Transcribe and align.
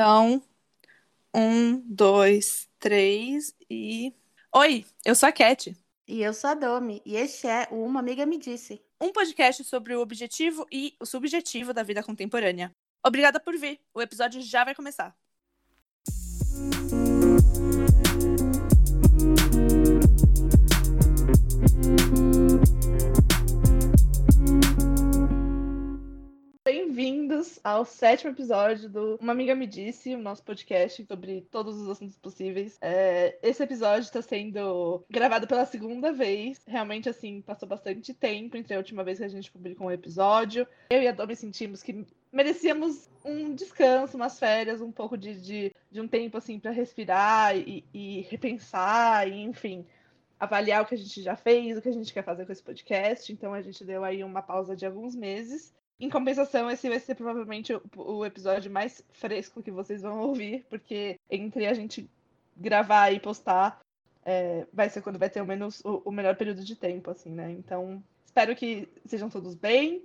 Então, 0.00 0.42
um, 1.34 1.78
dois, 1.84 2.66
três 2.78 3.54
e. 3.68 4.14
Oi, 4.50 4.86
eu 5.04 5.14
sou 5.14 5.28
a 5.28 5.32
Cat. 5.32 5.76
E 6.08 6.22
eu 6.22 6.32
sou 6.32 6.48
a 6.48 6.54
Domi. 6.54 7.02
E 7.04 7.16
este 7.16 7.46
é 7.46 7.68
o 7.70 7.84
Uma 7.84 8.00
Amiga 8.00 8.24
Me 8.24 8.38
Disse. 8.38 8.80
Um 8.98 9.12
podcast 9.12 9.62
sobre 9.62 9.94
o 9.94 10.00
objetivo 10.00 10.66
e 10.72 10.96
o 10.98 11.04
subjetivo 11.04 11.74
da 11.74 11.82
vida 11.82 12.02
contemporânea. 12.02 12.74
Obrigada 13.06 13.38
por 13.38 13.54
vir. 13.58 13.78
O 13.92 14.00
episódio 14.00 14.40
já 14.40 14.64
vai 14.64 14.74
começar. 14.74 15.14
Bem-vindos 27.00 27.58
ao 27.64 27.82
sétimo 27.86 28.30
episódio 28.30 28.86
do 28.86 29.16
Uma 29.22 29.32
Amiga 29.32 29.54
Me 29.54 29.66
Disse, 29.66 30.14
o 30.14 30.18
nosso 30.18 30.42
podcast 30.42 31.02
sobre 31.06 31.40
todos 31.50 31.80
os 31.80 31.88
assuntos 31.88 32.18
possíveis. 32.18 32.76
É, 32.78 33.38
esse 33.42 33.62
episódio 33.62 34.02
está 34.02 34.20
sendo 34.20 35.02
gravado 35.08 35.46
pela 35.46 35.64
segunda 35.64 36.12
vez. 36.12 36.60
Realmente, 36.66 37.08
assim, 37.08 37.40
passou 37.40 37.66
bastante 37.66 38.12
tempo 38.12 38.54
entre 38.54 38.74
a 38.74 38.76
última 38.76 39.02
vez 39.02 39.16
que 39.16 39.24
a 39.24 39.28
gente 39.28 39.50
publicou 39.50 39.86
um 39.86 39.90
episódio. 39.90 40.68
Eu 40.90 41.00
e 41.00 41.08
a 41.08 41.12
Domi 41.12 41.34
sentimos 41.34 41.82
que 41.82 42.04
merecíamos 42.30 43.08
um 43.24 43.54
descanso, 43.54 44.18
umas 44.18 44.38
férias, 44.38 44.82
um 44.82 44.92
pouco 44.92 45.16
de, 45.16 45.40
de, 45.40 45.74
de 45.90 46.02
um 46.02 46.06
tempo, 46.06 46.36
assim, 46.36 46.60
para 46.60 46.70
respirar 46.70 47.56
e, 47.56 47.82
e 47.94 48.20
repensar, 48.28 49.26
e, 49.26 49.40
enfim 49.40 49.86
avaliar 50.38 50.82
o 50.82 50.86
que 50.86 50.94
a 50.94 50.98
gente 50.98 51.20
já 51.20 51.36
fez, 51.36 51.76
o 51.76 51.82
que 51.82 51.88
a 51.90 51.92
gente 51.92 52.14
quer 52.14 52.24
fazer 52.24 52.46
com 52.46 52.52
esse 52.52 52.62
podcast. 52.62 53.30
Então 53.30 53.52
a 53.52 53.60
gente 53.60 53.84
deu 53.84 54.02
aí 54.02 54.24
uma 54.24 54.40
pausa 54.40 54.74
de 54.74 54.86
alguns 54.86 55.14
meses. 55.14 55.74
Em 56.00 56.08
compensação, 56.08 56.70
esse 56.70 56.88
vai 56.88 56.98
ser 56.98 57.14
provavelmente 57.14 57.78
o, 57.94 58.24
episódio 58.24 58.70
mais 58.70 59.04
fresco 59.12 59.62
que 59.62 59.70
vocês 59.70 60.00
vão 60.00 60.20
ouvir, 60.20 60.64
porque 60.70 61.20
entre 61.30 61.66
a 61.66 61.74
gente 61.74 62.08
gravar 62.56 63.10
e 63.10 63.20
postar, 63.20 63.80
é, 64.24 64.66
vai 64.72 64.88
ser 64.88 65.02
quando 65.02 65.18
vai 65.18 65.28
ter 65.28 65.42
o, 65.42 65.46
menos, 65.46 65.80
o, 65.84 66.00
o, 66.06 66.10
melhor 66.10 66.36
período 66.36 66.64
de 66.64 66.74
tempo, 66.74 67.10
assim, 67.10 67.30
né? 67.30 67.50
Então, 67.50 68.02
espero 68.24 68.56
que 68.56 68.88
sejam 69.04 69.28
todos 69.28 69.54
bem, 69.54 70.02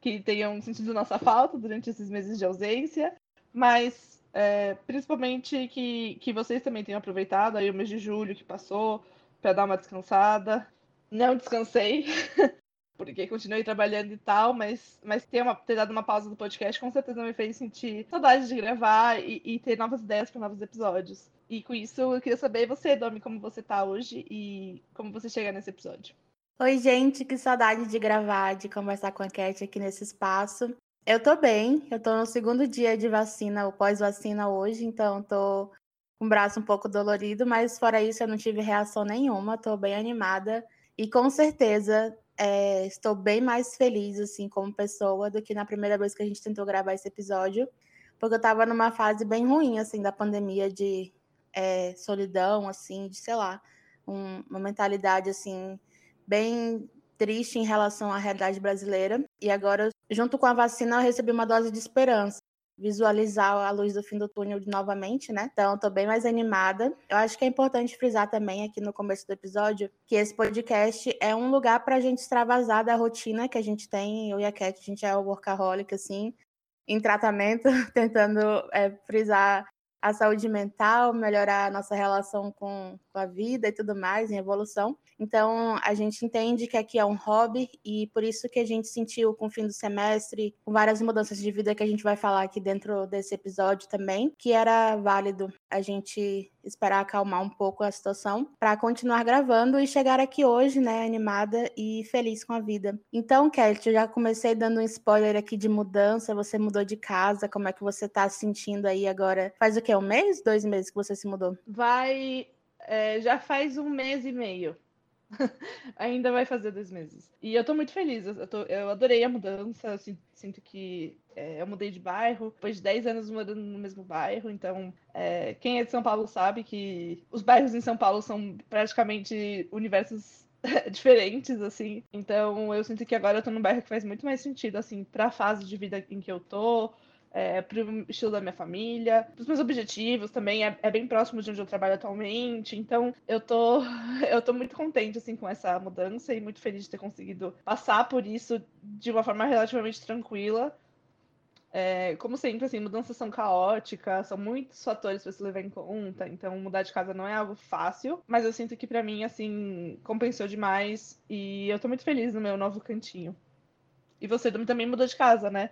que 0.00 0.20
tenham 0.20 0.60
sentido 0.62 0.94
nossa 0.94 1.18
falta 1.18 1.58
durante 1.58 1.90
esses 1.90 2.08
meses 2.08 2.38
de 2.38 2.44
ausência, 2.44 3.12
mas 3.52 4.22
é, 4.32 4.74
principalmente 4.86 5.66
que, 5.68 6.16
que 6.20 6.32
vocês 6.32 6.62
também 6.62 6.84
tenham 6.84 6.98
aproveitado 6.98 7.56
aí 7.56 7.68
o 7.68 7.74
mês 7.74 7.88
de 7.88 7.98
julho 7.98 8.34
que 8.34 8.44
passou 8.44 9.04
para 9.40 9.52
dar 9.52 9.64
uma 9.64 9.76
descansada. 9.76 10.66
Não 11.10 11.36
descansei, 11.36 12.06
porque 12.96 13.26
continuei 13.26 13.64
trabalhando 13.64 14.12
e 14.12 14.16
tal, 14.16 14.52
mas, 14.52 14.98
mas 15.02 15.24
ter, 15.24 15.42
uma, 15.42 15.54
ter 15.54 15.76
dado 15.76 15.90
uma 15.90 16.02
pausa 16.02 16.28
do 16.28 16.36
podcast 16.36 16.80
com 16.80 16.90
certeza 16.92 17.22
me 17.22 17.32
fez 17.32 17.56
sentir 17.56 18.06
saudade 18.08 18.48
de 18.48 18.54
gravar 18.54 19.18
e, 19.18 19.42
e 19.44 19.58
ter 19.58 19.76
novas 19.78 20.00
ideias 20.00 20.30
para 20.30 20.40
novos 20.40 20.60
episódios. 20.60 21.30
E 21.48 21.62
com 21.62 21.74
isso, 21.74 22.00
eu 22.00 22.20
queria 22.20 22.36
saber 22.36 22.66
você, 22.66 22.96
Domi, 22.96 23.20
como 23.20 23.40
você 23.40 23.62
tá 23.62 23.84
hoje 23.84 24.24
e 24.30 24.82
como 24.94 25.12
você 25.12 25.28
chega 25.28 25.52
nesse 25.52 25.70
episódio. 25.70 26.14
Oi, 26.58 26.78
gente, 26.78 27.24
que 27.24 27.36
saudade 27.36 27.86
de 27.86 27.98
gravar, 27.98 28.54
de 28.54 28.68
conversar 28.68 29.12
com 29.12 29.22
a 29.22 29.28
Cat 29.28 29.64
aqui 29.64 29.78
nesse 29.78 30.04
espaço. 30.04 30.74
Eu 31.04 31.20
tô 31.20 31.34
bem, 31.34 31.86
eu 31.90 31.98
tô 31.98 32.16
no 32.16 32.24
segundo 32.24 32.66
dia 32.66 32.96
de 32.96 33.08
vacina, 33.08 33.66
ou 33.66 33.72
pós-vacina 33.72 34.48
hoje, 34.48 34.84
então 34.84 35.22
tô 35.22 35.70
com 36.18 36.26
o 36.26 36.28
braço 36.28 36.60
um 36.60 36.62
pouco 36.62 36.88
dolorido, 36.88 37.44
mas 37.44 37.78
fora 37.78 38.00
isso 38.00 38.22
eu 38.22 38.28
não 38.28 38.36
tive 38.36 38.60
reação 38.60 39.04
nenhuma, 39.04 39.58
tô 39.58 39.76
bem 39.76 39.96
animada. 39.96 40.64
E 40.96 41.10
com 41.10 41.28
certeza 41.28 42.16
é, 42.44 42.84
estou 42.86 43.14
bem 43.14 43.40
mais 43.40 43.76
feliz, 43.76 44.18
assim, 44.18 44.48
como 44.48 44.74
pessoa, 44.74 45.30
do 45.30 45.40
que 45.40 45.54
na 45.54 45.64
primeira 45.64 45.96
vez 45.96 46.12
que 46.12 46.24
a 46.24 46.26
gente 46.26 46.42
tentou 46.42 46.66
gravar 46.66 46.92
esse 46.92 47.06
episódio, 47.06 47.68
porque 48.18 48.34
eu 48.34 48.36
estava 48.36 48.66
numa 48.66 48.90
fase 48.90 49.24
bem 49.24 49.46
ruim, 49.46 49.78
assim, 49.78 50.02
da 50.02 50.10
pandemia, 50.10 50.68
de 50.68 51.12
é, 51.52 51.94
solidão, 51.94 52.68
assim, 52.68 53.06
de, 53.06 53.16
sei 53.16 53.36
lá, 53.36 53.62
um, 54.08 54.42
uma 54.50 54.58
mentalidade, 54.58 55.30
assim, 55.30 55.78
bem 56.26 56.90
triste 57.16 57.60
em 57.60 57.64
relação 57.64 58.10
à 58.12 58.18
realidade 58.18 58.58
brasileira. 58.58 59.24
E 59.40 59.48
agora, 59.48 59.90
junto 60.10 60.36
com 60.36 60.46
a 60.46 60.52
vacina, 60.52 60.96
eu 60.96 61.02
recebi 61.02 61.30
uma 61.30 61.46
dose 61.46 61.70
de 61.70 61.78
esperança 61.78 62.41
visualizar 62.76 63.54
a 63.54 63.70
luz 63.70 63.94
do 63.94 64.02
fim 64.02 64.18
do 64.18 64.28
túnel 64.28 64.60
novamente, 64.66 65.32
né? 65.32 65.48
Então, 65.52 65.78
tô 65.78 65.90
bem 65.90 66.06
mais 66.06 66.26
animada. 66.26 66.92
Eu 67.08 67.16
acho 67.16 67.38
que 67.38 67.44
é 67.44 67.48
importante 67.48 67.96
frisar 67.96 68.30
também 68.30 68.64
aqui 68.64 68.80
no 68.80 68.92
começo 68.92 69.26
do 69.26 69.32
episódio 69.32 69.90
que 70.06 70.14
esse 70.14 70.34
podcast 70.34 71.16
é 71.20 71.34
um 71.34 71.50
lugar 71.50 71.84
para 71.84 71.96
a 71.96 72.00
gente 72.00 72.18
extravasar 72.18 72.84
da 72.84 72.94
rotina 72.94 73.48
que 73.48 73.58
a 73.58 73.62
gente 73.62 73.88
tem. 73.88 74.30
Eu 74.30 74.40
e 74.40 74.44
a 74.44 74.52
Cat, 74.52 74.78
a 74.78 74.82
gente 74.82 75.04
é 75.04 75.14
workaholic, 75.16 75.94
assim, 75.94 76.34
em 76.88 77.00
tratamento, 77.00 77.68
tentando 77.94 78.40
é, 78.72 78.90
frisar 79.06 79.66
a 80.02 80.12
saúde 80.12 80.48
mental, 80.48 81.12
melhorar 81.14 81.66
a 81.66 81.70
nossa 81.70 81.94
relação 81.94 82.50
com, 82.50 82.98
com 83.12 83.18
a 83.18 83.26
vida 83.26 83.68
e 83.68 83.72
tudo 83.72 83.94
mais, 83.94 84.30
em 84.30 84.38
evolução. 84.38 84.96
Então, 85.18 85.78
a 85.82 85.94
gente 85.94 86.24
entende 86.24 86.66
que 86.66 86.76
aqui 86.76 86.98
é 86.98 87.04
um 87.04 87.14
hobby 87.14 87.68
e 87.84 88.08
por 88.08 88.24
isso 88.24 88.48
que 88.48 88.58
a 88.58 88.66
gente 88.66 88.88
sentiu 88.88 89.34
com 89.34 89.46
o 89.46 89.50
fim 89.50 89.66
do 89.66 89.72
semestre, 89.72 90.54
com 90.64 90.72
várias 90.72 91.00
mudanças 91.00 91.38
de 91.38 91.50
vida 91.52 91.74
que 91.74 91.82
a 91.82 91.86
gente 91.86 92.02
vai 92.02 92.16
falar 92.16 92.42
aqui 92.42 92.60
dentro 92.60 93.06
desse 93.06 93.34
episódio 93.34 93.88
também, 93.88 94.32
que 94.38 94.52
era 94.52 94.96
válido 94.96 95.52
a 95.70 95.80
gente 95.80 96.50
esperar 96.64 97.00
acalmar 97.00 97.42
um 97.42 97.48
pouco 97.48 97.82
a 97.82 97.90
situação 97.90 98.48
para 98.58 98.76
continuar 98.76 99.24
gravando 99.24 99.78
e 99.78 99.86
chegar 99.86 100.20
aqui 100.20 100.44
hoje, 100.44 100.80
né, 100.80 101.04
animada 101.04 101.70
e 101.76 102.04
feliz 102.10 102.44
com 102.44 102.52
a 102.52 102.60
vida. 102.60 102.98
Então, 103.12 103.50
Cat, 103.50 103.86
eu 103.86 103.92
já 103.92 104.08
comecei 104.08 104.54
dando 104.54 104.80
um 104.80 104.84
spoiler 104.84 105.36
aqui 105.36 105.56
de 105.56 105.68
mudança, 105.68 106.34
você 106.34 106.58
mudou 106.58 106.84
de 106.84 106.96
casa, 106.96 107.48
como 107.48 107.68
é 107.68 107.72
que 107.72 107.82
você 107.82 108.08
tá 108.08 108.28
se 108.28 108.40
sentindo 108.40 108.86
aí 108.86 109.06
agora? 109.06 109.52
Faz 109.58 109.76
o 109.76 109.82
quê? 109.82 109.94
Um 109.94 110.00
mês? 110.00 110.42
Dois 110.42 110.64
meses 110.64 110.90
que 110.90 110.96
você 110.96 111.14
se 111.14 111.26
mudou? 111.26 111.56
Vai. 111.66 112.46
É, 112.82 113.20
já 113.20 113.38
faz 113.38 113.78
um 113.78 113.88
mês 113.88 114.24
e 114.24 114.32
meio. 114.32 114.76
Ainda 115.96 116.30
vai 116.30 116.44
fazer 116.44 116.70
dois 116.70 116.90
meses. 116.90 117.32
E 117.40 117.54
eu 117.54 117.64
tô 117.64 117.74
muito 117.74 117.92
feliz. 117.92 118.26
Eu, 118.26 118.46
tô, 118.46 118.62
eu 118.62 118.90
adorei 118.90 119.24
a 119.24 119.28
mudança. 119.28 119.88
Eu 119.88 120.16
sinto 120.34 120.60
que 120.60 121.16
é, 121.34 121.60
eu 121.60 121.66
mudei 121.66 121.90
de 121.90 121.98
bairro. 121.98 122.50
Depois 122.50 122.76
de 122.76 122.82
10 122.82 123.06
anos 123.06 123.30
morando 123.30 123.60
no 123.60 123.78
mesmo 123.78 124.02
bairro. 124.04 124.50
Então, 124.50 124.92
é, 125.14 125.54
quem 125.54 125.80
é 125.80 125.84
de 125.84 125.90
São 125.90 126.02
Paulo 126.02 126.26
sabe 126.26 126.62
que 126.64 127.24
os 127.30 127.42
bairros 127.42 127.74
em 127.74 127.80
São 127.80 127.96
Paulo 127.96 128.20
são 128.20 128.56
praticamente 128.68 129.68
universos 129.72 130.46
diferentes, 130.90 131.60
assim. 131.60 132.02
Então, 132.12 132.74
eu 132.74 132.84
sinto 132.84 133.04
que 133.06 133.14
agora 133.14 133.38
eu 133.38 133.42
tô 133.42 133.50
num 133.50 133.62
bairro 133.62 133.82
que 133.82 133.88
faz 133.88 134.04
muito 134.04 134.24
mais 134.24 134.40
sentido, 134.40 134.76
assim, 134.76 135.04
pra 135.04 135.30
fase 135.30 135.64
de 135.64 135.76
vida 135.76 136.04
em 136.10 136.20
que 136.20 136.30
eu 136.30 136.40
tô 136.40 136.92
é, 137.32 137.62
para 137.62 137.82
o 137.82 138.04
estilo 138.08 138.30
da 138.30 138.40
minha 138.40 138.52
família, 138.52 139.26
para 139.34 139.40
os 139.40 139.46
meus 139.46 139.58
objetivos 139.58 140.30
também, 140.30 140.64
é, 140.64 140.78
é, 140.82 140.90
bem 140.90 141.06
próximo 141.06 141.40
de 141.40 141.50
onde 141.50 141.60
eu 141.60 141.66
trabalho 141.66 141.94
atualmente. 141.94 142.76
Então, 142.76 143.14
eu 143.26 143.40
tô, 143.40 143.82
eu 144.30 144.42
tô 144.42 144.52
muito 144.52 144.76
contente 144.76 145.18
assim, 145.18 145.34
com 145.34 145.48
essa 145.48 145.78
mudança 145.78 146.34
e 146.34 146.40
muito 146.40 146.60
feliz 146.60 146.84
de 146.84 146.90
ter 146.90 146.98
conseguido 146.98 147.54
passar 147.64 148.08
por 148.08 148.26
isso 148.26 148.62
de 148.82 149.10
uma 149.10 149.24
forma 149.24 149.44
relativamente 149.44 150.04
tranquila. 150.04 150.76
É, 151.74 152.16
como 152.16 152.36
sempre, 152.36 152.66
assim, 152.66 152.80
mudanças 152.80 153.16
são 153.16 153.30
caóticas, 153.30 154.26
são 154.26 154.36
muitos 154.36 154.84
fatores 154.84 155.22
para 155.22 155.32
se 155.32 155.42
levar 155.42 155.62
em 155.62 155.70
conta, 155.70 156.28
então 156.28 156.58
mudar 156.58 156.82
de 156.82 156.92
casa 156.92 157.14
não 157.14 157.26
é 157.26 157.32
algo 157.32 157.54
fácil, 157.54 158.22
mas 158.26 158.44
eu 158.44 158.52
sinto 158.52 158.76
que 158.76 158.86
para 158.86 159.02
mim, 159.02 159.24
assim, 159.24 159.98
compensou 160.04 160.46
demais 160.46 161.18
e 161.30 161.70
eu 161.70 161.78
tô 161.78 161.88
muito 161.88 162.04
feliz 162.04 162.34
no 162.34 162.42
meu 162.42 162.58
novo 162.58 162.78
cantinho. 162.78 163.34
E 164.20 164.26
você 164.26 164.52
também 164.52 164.86
mudou 164.86 165.06
de 165.06 165.16
casa, 165.16 165.50
né? 165.50 165.70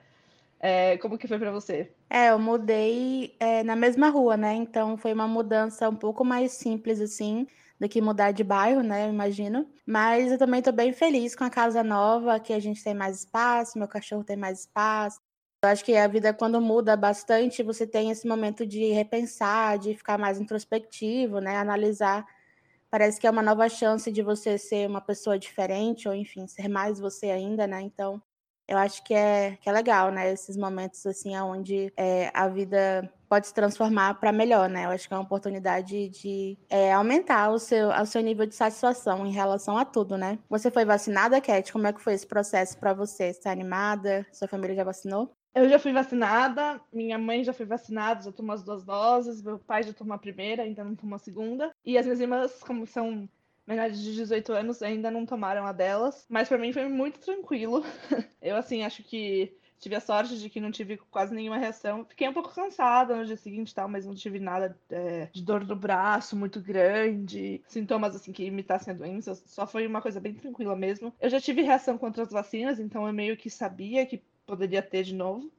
É, 0.61 0.99
como 0.99 1.19
que 1.19 1.27
foi 1.29 1.39
para 1.39 1.51
você? 1.51 1.97
É, 2.09 2.31
eu 2.31 2.39
mudei 2.39 3.37
é, 3.41 3.63
na 3.63 3.77
mesma 3.77 4.09
rua, 4.09 4.37
né? 4.37 4.55
Então 4.55 4.97
foi 4.97 5.13
uma 5.13 5.29
mudança 5.29 5.89
um 5.89 5.97
pouco 5.97 6.25
mais 6.25 6.53
simples, 6.53 7.01
assim, 7.01 7.47
do 7.79 7.89
que 7.89 8.01
mudar 8.01 8.33
de 8.33 8.45
bairro, 8.45 8.83
né? 8.83 9.07
Eu 9.07 9.11
imagino. 9.13 9.71
Mas 9.87 10.33
eu 10.33 10.39
também 10.39 10.61
tô 10.61 10.73
bem 10.73 10.93
feliz 10.93 11.35
com 11.37 11.45
a 11.45 11.51
casa 11.51 11.83
nova, 11.85 12.41
que 12.41 12.53
a 12.53 12.59
gente 12.61 12.83
tem 12.83 12.95
mais 12.95 13.21
espaço, 13.21 13.79
meu 13.79 13.89
cachorro 13.89 14.25
tem 14.25 14.37
mais 14.37 14.61
espaço. 14.61 15.21
Eu 15.63 15.71
acho 15.71 15.85
que 15.85 15.95
a 15.97 16.09
vida, 16.09 16.35
quando 16.35 16.61
muda 16.61 16.97
bastante, 16.97 17.63
você 17.63 17.87
tem 17.87 18.11
esse 18.11 18.27
momento 18.27 18.67
de 18.67 18.93
repensar, 18.93 19.79
de 19.79 19.95
ficar 19.95 20.19
mais 20.19 20.41
introspectivo, 20.41 21.41
né? 21.41 21.57
Analisar. 21.57 22.27
Parece 22.91 23.21
que 23.21 23.27
é 23.27 23.31
uma 23.31 23.43
nova 23.43 23.69
chance 23.69 24.11
de 24.11 24.23
você 24.23 24.59
ser 24.59 24.89
uma 24.89 25.01
pessoa 25.01 25.39
diferente, 25.39 26.09
ou 26.09 26.15
enfim, 26.15 26.47
ser 26.47 26.69
mais 26.69 26.99
você 27.01 27.31
ainda, 27.31 27.67
né? 27.67 27.81
Então, 27.83 28.21
eu 28.71 28.79
acho 28.79 29.03
que 29.03 29.13
é, 29.13 29.59
que 29.61 29.69
é 29.69 29.73
legal, 29.73 30.13
né? 30.13 30.33
Esses 30.33 30.57
momentos 30.57 31.05
assim, 31.05 31.37
onde 31.37 31.93
é, 31.97 32.31
a 32.33 32.47
vida 32.47 33.13
pode 33.29 33.49
se 33.49 33.55
transformar 33.55 34.15
para 34.15 34.31
melhor, 34.31 34.69
né? 34.69 34.85
Eu 34.85 34.91
acho 34.91 35.09
que 35.09 35.13
é 35.13 35.17
uma 35.17 35.25
oportunidade 35.25 36.09
de 36.09 36.57
é, 36.69 36.93
aumentar 36.93 37.51
o 37.51 37.59
seu, 37.59 37.89
o 37.89 38.07
seu 38.07 38.23
nível 38.23 38.47
de 38.47 38.55
satisfação 38.55 39.27
em 39.27 39.33
relação 39.33 39.77
a 39.77 39.85
tudo, 39.85 40.17
né? 40.17 40.39
Você 40.49 40.71
foi 40.71 40.85
vacinada, 40.85 41.41
Cat? 41.41 41.73
Como 41.73 41.89
é 41.89 41.93
que 41.93 42.01
foi 42.01 42.15
esse 42.15 42.27
processo 42.27 42.79
para 42.79 42.95
você? 42.95 43.25
Está 43.25 43.51
animada? 43.51 44.25
Sua 44.33 44.47
família 44.47 44.77
já 44.77 44.85
vacinou? 44.85 45.35
Eu 45.53 45.69
já 45.69 45.81
fui 45.81 45.93
vacinada, 45.93 46.81
minha 46.93 47.19
mãe 47.19 47.43
já 47.43 47.53
foi 47.53 47.67
vacinada, 47.67 48.23
já 48.23 48.31
tomou 48.31 48.55
as 48.55 48.63
duas 48.63 48.85
doses, 48.85 49.43
meu 49.43 49.59
pai 49.59 49.83
já 49.83 49.93
tomou 49.93 50.15
a 50.15 50.19
primeira, 50.19 50.63
ainda 50.63 50.85
não 50.85 50.95
tomou 50.95 51.17
a 51.17 51.19
segunda. 51.19 51.73
E 51.85 51.99
as 51.99 52.07
minhas 52.07 52.21
irmãs, 52.21 52.61
como 52.63 52.87
são 52.87 53.29
menores 53.67 54.01
de 54.01 54.15
18 54.15 54.53
anos 54.53 54.83
ainda 54.83 55.11
não 55.11 55.27
tomaram 55.27 55.67
a 55.67 55.73
delas, 55.73 56.27
mas 56.29 56.49
para 56.49 56.59
mim 56.59 56.73
foi 56.73 56.89
muito 56.89 57.21
tranquilo. 57.21 57.85
Eu, 58.41 58.57
assim, 58.57 58.83
acho 58.83 59.03
que 59.03 59.57
tive 59.81 59.95
a 59.95 60.01
sorte 60.01 60.39
de 60.39 60.51
que 60.51 60.61
não 60.61 60.71
tive 60.71 60.99
quase 61.11 61.35
nenhuma 61.35 61.57
reação. 61.57 62.05
Fiquei 62.05 62.29
um 62.29 62.33
pouco 62.33 62.55
cansada 62.55 63.17
no 63.17 63.25
dia 63.25 63.37
seguinte, 63.37 63.75
tal, 63.75 63.89
mas 63.89 64.05
não 64.05 64.15
tive 64.15 64.39
nada 64.39 64.79
é, 64.91 65.29
de 65.33 65.43
dor 65.43 65.67
no 65.67 65.75
braço 65.75 66.37
muito 66.37 66.61
grande, 66.61 67.63
sintomas 67.67 68.15
assim 68.15 68.31
que 68.31 68.45
imitassem 68.45 68.93
a 68.93 68.97
doença. 68.97 69.35
Só 69.47 69.67
foi 69.67 69.87
uma 69.87 70.03
coisa 70.03 70.21
bem 70.21 70.35
tranquila 70.35 70.77
mesmo. 70.77 71.13
Eu 71.19 71.31
já 71.31 71.41
tive 71.41 71.63
reação 71.63 71.97
contra 71.97 72.23
as 72.23 72.31
vacinas, 72.31 72.79
então 72.79 73.07
eu 73.07 73.13
meio 73.13 73.37
que 73.37 73.49
sabia 73.49 74.05
que 74.05 74.23
poderia 74.47 74.83
ter 74.83 75.03
de 75.03 75.15
novo. 75.15 75.51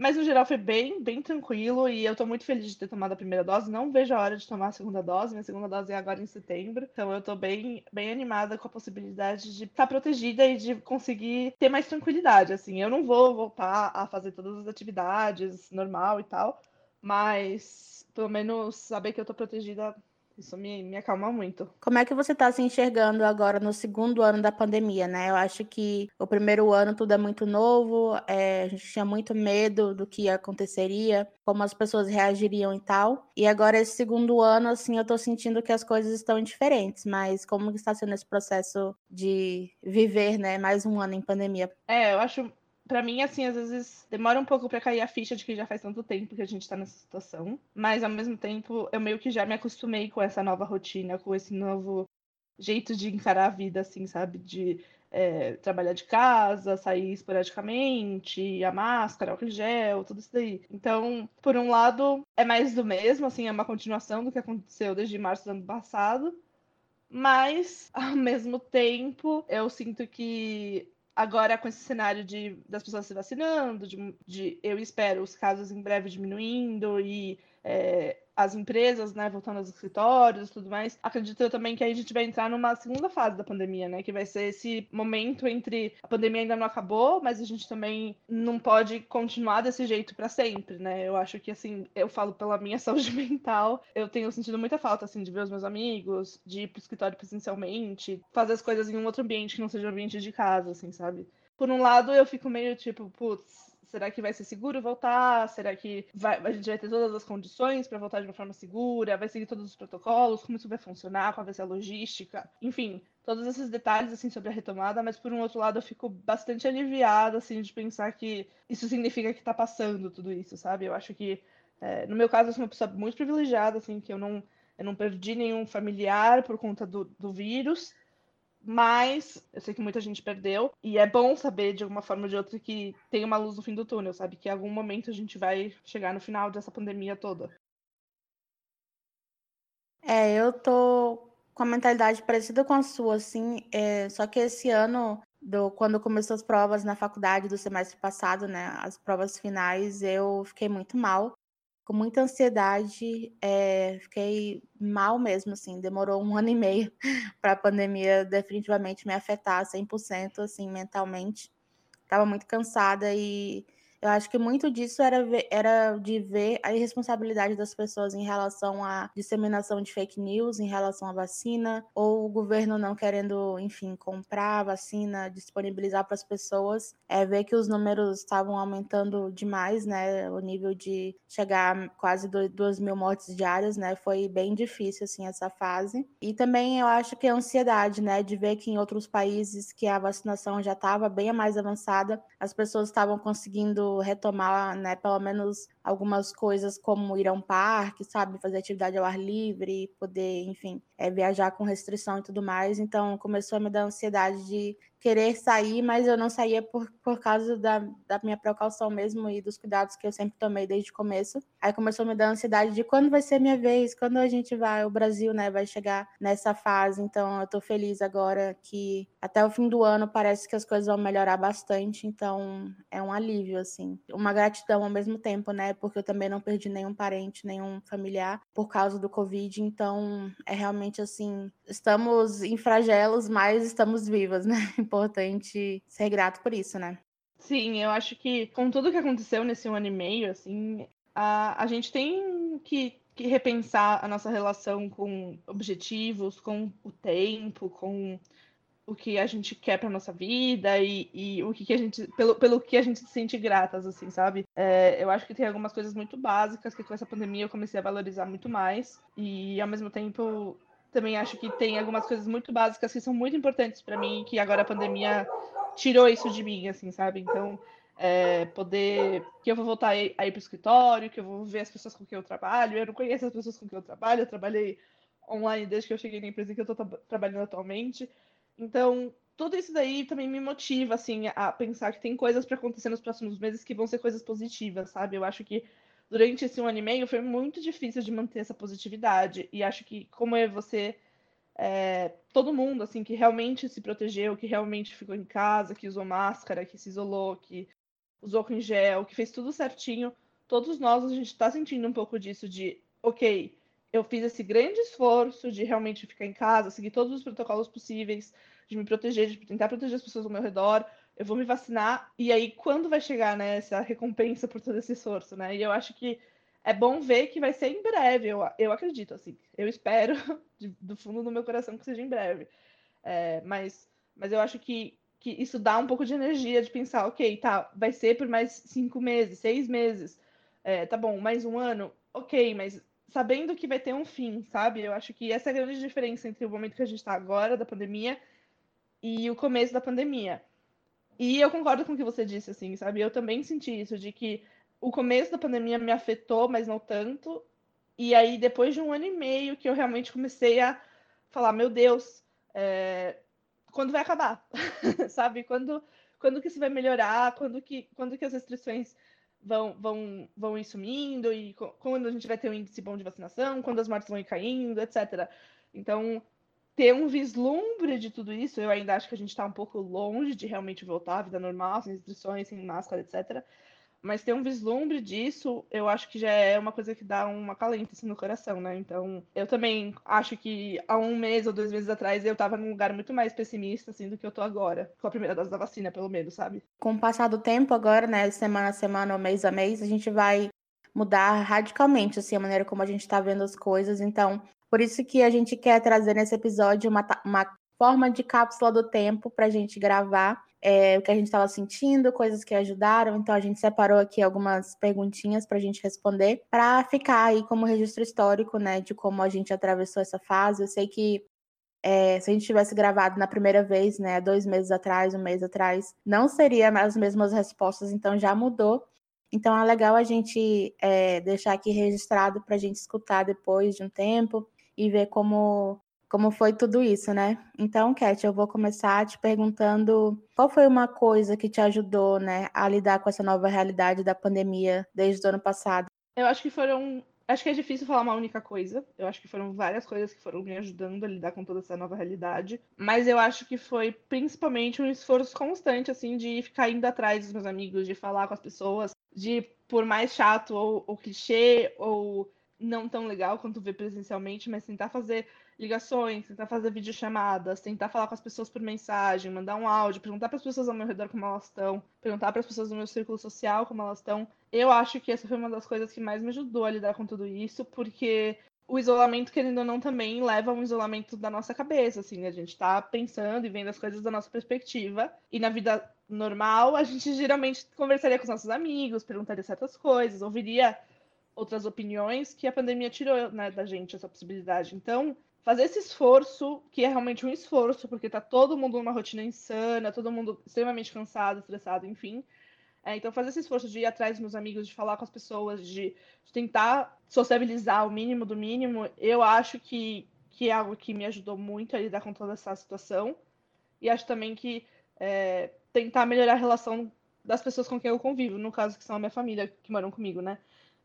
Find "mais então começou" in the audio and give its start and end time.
202.42-203.56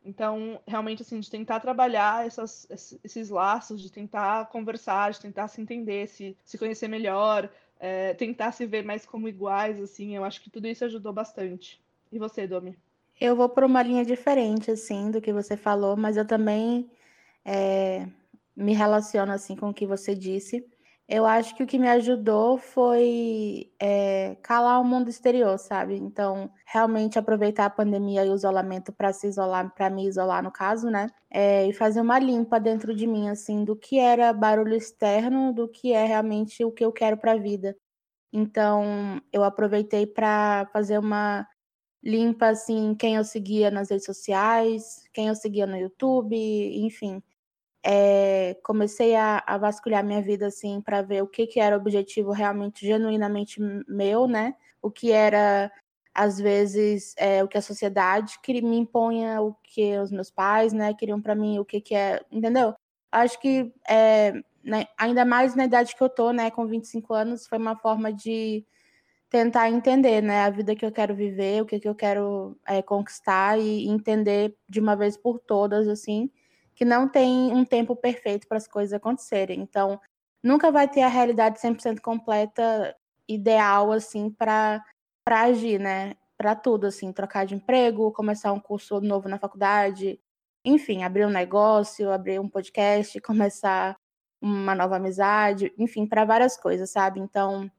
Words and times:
Então, 0.03 0.59
realmente, 0.67 1.03
assim, 1.03 1.19
de 1.19 1.29
tentar 1.29 1.59
trabalhar 1.59 2.25
essas, 2.25 2.67
esses 3.03 3.29
laços, 3.29 3.81
de 3.81 3.91
tentar 3.91 4.47
conversar, 4.49 5.11
de 5.11 5.19
tentar 5.19 5.47
se 5.47 5.61
entender, 5.61 6.07
se, 6.07 6.35
se 6.43 6.57
conhecer 6.57 6.87
melhor, 6.87 7.49
é, 7.79 8.13
tentar 8.15 8.51
se 8.51 8.65
ver 8.65 8.83
mais 8.83 9.05
como 9.05 9.27
iguais, 9.27 9.79
assim, 9.79 10.15
eu 10.15 10.23
acho 10.23 10.41
que 10.41 10.49
tudo 10.49 10.67
isso 10.67 10.85
ajudou 10.85 11.13
bastante. 11.13 11.79
E 12.11 12.17
você, 12.17 12.47
Domi? 12.47 12.77
Eu 13.19 13.35
vou 13.35 13.47
por 13.47 13.63
uma 13.63 13.83
linha 13.83 14.03
diferente, 14.03 14.71
assim, 14.71 15.11
do 15.11 15.21
que 15.21 15.31
você 15.31 15.55
falou, 15.55 15.95
mas 15.95 16.17
eu 16.17 16.25
também 16.25 16.89
é, 17.45 18.07
me 18.55 18.73
relaciono, 18.73 19.31
assim, 19.31 19.55
com 19.55 19.69
o 19.69 19.73
que 19.73 19.85
você 19.85 20.15
disse. 20.15 20.67
Eu 21.13 21.25
acho 21.25 21.53
que 21.55 21.61
o 21.61 21.67
que 21.67 21.77
me 21.77 21.89
ajudou 21.89 22.57
foi 22.57 23.69
é, 23.77 24.37
calar 24.41 24.79
o 24.79 24.83
mundo 24.85 25.09
exterior, 25.09 25.59
sabe? 25.59 25.97
Então, 25.97 26.49
realmente 26.65 27.19
aproveitar 27.19 27.65
a 27.65 27.69
pandemia 27.69 28.25
e 28.25 28.29
o 28.29 28.35
isolamento 28.35 28.93
para 28.93 29.11
se 29.11 29.27
isolar, 29.27 29.73
para 29.75 29.89
me 29.89 30.07
isolar, 30.07 30.41
no 30.41 30.49
caso, 30.49 30.89
né? 30.89 31.07
É, 31.29 31.67
e 31.67 31.73
fazer 31.73 31.99
uma 31.99 32.17
limpa 32.17 32.61
dentro 32.61 32.95
de 32.95 33.05
mim, 33.05 33.27
assim, 33.27 33.65
do 33.65 33.75
que 33.75 33.99
era 33.99 34.31
barulho 34.31 34.73
externo, 34.73 35.51
do 35.53 35.67
que 35.67 35.91
é 35.91 36.05
realmente 36.05 36.63
o 36.63 36.71
que 36.71 36.85
eu 36.85 36.93
quero 36.93 37.17
para 37.17 37.33
a 37.33 37.37
vida. 37.37 37.75
Então, 38.31 39.21
eu 39.33 39.43
aproveitei 39.43 40.07
para 40.07 40.69
fazer 40.71 40.97
uma 40.97 41.45
limpa, 42.03 42.49
assim, 42.49 42.95
quem 42.95 43.15
eu 43.15 43.25
seguia 43.25 43.69
nas 43.69 43.89
redes 43.91 44.05
sociais, 44.05 45.03
quem 45.13 45.27
eu 45.27 45.35
seguia 45.35 45.67
no 45.67 45.77
YouTube, 45.77 46.35
enfim 46.85 47.21
é, 47.83 48.55
comecei 48.63 49.15
a, 49.15 49.43
a, 49.45 49.57
vasculhar 49.57 50.03
minha 50.03 50.21
vida 50.21 50.47
assim 50.47 50.81
para 50.81 51.01
ver 51.01 51.23
o 51.23 51.27
que, 51.27 51.47
que 51.47 51.59
era 51.59 51.75
o 51.75 51.79
objetivo 51.79 52.31
realmente 52.31 52.85
genuinamente 52.85 53.59
meu, 53.87 54.27
né? 54.27 54.55
O 54.81 54.91
que 54.91 55.11
era 55.11 55.71
às 56.13 56.39
vezes 56.39 57.15
é, 57.17 57.43
o 57.43 57.47
que 57.47 57.57
a 57.57 57.61
sociedade 57.61 58.39
queria 58.41 58.61
me 58.61 58.77
impunha, 58.77 59.41
o 59.41 59.55
que 59.63 59.97
os 59.97 60.11
meus 60.11 60.29
pais, 60.29 60.73
né, 60.73 60.93
queriam 60.93 61.21
para 61.21 61.35
mim, 61.35 61.59
o 61.59 61.65
que 61.65 61.79
que 61.81 61.95
é, 61.95 62.21
entendeu? 62.31 62.75
Acho 63.11 63.39
que 63.39 63.73
é, 63.87 64.33
né, 64.63 64.87
ainda 64.97 65.25
mais 65.25 65.55
na 65.55 65.65
idade 65.65 65.95
que 65.95 66.03
eu 66.03 66.09
tô, 66.09 66.31
né, 66.31 66.51
com 66.51 66.67
25 66.67 67.13
anos, 67.13 67.47
foi 67.47 67.57
uma 67.57 67.77
forma 67.77 68.11
de 68.11 68.65
tentar 69.29 69.69
entender, 69.69 70.21
né, 70.21 70.43
a 70.43 70.49
vida 70.49 70.75
que 70.75 70.85
eu 70.85 70.91
quero 70.91 71.15
viver, 71.15 71.61
o 71.61 71.65
que, 71.65 71.79
que 71.79 71.87
eu 71.87 71.95
quero 71.95 72.57
conquistar 72.85 73.57
e 73.59 73.87
entender 73.87 74.55
de 74.67 74.79
uma 74.81 74.95
vez 74.95 75.15
por 75.17 75.39
todas, 75.39 75.87
assim, 75.87 76.29
que 76.81 76.85
não 76.85 77.07
tem 77.07 77.53
um 77.53 77.63
tempo 77.63 77.95
perfeito 77.95 78.47
para 78.47 78.57
as 78.57 78.67
coisas 78.67 78.91
acontecerem. 78.91 79.61
Então, 79.61 80.01
nunca 80.43 80.71
vai 80.71 80.87
ter 80.87 81.03
a 81.03 81.07
realidade 81.07 81.59
100% 81.59 81.99
completa, 82.01 82.97
ideal, 83.27 83.91
assim, 83.91 84.31
para 84.31 84.83
agir, 85.27 85.79
né, 85.79 86.15
para 86.35 86.55
tudo, 86.55 86.87
assim, 86.87 87.13
trocar 87.13 87.45
de 87.45 87.53
emprego, 87.53 88.11
começar 88.11 88.51
um 88.51 88.59
curso 88.59 88.99
novo 88.99 89.29
na 89.29 89.37
faculdade, 89.37 90.19
enfim, 90.65 91.03
abrir 91.03 91.23
um 91.23 91.29
negócio, 91.29 92.11
abrir 92.11 92.39
um 92.39 92.49
podcast, 92.49 93.21
começar 93.21 93.95
uma 94.41 94.73
nova 94.73 94.95
amizade, 94.95 95.71
enfim, 95.77 96.07
para 96.07 96.25
várias 96.25 96.57
coisas, 96.57 96.89
sabe? 96.89 97.19
Então, 97.19 97.69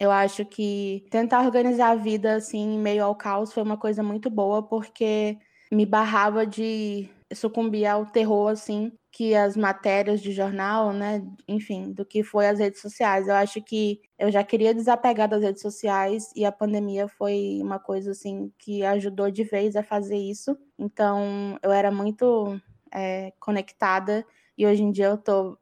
eu 0.00 0.10
acho 0.10 0.44
que 0.44 1.06
tentar 1.12 1.42
organizar 1.42 1.90
a 1.90 1.94
vida 1.94 2.34
assim 2.34 2.74
em 2.74 2.78
meio 2.80 3.04
ao 3.04 3.14
caos 3.14 3.52
foi 3.52 3.62
uma 3.62 3.76
coisa 3.76 4.02
muito 4.02 4.28
boa 4.28 4.64
porque 4.64 5.38
me 5.70 5.86
barrava 5.86 6.44
de 6.44 7.08
sucumbir 7.34 7.86
ao 7.86 8.06
terror 8.06 8.48
assim 8.48 8.92
que 9.10 9.34
as 9.34 9.56
matérias 9.56 10.20
de 10.20 10.32
jornal, 10.32 10.92
né, 10.92 11.22
enfim, 11.46 11.92
do 11.92 12.04
que 12.04 12.22
foi 12.22 12.46
as 12.46 12.58
redes 12.58 12.80
sociais. 12.80 13.26
Eu 13.26 13.34
acho 13.34 13.60
que 13.62 14.00
eu 14.18 14.30
já 14.30 14.44
queria 14.44 14.74
desapegar 14.74 15.28
das 15.28 15.42
redes 15.42 15.62
sociais 15.62 16.30
e 16.36 16.44
a 16.44 16.52
pandemia 16.52 17.08
foi 17.08 17.58
uma 17.62 17.78
coisa 17.78 18.12
assim 18.12 18.52
que 18.58 18.84
ajudou 18.84 19.30
de 19.30 19.44
vez 19.44 19.76
a 19.76 19.82
fazer 19.82 20.16
isso. 20.16 20.56
Então, 20.78 21.58
eu 21.62 21.72
era 21.72 21.90
muito 21.90 22.60
é, 22.94 23.32
conectada 23.40 24.24
e 24.56 24.66
hoje 24.66 24.82
em 24.82 24.92
dia 24.92 25.06
eu 25.06 25.18
tô 25.18 25.58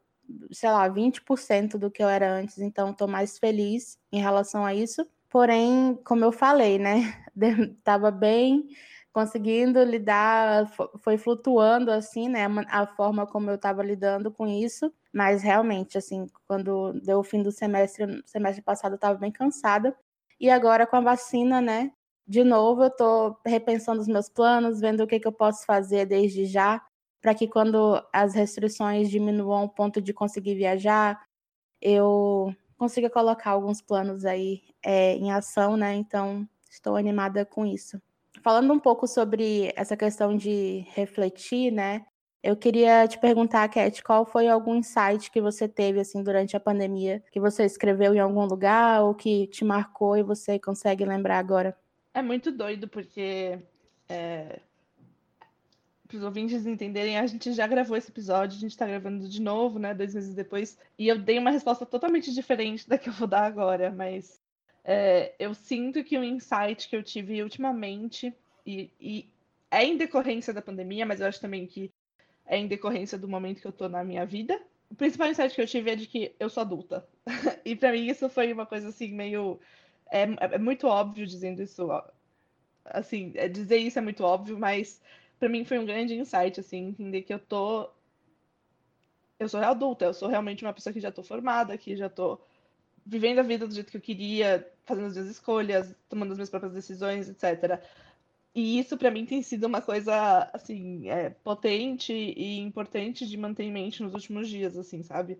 sei 0.50 0.70
lá, 0.70 0.88
20% 0.88 1.78
do 1.78 1.90
que 1.90 2.02
eu 2.02 2.08
era 2.08 2.32
antes, 2.32 2.58
então 2.58 2.90
estou 2.90 3.06
mais 3.06 3.38
feliz 3.38 3.96
em 4.12 4.20
relação 4.20 4.64
a 4.64 4.74
isso. 4.74 5.06
Porém, 5.30 5.98
como 6.04 6.24
eu 6.24 6.32
falei, 6.32 6.78
né, 6.78 7.14
estava 7.78 8.10
bem 8.10 8.68
conseguindo 9.16 9.82
lidar, 9.82 10.70
foi 11.00 11.16
flutuando 11.16 11.90
assim, 11.90 12.28
né, 12.28 12.44
a 12.68 12.86
forma 12.86 13.26
como 13.26 13.48
eu 13.48 13.54
estava 13.54 13.82
lidando 13.82 14.30
com 14.30 14.46
isso, 14.46 14.92
mas 15.10 15.42
realmente, 15.42 15.96
assim, 15.96 16.26
quando 16.46 16.92
deu 17.00 17.20
o 17.20 17.24
fim 17.24 17.42
do 17.42 17.50
semestre, 17.50 18.22
semestre 18.26 18.62
passado 18.62 18.92
eu 18.92 18.96
estava 18.96 19.18
bem 19.18 19.32
cansada, 19.32 19.96
e 20.38 20.50
agora 20.50 20.86
com 20.86 20.96
a 20.96 21.00
vacina, 21.00 21.62
né, 21.62 21.92
de 22.28 22.44
novo 22.44 22.82
eu 22.82 22.88
estou 22.88 23.38
repensando 23.46 24.02
os 24.02 24.06
meus 24.06 24.28
planos, 24.28 24.80
vendo 24.82 25.02
o 25.02 25.06
que, 25.06 25.18
que 25.18 25.26
eu 25.26 25.32
posso 25.32 25.64
fazer 25.64 26.04
desde 26.04 26.44
já, 26.44 26.82
para 27.22 27.34
que 27.34 27.48
quando 27.48 27.98
as 28.12 28.34
restrições 28.34 29.08
diminuam 29.08 29.64
o 29.64 29.70
ponto 29.70 29.98
de 30.02 30.12
conseguir 30.12 30.56
viajar, 30.56 31.24
eu 31.80 32.54
consiga 32.76 33.08
colocar 33.08 33.52
alguns 33.52 33.80
planos 33.80 34.26
aí 34.26 34.62
é, 34.84 35.14
em 35.14 35.32
ação, 35.32 35.74
né? 35.74 35.94
Então, 35.94 36.46
estou 36.70 36.96
animada 36.96 37.46
com 37.46 37.64
isso. 37.64 37.98
Falando 38.46 38.72
um 38.72 38.78
pouco 38.78 39.08
sobre 39.08 39.72
essa 39.74 39.96
questão 39.96 40.36
de 40.36 40.86
refletir, 40.94 41.72
né? 41.72 42.06
Eu 42.40 42.56
queria 42.56 43.08
te 43.08 43.18
perguntar, 43.18 43.68
Cat, 43.68 44.00
qual 44.04 44.24
foi 44.24 44.46
algum 44.46 44.76
insight 44.76 45.32
que 45.32 45.40
você 45.40 45.66
teve 45.66 45.98
assim 45.98 46.22
durante 46.22 46.56
a 46.56 46.60
pandemia, 46.60 47.24
que 47.32 47.40
você 47.40 47.64
escreveu 47.64 48.14
em 48.14 48.20
algum 48.20 48.44
lugar 48.44 49.02
ou 49.02 49.16
que 49.16 49.48
te 49.48 49.64
marcou 49.64 50.16
e 50.16 50.22
você 50.22 50.60
consegue 50.60 51.04
lembrar 51.04 51.40
agora? 51.40 51.76
É 52.14 52.22
muito 52.22 52.52
doido 52.52 52.86
porque 52.86 53.58
é, 54.08 54.60
para 56.06 56.16
os 56.16 56.22
ouvintes 56.22 56.64
entenderem, 56.66 57.18
a 57.18 57.26
gente 57.26 57.52
já 57.52 57.66
gravou 57.66 57.96
esse 57.96 58.12
episódio, 58.12 58.56
a 58.56 58.60
gente 58.60 58.70
está 58.70 58.86
gravando 58.86 59.28
de 59.28 59.42
novo, 59.42 59.80
né, 59.80 59.92
dois 59.92 60.14
meses 60.14 60.36
depois, 60.36 60.78
e 60.96 61.08
eu 61.08 61.18
dei 61.18 61.36
uma 61.36 61.50
resposta 61.50 61.84
totalmente 61.84 62.32
diferente 62.32 62.88
da 62.88 62.96
que 62.96 63.08
eu 63.08 63.12
vou 63.12 63.26
dar 63.26 63.44
agora, 63.44 63.90
mas 63.90 64.40
é, 64.88 65.34
eu 65.36 65.52
sinto 65.52 66.04
que 66.04 66.16
o 66.16 66.22
insight 66.22 66.88
que 66.88 66.96
eu 66.96 67.02
tive 67.02 67.42
ultimamente, 67.42 68.32
e, 68.64 68.88
e, 69.00 69.28
é 69.68 69.84
em 69.84 69.96
decorrência 69.96 70.54
da 70.54 70.62
pandemia, 70.62 71.04
mas 71.04 71.20
eu 71.20 71.26
acho 71.26 71.40
também 71.40 71.66
que 71.66 71.92
é 72.46 72.56
em 72.56 72.68
decorrência 72.68 73.18
do 73.18 73.26
momento 73.26 73.60
que 73.60 73.66
eu 73.66 73.72
tô 73.72 73.88
na 73.88 74.04
minha 74.04 74.24
vida, 74.24 74.62
o 74.88 74.94
principal 74.94 75.28
insight 75.28 75.52
que 75.52 75.60
eu 75.60 75.66
tive 75.66 75.90
é 75.90 75.96
de 75.96 76.06
que 76.06 76.36
eu 76.38 76.48
sou 76.48 76.60
adulta. 76.60 77.04
e 77.64 77.74
para 77.74 77.90
mim 77.90 78.06
isso 78.06 78.28
foi 78.28 78.52
uma 78.52 78.64
coisa 78.64 78.88
assim, 78.88 79.12
meio. 79.12 79.58
É, 80.08 80.22
é 80.54 80.58
muito 80.58 80.86
óbvio 80.86 81.26
dizendo 81.26 81.60
isso. 81.60 81.88
Assim, 82.84 83.32
é, 83.34 83.48
dizer 83.48 83.78
isso 83.78 83.98
é 83.98 84.02
muito 84.02 84.22
óbvio, 84.22 84.56
mas 84.56 85.02
para 85.40 85.48
mim 85.48 85.64
foi 85.64 85.80
um 85.80 85.84
grande 85.84 86.14
insight, 86.14 86.60
assim, 86.60 86.90
entender 86.90 87.22
que 87.22 87.34
eu 87.34 87.40
tô. 87.40 87.90
Eu 89.40 89.48
sou 89.48 89.60
adulta, 89.60 90.04
eu 90.04 90.14
sou 90.14 90.28
realmente 90.28 90.64
uma 90.64 90.72
pessoa 90.72 90.92
que 90.92 91.00
já 91.00 91.10
tô 91.10 91.24
formada, 91.24 91.76
que 91.76 91.96
já 91.96 92.08
tô 92.08 92.40
vivendo 93.06 93.38
a 93.38 93.42
vida 93.42 93.66
do 93.66 93.74
jeito 93.74 93.90
que 93.90 93.96
eu 93.96 94.00
queria, 94.00 94.68
fazendo 94.84 95.06
as 95.06 95.12
minhas 95.12 95.30
escolhas, 95.30 95.94
tomando 96.08 96.32
as 96.32 96.38
minhas 96.38 96.50
próprias 96.50 96.74
decisões, 96.74 97.28
etc. 97.28 97.80
E 98.54 98.78
isso 98.78 98.96
para 98.96 99.10
mim 99.10 99.24
tem 99.24 99.42
sido 99.42 99.64
uma 99.66 99.80
coisa 99.80 100.50
assim 100.52 101.08
é, 101.08 101.30
potente 101.30 102.12
e 102.12 102.58
importante 102.58 103.26
de 103.26 103.36
manter 103.36 103.64
em 103.64 103.72
mente 103.72 104.02
nos 104.02 104.14
últimos 104.14 104.48
dias, 104.48 104.76
assim, 104.76 105.02
sabe? 105.02 105.38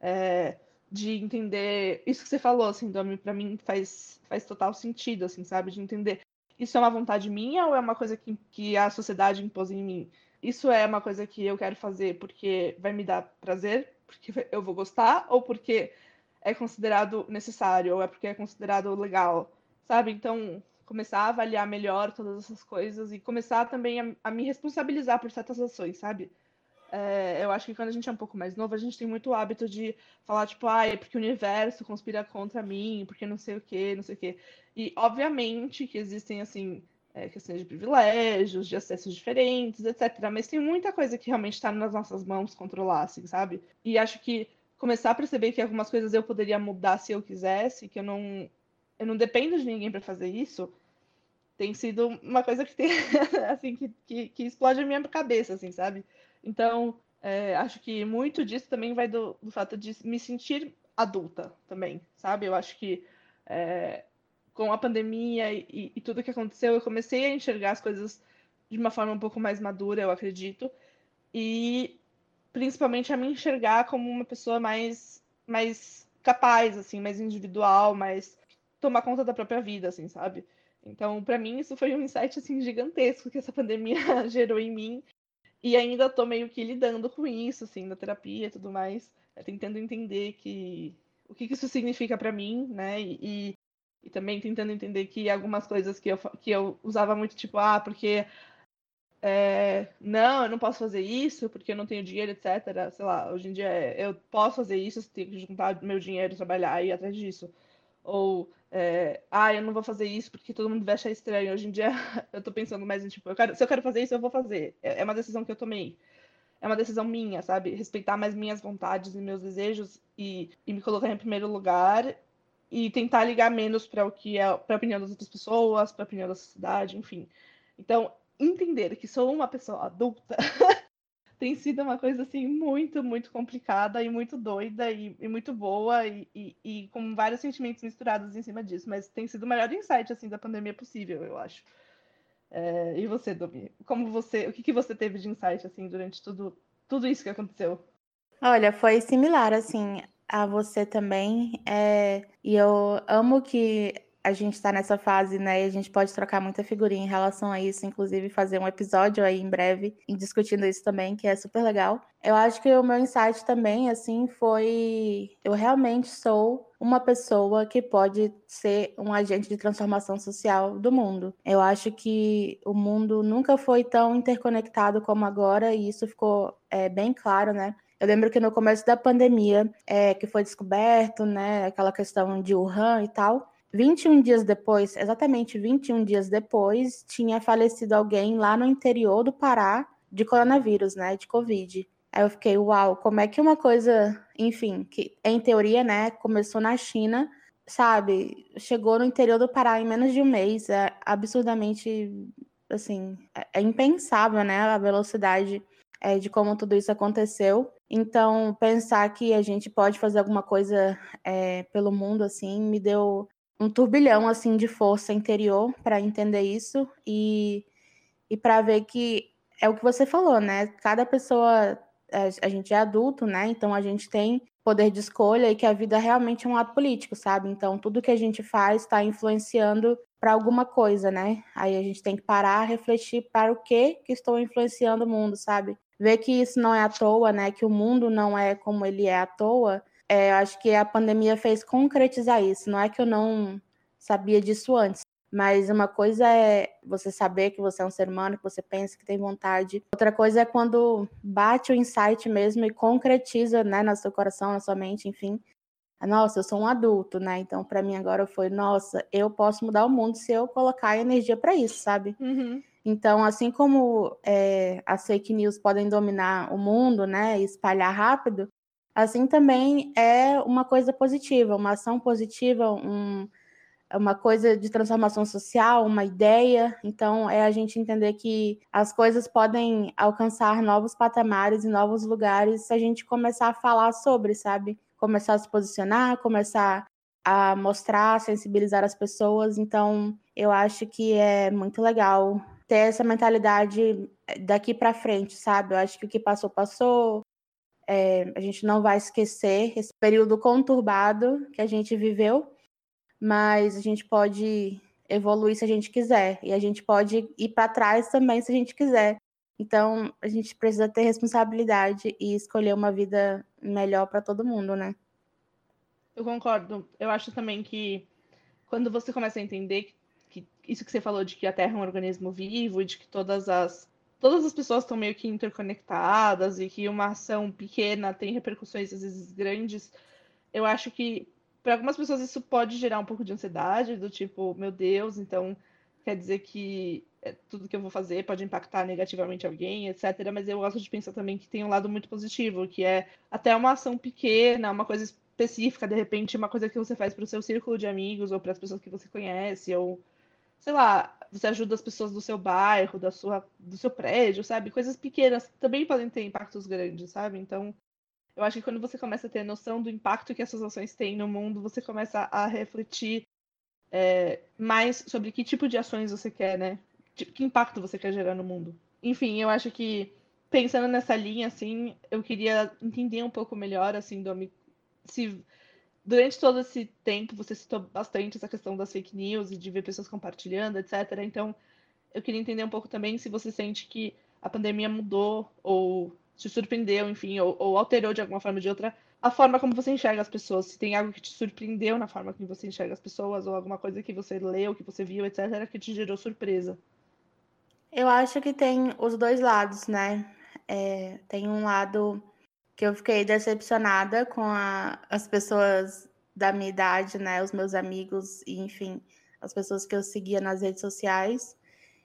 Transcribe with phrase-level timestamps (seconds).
[0.00, 0.56] É,
[0.90, 5.44] de entender isso que você falou, assim, Domi, para mim faz faz total sentido, assim,
[5.44, 5.70] sabe?
[5.70, 6.20] De entender
[6.58, 9.82] isso é uma vontade minha ou é uma coisa que, que a sociedade impôs em
[9.82, 10.10] mim?
[10.42, 14.62] Isso é uma coisa que eu quero fazer porque vai me dar prazer, porque eu
[14.62, 15.92] vou gostar, ou porque
[16.42, 19.52] é considerado necessário, ou é porque é considerado legal,
[19.86, 20.12] sabe?
[20.12, 25.20] Então, começar a avaliar melhor todas essas coisas e começar também a, a me responsabilizar
[25.20, 26.30] por certas ações, sabe?
[26.90, 29.06] É, eu acho que quando a gente é um pouco mais novo, a gente tem
[29.06, 33.36] muito hábito de falar, tipo, ah, é porque o universo conspira contra mim, porque não
[33.36, 34.38] sei o quê, não sei o quê.
[34.74, 40.30] E, obviamente, que existem, assim, é, questões de privilégios, de acessos diferentes, etc.
[40.32, 43.62] Mas tem muita coisa que realmente está nas nossas mãos controlar, assim, sabe?
[43.84, 44.48] E acho que
[44.78, 48.48] começar a perceber que algumas coisas eu poderia mudar se eu quisesse, que eu não,
[48.98, 50.72] eu não dependo de ninguém para fazer isso,
[51.56, 52.88] tem sido uma coisa que tem,
[53.50, 56.04] assim, que, que, que explode a minha cabeça, assim, sabe?
[56.42, 61.52] Então, é, acho que muito disso também vai do, do, fato de me sentir adulta
[61.66, 62.46] também, sabe?
[62.46, 63.04] Eu acho que
[63.44, 64.04] é,
[64.54, 68.22] com a pandemia e, e, tudo que aconteceu, eu comecei a enxergar as coisas
[68.70, 70.70] de uma forma um pouco mais madura, eu acredito,
[71.34, 71.97] e
[72.58, 78.36] principalmente a me enxergar como uma pessoa mais, mais capaz, assim, mais individual, mais
[78.80, 80.44] tomar conta da própria vida, assim, sabe?
[80.84, 83.94] Então, para mim, isso foi um insight assim gigantesco que essa pandemia
[84.28, 85.04] gerou em mim
[85.62, 89.42] e ainda tô meio que lidando com isso, assim, na terapia e tudo mais, é,
[89.44, 90.96] tentando entender que
[91.28, 93.00] o que, que isso significa para mim, né?
[93.00, 93.54] E,
[94.02, 97.78] e, também tentando entender que algumas coisas que eu, que eu usava muito, tipo, ah,
[97.78, 98.26] porque
[99.20, 102.92] é, não, eu não posso fazer isso porque eu não tenho dinheiro, etc.
[102.92, 105.98] Sei lá, hoje em dia é, eu posso fazer isso, eu tenho que juntar meu
[105.98, 107.52] dinheiro, trabalhar e ir atrás disso.
[108.04, 111.52] Ou é, ah, eu não vou fazer isso porque todo mundo vai achar estranho.
[111.52, 111.90] Hoje em dia
[112.32, 114.30] eu tô pensando mais em tipo, eu quero, se eu quero fazer isso, eu vou
[114.30, 114.76] fazer.
[114.82, 115.96] É, é uma decisão que eu tomei.
[116.60, 117.70] É uma decisão minha, sabe?
[117.70, 122.16] Respeitar mais minhas vontades e meus desejos e, e me colocar em primeiro lugar
[122.70, 126.04] e tentar ligar menos para o que é para a opinião das outras pessoas, para
[126.04, 127.28] a opinião da sociedade, enfim.
[127.78, 130.36] Então, entender que sou uma pessoa adulta
[131.38, 136.06] tem sido uma coisa assim muito, muito complicada e muito doida e, e muito boa
[136.06, 138.88] e, e, e, com vários sentimentos misturados em cima disso.
[138.88, 141.62] Mas tem sido o melhor insight assim da pandemia possível, eu acho.
[142.50, 143.70] É, e você, Domi?
[143.84, 147.30] Como você, o que, que você teve de insight assim durante tudo, tudo isso que
[147.30, 147.82] aconteceu?
[148.42, 151.62] Olha, foi similar assim a você também.
[151.66, 153.94] É, e eu amo que
[154.28, 155.62] a gente está nessa fase, né?
[155.62, 159.24] E a gente pode trocar muita figurinha em relação a isso, inclusive fazer um episódio
[159.24, 162.00] aí em breve discutindo isso também, que é super legal.
[162.22, 165.30] Eu acho que o meu insight também, assim, foi.
[165.42, 171.34] Eu realmente sou uma pessoa que pode ser um agente de transformação social do mundo.
[171.44, 176.88] Eu acho que o mundo nunca foi tão interconectado como agora, e isso ficou é,
[176.88, 177.74] bem claro, né?
[178.00, 182.54] Eu lembro que no começo da pandemia, é, que foi descoberto, né, aquela questão de
[182.54, 188.64] Wuhan e tal, 21 dias depois, exatamente 21 dias depois, tinha falecido alguém lá no
[188.64, 191.86] interior do Pará de coronavírus, né, de Covid.
[192.12, 196.60] Aí eu fiquei, uau, como é que uma coisa, enfim, que em teoria, né, começou
[196.60, 197.30] na China,
[197.66, 202.10] sabe, chegou no interior do Pará em menos de um mês, é absurdamente,
[202.70, 205.62] assim, é, é impensável, né, a velocidade
[206.00, 207.70] é, de como tudo isso aconteceu.
[207.90, 213.28] Então, pensar que a gente pode fazer alguma coisa é, pelo mundo, assim, me deu
[213.60, 217.64] um turbilhão assim de força interior para entender isso e,
[218.30, 220.68] e para ver que é o que você falou, né?
[220.80, 221.78] Cada pessoa
[222.40, 223.48] a gente é adulto, né?
[223.48, 226.74] Então a gente tem poder de escolha e que a vida realmente é um ato
[226.74, 227.48] político, sabe?
[227.48, 231.42] Então tudo que a gente faz está influenciando para alguma coisa, né?
[231.54, 235.36] Aí a gente tem que parar, refletir para o que que estou influenciando o mundo,
[235.36, 235.76] sabe?
[235.98, 237.50] Ver que isso não é à toa, né?
[237.50, 241.36] Que o mundo não é como ele é à toa é, acho que a pandemia
[241.36, 242.70] fez concretizar isso.
[242.70, 243.60] Não é que eu não
[243.98, 248.36] sabia disso antes, mas uma coisa é você saber que você é um ser humano,
[248.36, 249.84] que você pensa, que tem vontade.
[249.92, 254.60] Outra coisa é quando bate o insight mesmo e concretiza, né, no seu coração, na
[254.60, 255.38] sua mente, enfim.
[256.00, 257.38] Nossa, eu sou um adulto, né?
[257.38, 261.36] Então, para mim agora foi, nossa, eu posso mudar o mundo se eu colocar energia
[261.36, 262.14] para isso, sabe?
[262.20, 262.62] Uhum.
[262.84, 268.48] Então, assim como é, as fake news podem dominar o mundo, né, e espalhar rápido,
[268.98, 273.28] assim também é uma coisa positiva, uma ação positiva, um,
[273.94, 276.76] uma coisa de transformação social, uma ideia.
[276.82, 282.66] Então, é a gente entender que as coisas podem alcançar novos patamares e novos lugares
[282.66, 284.76] se a gente começar a falar sobre, sabe?
[284.96, 286.84] Começar a se posicionar, começar
[287.24, 289.58] a mostrar, sensibilizar as pessoas.
[289.58, 295.74] Então, eu acho que é muito legal ter essa mentalidade daqui para frente, sabe?
[295.74, 297.22] Eu acho que o que passou, passou.
[297.90, 302.52] É, a gente não vai esquecer esse período conturbado que a gente viveu,
[303.18, 307.66] mas a gente pode evoluir se a gente quiser, e a gente pode ir para
[307.66, 309.16] trás também se a gente quiser.
[309.58, 314.94] Então, a gente precisa ter responsabilidade e escolher uma vida melhor para todo mundo, né?
[316.14, 316.86] Eu concordo.
[316.98, 318.06] Eu acho também que
[318.66, 319.94] quando você começa a entender
[320.28, 322.98] que isso que você falou de que a Terra é um organismo vivo e de
[322.98, 323.87] que todas as
[324.20, 329.02] todas as pessoas estão meio que interconectadas e que uma ação pequena tem repercussões às
[329.02, 329.92] vezes grandes,
[330.52, 331.28] eu acho que
[331.62, 335.56] para algumas pessoas isso pode gerar um pouco de ansiedade, do tipo, meu Deus, então
[336.04, 340.30] quer dizer que é, tudo que eu vou fazer pode impactar negativamente alguém, etc.
[340.32, 343.54] Mas eu gosto de pensar também que tem um lado muito positivo, que é até
[343.54, 347.26] uma ação pequena, uma coisa específica, de repente, uma coisa que você faz para o
[347.26, 350.00] seu círculo de amigos ou para as pessoas que você conhece, ou
[350.58, 354.70] sei lá, você ajuda as pessoas do seu bairro, da sua, do seu prédio, sabe?
[354.70, 357.38] Coisas pequenas também podem ter impactos grandes, sabe?
[357.38, 357.74] Então,
[358.36, 361.16] eu acho que quando você começa a ter noção do impacto que essas ações têm
[361.16, 363.26] no mundo, você começa a refletir
[363.90, 366.78] é, mais sobre que tipo de ações você quer, né?
[367.14, 368.78] Que impacto você quer gerar no mundo.
[369.02, 370.12] Enfim, eu acho que
[370.50, 374.52] pensando nessa linha, assim, eu queria entender um pouco melhor, assim, Domi,
[375.04, 375.44] se
[376.08, 379.82] durante todo esse tempo você citou bastante essa questão das fake news e de ver
[379.82, 381.18] pessoas compartilhando, etc.
[381.22, 381.54] Então,
[382.14, 386.48] eu queria entender um pouco também se você sente que a pandemia mudou ou te
[386.48, 389.90] surpreendeu, enfim, ou, ou alterou de alguma forma ou de outra a forma como você
[389.90, 390.66] enxerga as pessoas.
[390.66, 393.76] Se tem algo que te surpreendeu na forma como você enxerga as pessoas, ou alguma
[393.76, 396.78] coisa que você leu, que você viu, etc., que te gerou surpresa.
[397.92, 400.24] Eu acho que tem os dois lados, né?
[400.66, 402.22] É, tem um lado
[402.78, 408.40] que eu fiquei decepcionada com a, as pessoas da minha idade, né, os meus amigos,
[408.46, 409.02] enfim,
[409.40, 411.56] as pessoas que eu seguia nas redes sociais,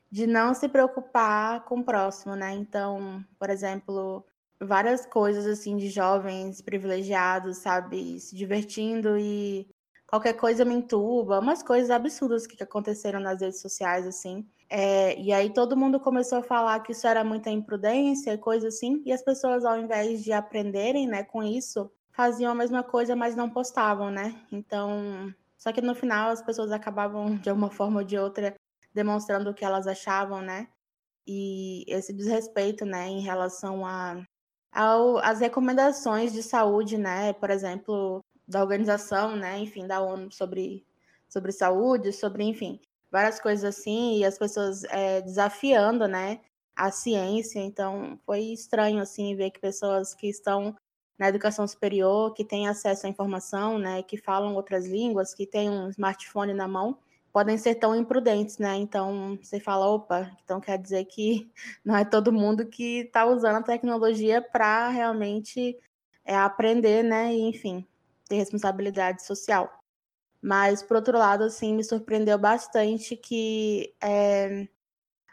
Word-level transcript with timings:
de 0.09 0.25
não 0.25 0.51
se 0.55 0.67
preocupar 0.67 1.63
com 1.65 1.79
o 1.79 1.83
próximo, 1.83 2.35
né? 2.35 2.53
Então, 2.53 3.23
por 3.37 3.51
exemplo, 3.51 4.25
várias 4.59 5.05
coisas 5.05 5.45
assim 5.45 5.77
de 5.77 5.89
jovens 5.89 6.59
privilegiados, 6.59 7.57
sabe, 7.57 8.19
se 8.19 8.35
divertindo 8.35 9.15
e 9.15 9.67
qualquer 10.07 10.33
coisa 10.33 10.65
me 10.65 10.73
entuba, 10.73 11.39
umas 11.39 11.61
coisas 11.61 11.91
absurdas 11.91 12.47
que 12.47 12.61
aconteceram 12.63 13.19
nas 13.19 13.41
redes 13.41 13.61
sociais, 13.61 14.07
assim. 14.07 14.43
É, 14.75 15.21
e 15.21 15.31
aí 15.31 15.53
todo 15.53 15.77
mundo 15.77 15.99
começou 15.99 16.39
a 16.39 16.43
falar 16.43 16.79
que 16.79 16.93
isso 16.93 17.05
era 17.05 17.23
muita 17.23 17.51
imprudência, 17.51 18.35
coisa 18.39 18.69
assim, 18.69 19.03
e 19.05 19.11
as 19.13 19.21
pessoas, 19.21 19.63
ao 19.63 19.77
invés 19.79 20.23
de 20.23 20.31
aprenderem 20.31 21.05
né, 21.07 21.23
com 21.23 21.43
isso, 21.43 21.91
faziam 22.11 22.51
a 22.51 22.55
mesma 22.55 22.81
coisa, 22.81 23.15
mas 23.15 23.35
não 23.35 23.47
postavam, 23.47 24.09
né? 24.09 24.35
Então, 24.51 25.31
só 25.55 25.71
que 25.71 25.79
no 25.79 25.93
final 25.93 26.31
as 26.31 26.41
pessoas 26.41 26.71
acabavam, 26.71 27.35
de 27.37 27.51
alguma 27.51 27.69
forma 27.71 27.99
ou 27.99 28.03
de 28.03 28.17
outra, 28.17 28.55
demonstrando 28.91 29.51
o 29.51 29.53
que 29.53 29.63
elas 29.63 29.85
achavam, 29.85 30.41
né? 30.41 30.67
E 31.27 31.85
esse 31.87 32.11
desrespeito, 32.11 32.83
né, 32.83 33.07
em 33.07 33.21
relação 33.21 33.85
a 33.85 34.23
as 35.21 35.39
recomendações 35.39 36.33
de 36.33 36.41
saúde, 36.41 36.97
né, 36.97 37.31
por 37.33 37.51
exemplo, 37.51 38.25
da 38.47 38.59
organização, 38.61 39.35
né, 39.35 39.59
enfim, 39.59 39.85
da 39.85 40.01
ONU 40.01 40.31
sobre, 40.31 40.83
sobre 41.29 41.51
saúde, 41.51 42.11
sobre, 42.11 42.43
enfim, 42.43 42.79
várias 43.13 43.39
coisas 43.39 43.63
assim, 43.63 44.17
e 44.17 44.25
as 44.25 44.39
pessoas 44.39 44.83
é, 44.85 45.21
desafiando, 45.21 46.07
né, 46.07 46.39
a 46.75 46.91
ciência. 46.91 47.59
Então, 47.59 48.19
foi 48.25 48.39
estranho, 48.39 48.99
assim, 48.99 49.35
ver 49.35 49.51
que 49.51 49.59
pessoas 49.59 50.15
que 50.15 50.27
estão 50.27 50.75
na 51.17 51.29
educação 51.29 51.67
superior, 51.67 52.33
que 52.33 52.43
têm 52.43 52.67
acesso 52.67 53.05
à 53.05 53.09
informação, 53.09 53.77
né, 53.77 54.01
que 54.01 54.17
falam 54.17 54.55
outras 54.55 54.87
línguas, 54.87 55.35
que 55.35 55.45
têm 55.45 55.69
um 55.69 55.89
smartphone 55.89 56.55
na 56.55 56.67
mão, 56.67 56.97
podem 57.31 57.55
ser 57.55 57.75
tão 57.75 57.95
imprudentes, 57.95 58.57
né? 58.57 58.75
Então 58.77 59.37
você 59.41 59.59
fala, 59.59 59.87
opa, 59.87 60.31
então 60.43 60.59
quer 60.59 60.77
dizer 60.77 61.05
que 61.05 61.51
não 61.85 61.95
é 61.95 62.05
todo 62.05 62.33
mundo 62.33 62.65
que 62.65 63.01
está 63.01 63.25
usando 63.25 63.57
a 63.57 63.63
tecnologia 63.63 64.41
para 64.41 64.89
realmente 64.89 65.77
é, 66.25 66.35
aprender, 66.35 67.03
né? 67.03 67.33
E, 67.33 67.41
enfim, 67.41 67.87
ter 68.27 68.37
responsabilidade 68.37 69.23
social. 69.23 69.82
Mas, 70.43 70.83
por 70.83 70.97
outro 70.97 71.17
lado, 71.17 71.45
assim, 71.45 71.73
me 71.73 71.85
surpreendeu 71.85 72.37
bastante 72.37 73.15
que 73.15 73.95
é, 74.03 74.67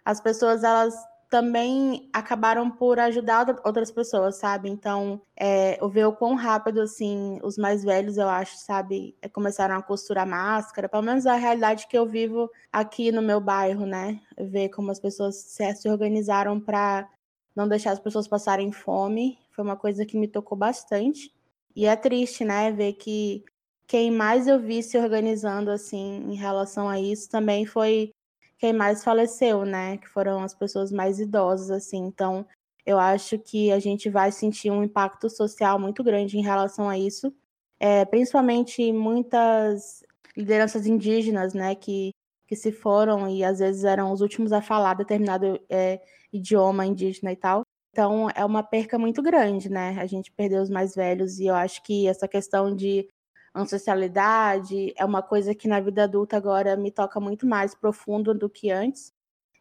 as 0.04 0.20
pessoas, 0.20 0.62
elas 0.62 0.94
também 1.28 2.08
acabaram 2.12 2.70
por 2.70 2.98
ajudar 3.00 3.60
outras 3.64 3.90
pessoas, 3.90 4.36
sabe? 4.36 4.68
Então, 4.70 5.20
é, 5.36 5.82
eu 5.82 5.88
ver 5.88 6.04
o 6.06 6.12
quão 6.12 6.36
rápido, 6.36 6.80
assim, 6.80 7.40
os 7.42 7.58
mais 7.58 7.82
velhos, 7.82 8.18
eu 8.18 8.28
acho, 8.28 8.56
sabe, 8.58 9.16
é, 9.20 9.28
começaram 9.28 9.76
a 9.76 9.82
costurar 9.82 10.26
máscara, 10.26 10.88
pelo 10.88 11.02
menos 11.02 11.26
a 11.26 11.34
realidade 11.34 11.88
que 11.88 11.98
eu 11.98 12.06
vivo 12.06 12.48
aqui 12.72 13.10
no 13.10 13.22
meu 13.22 13.40
bairro, 13.40 13.86
né? 13.86 14.20
Ver 14.38 14.68
como 14.68 14.92
as 14.92 15.00
pessoas 15.00 15.36
se, 15.36 15.74
se 15.74 15.88
organizaram 15.88 16.60
para 16.60 17.08
não 17.54 17.68
deixar 17.68 17.92
as 17.92 18.00
pessoas 18.00 18.28
passarem 18.28 18.70
fome, 18.70 19.38
foi 19.50 19.64
uma 19.64 19.76
coisa 19.76 20.06
que 20.06 20.16
me 20.16 20.28
tocou 20.28 20.56
bastante. 20.56 21.32
E 21.74 21.86
é 21.86 21.96
triste, 21.96 22.44
né, 22.44 22.72
ver 22.72 22.94
que 22.94 23.44
quem 23.90 24.08
mais 24.08 24.46
eu 24.46 24.60
vi 24.60 24.84
se 24.84 24.96
organizando, 24.96 25.68
assim, 25.68 26.22
em 26.30 26.36
relação 26.36 26.88
a 26.88 27.00
isso 27.00 27.28
também 27.28 27.66
foi 27.66 28.12
quem 28.56 28.72
mais 28.72 29.02
faleceu, 29.02 29.64
né? 29.64 29.96
Que 29.96 30.08
foram 30.08 30.44
as 30.44 30.54
pessoas 30.54 30.92
mais 30.92 31.18
idosas, 31.18 31.72
assim. 31.72 31.98
Então, 31.98 32.46
eu 32.86 33.00
acho 33.00 33.36
que 33.36 33.72
a 33.72 33.80
gente 33.80 34.08
vai 34.08 34.30
sentir 34.30 34.70
um 34.70 34.84
impacto 34.84 35.28
social 35.28 35.76
muito 35.76 36.04
grande 36.04 36.38
em 36.38 36.42
relação 36.42 36.88
a 36.88 36.96
isso, 36.96 37.34
é, 37.80 38.04
principalmente 38.04 38.92
muitas 38.92 40.04
lideranças 40.36 40.86
indígenas, 40.86 41.52
né? 41.52 41.74
Que, 41.74 42.12
que 42.46 42.54
se 42.54 42.70
foram 42.70 43.28
e 43.28 43.42
às 43.42 43.58
vezes 43.58 43.82
eram 43.82 44.12
os 44.12 44.20
últimos 44.20 44.52
a 44.52 44.62
falar 44.62 44.94
determinado 44.94 45.60
é, 45.68 46.00
idioma 46.32 46.86
indígena 46.86 47.32
e 47.32 47.36
tal. 47.36 47.62
Então, 47.92 48.28
é 48.36 48.44
uma 48.44 48.62
perca 48.62 48.96
muito 48.96 49.20
grande, 49.20 49.68
né? 49.68 49.96
A 49.98 50.06
gente 50.06 50.30
perdeu 50.30 50.62
os 50.62 50.70
mais 50.70 50.94
velhos 50.94 51.40
e 51.40 51.46
eu 51.46 51.56
acho 51.56 51.82
que 51.82 52.06
essa 52.06 52.28
questão 52.28 52.72
de 52.72 53.08
ancestralidade, 53.54 54.92
é 54.96 55.04
uma 55.04 55.22
coisa 55.22 55.54
que 55.54 55.68
na 55.68 55.80
vida 55.80 56.04
adulta 56.04 56.36
agora 56.36 56.76
me 56.76 56.90
toca 56.90 57.20
muito 57.20 57.46
mais 57.46 57.74
profundo 57.74 58.34
do 58.34 58.48
que 58.48 58.70
antes. 58.70 59.12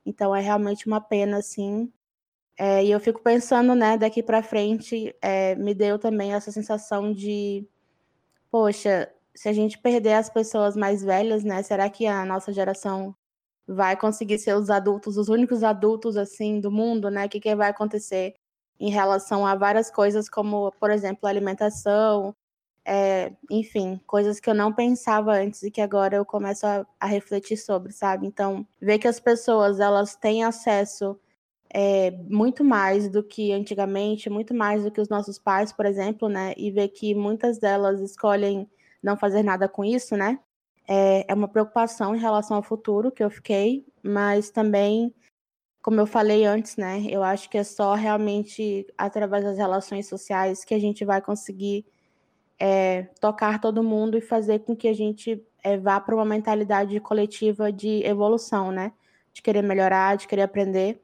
Então 0.05 0.35
é 0.35 0.41
realmente 0.41 0.87
uma 0.87 1.01
pena, 1.01 1.37
assim. 1.37 1.91
É, 2.57 2.83
e 2.83 2.91
eu 2.91 2.99
fico 2.99 3.21
pensando, 3.21 3.75
né, 3.75 3.97
daqui 3.97 4.21
para 4.23 4.43
frente, 4.43 5.15
é, 5.21 5.55
me 5.55 5.73
deu 5.73 5.97
também 5.99 6.33
essa 6.33 6.51
sensação 6.51 7.13
de, 7.13 7.65
poxa, 8.51 9.11
se 9.35 9.49
a 9.49 9.53
gente 9.53 9.77
perder 9.79 10.13
as 10.13 10.29
pessoas 10.29 10.75
mais 10.75 11.03
velhas, 11.03 11.43
né, 11.43 11.63
será 11.63 11.89
que 11.89 12.05
a 12.07 12.25
nossa 12.25 12.51
geração 12.53 13.15
vai 13.69 13.95
conseguir 13.95 14.39
ser 14.39 14.55
os 14.55 14.69
adultos, 14.69 15.15
os 15.17 15.29
únicos 15.29 15.63
adultos, 15.63 16.17
assim, 16.17 16.59
do 16.59 16.71
mundo, 16.71 17.09
né? 17.11 17.27
O 17.27 17.29
que, 17.29 17.39
que 17.39 17.55
vai 17.55 17.69
acontecer 17.69 18.35
em 18.79 18.89
relação 18.89 19.45
a 19.45 19.55
várias 19.55 19.91
coisas, 19.91 20.27
como, 20.27 20.71
por 20.79 20.89
exemplo, 20.89 21.27
alimentação, 21.29 22.35
é, 22.91 23.31
enfim, 23.51 24.01
coisas 24.07 24.39
que 24.39 24.49
eu 24.49 24.55
não 24.55 24.73
pensava 24.73 25.33
antes 25.33 25.61
e 25.61 25.69
que 25.69 25.79
agora 25.79 26.15
eu 26.15 26.25
começo 26.25 26.65
a, 26.65 26.83
a 26.99 27.05
refletir 27.05 27.55
sobre, 27.55 27.93
sabe? 27.93 28.25
Então, 28.25 28.65
ver 28.81 28.97
que 28.97 29.07
as 29.07 29.19
pessoas 29.19 29.79
elas 29.79 30.15
têm 30.15 30.43
acesso 30.43 31.15
é, 31.71 32.09
muito 32.27 32.63
mais 32.63 33.07
do 33.07 33.23
que 33.23 33.51
antigamente, 33.51 34.27
muito 34.27 34.55
mais 34.55 34.83
do 34.83 34.89
que 34.89 34.99
os 34.99 35.07
nossos 35.07 35.37
pais, 35.37 35.71
por 35.71 35.85
exemplo, 35.85 36.27
né? 36.27 36.55
E 36.57 36.71
ver 36.71 36.87
que 36.89 37.13
muitas 37.13 37.59
delas 37.59 38.01
escolhem 38.01 38.67
não 39.03 39.15
fazer 39.15 39.43
nada 39.43 39.69
com 39.69 39.85
isso, 39.85 40.17
né? 40.17 40.39
É, 40.87 41.31
é 41.31 41.33
uma 41.35 41.47
preocupação 41.47 42.15
em 42.15 42.19
relação 42.19 42.57
ao 42.57 42.63
futuro 42.63 43.11
que 43.11 43.23
eu 43.23 43.29
fiquei, 43.29 43.85
mas 44.01 44.49
também, 44.49 45.13
como 45.83 46.01
eu 46.01 46.07
falei 46.07 46.43
antes, 46.43 46.75
né? 46.75 47.03
Eu 47.07 47.21
acho 47.21 47.49
que 47.51 47.57
é 47.59 47.63
só 47.63 47.93
realmente 47.93 48.87
através 48.97 49.43
das 49.43 49.57
relações 49.57 50.07
sociais 50.07 50.65
que 50.65 50.73
a 50.73 50.79
gente 50.79 51.05
vai 51.05 51.21
conseguir 51.21 51.85
é, 52.59 53.03
tocar 53.21 53.61
todo 53.61 53.83
mundo 53.83 54.17
e 54.17 54.21
fazer 54.21 54.59
com 54.59 54.75
que 54.75 54.87
a 54.87 54.93
gente 54.93 55.41
é, 55.63 55.77
vá 55.77 55.99
para 55.99 56.15
uma 56.15 56.25
mentalidade 56.25 56.99
coletiva 56.99 57.71
de 57.71 58.03
evolução, 58.05 58.71
né? 58.71 58.91
De 59.33 59.41
querer 59.41 59.61
melhorar, 59.61 60.17
de 60.17 60.27
querer 60.27 60.43
aprender, 60.43 61.01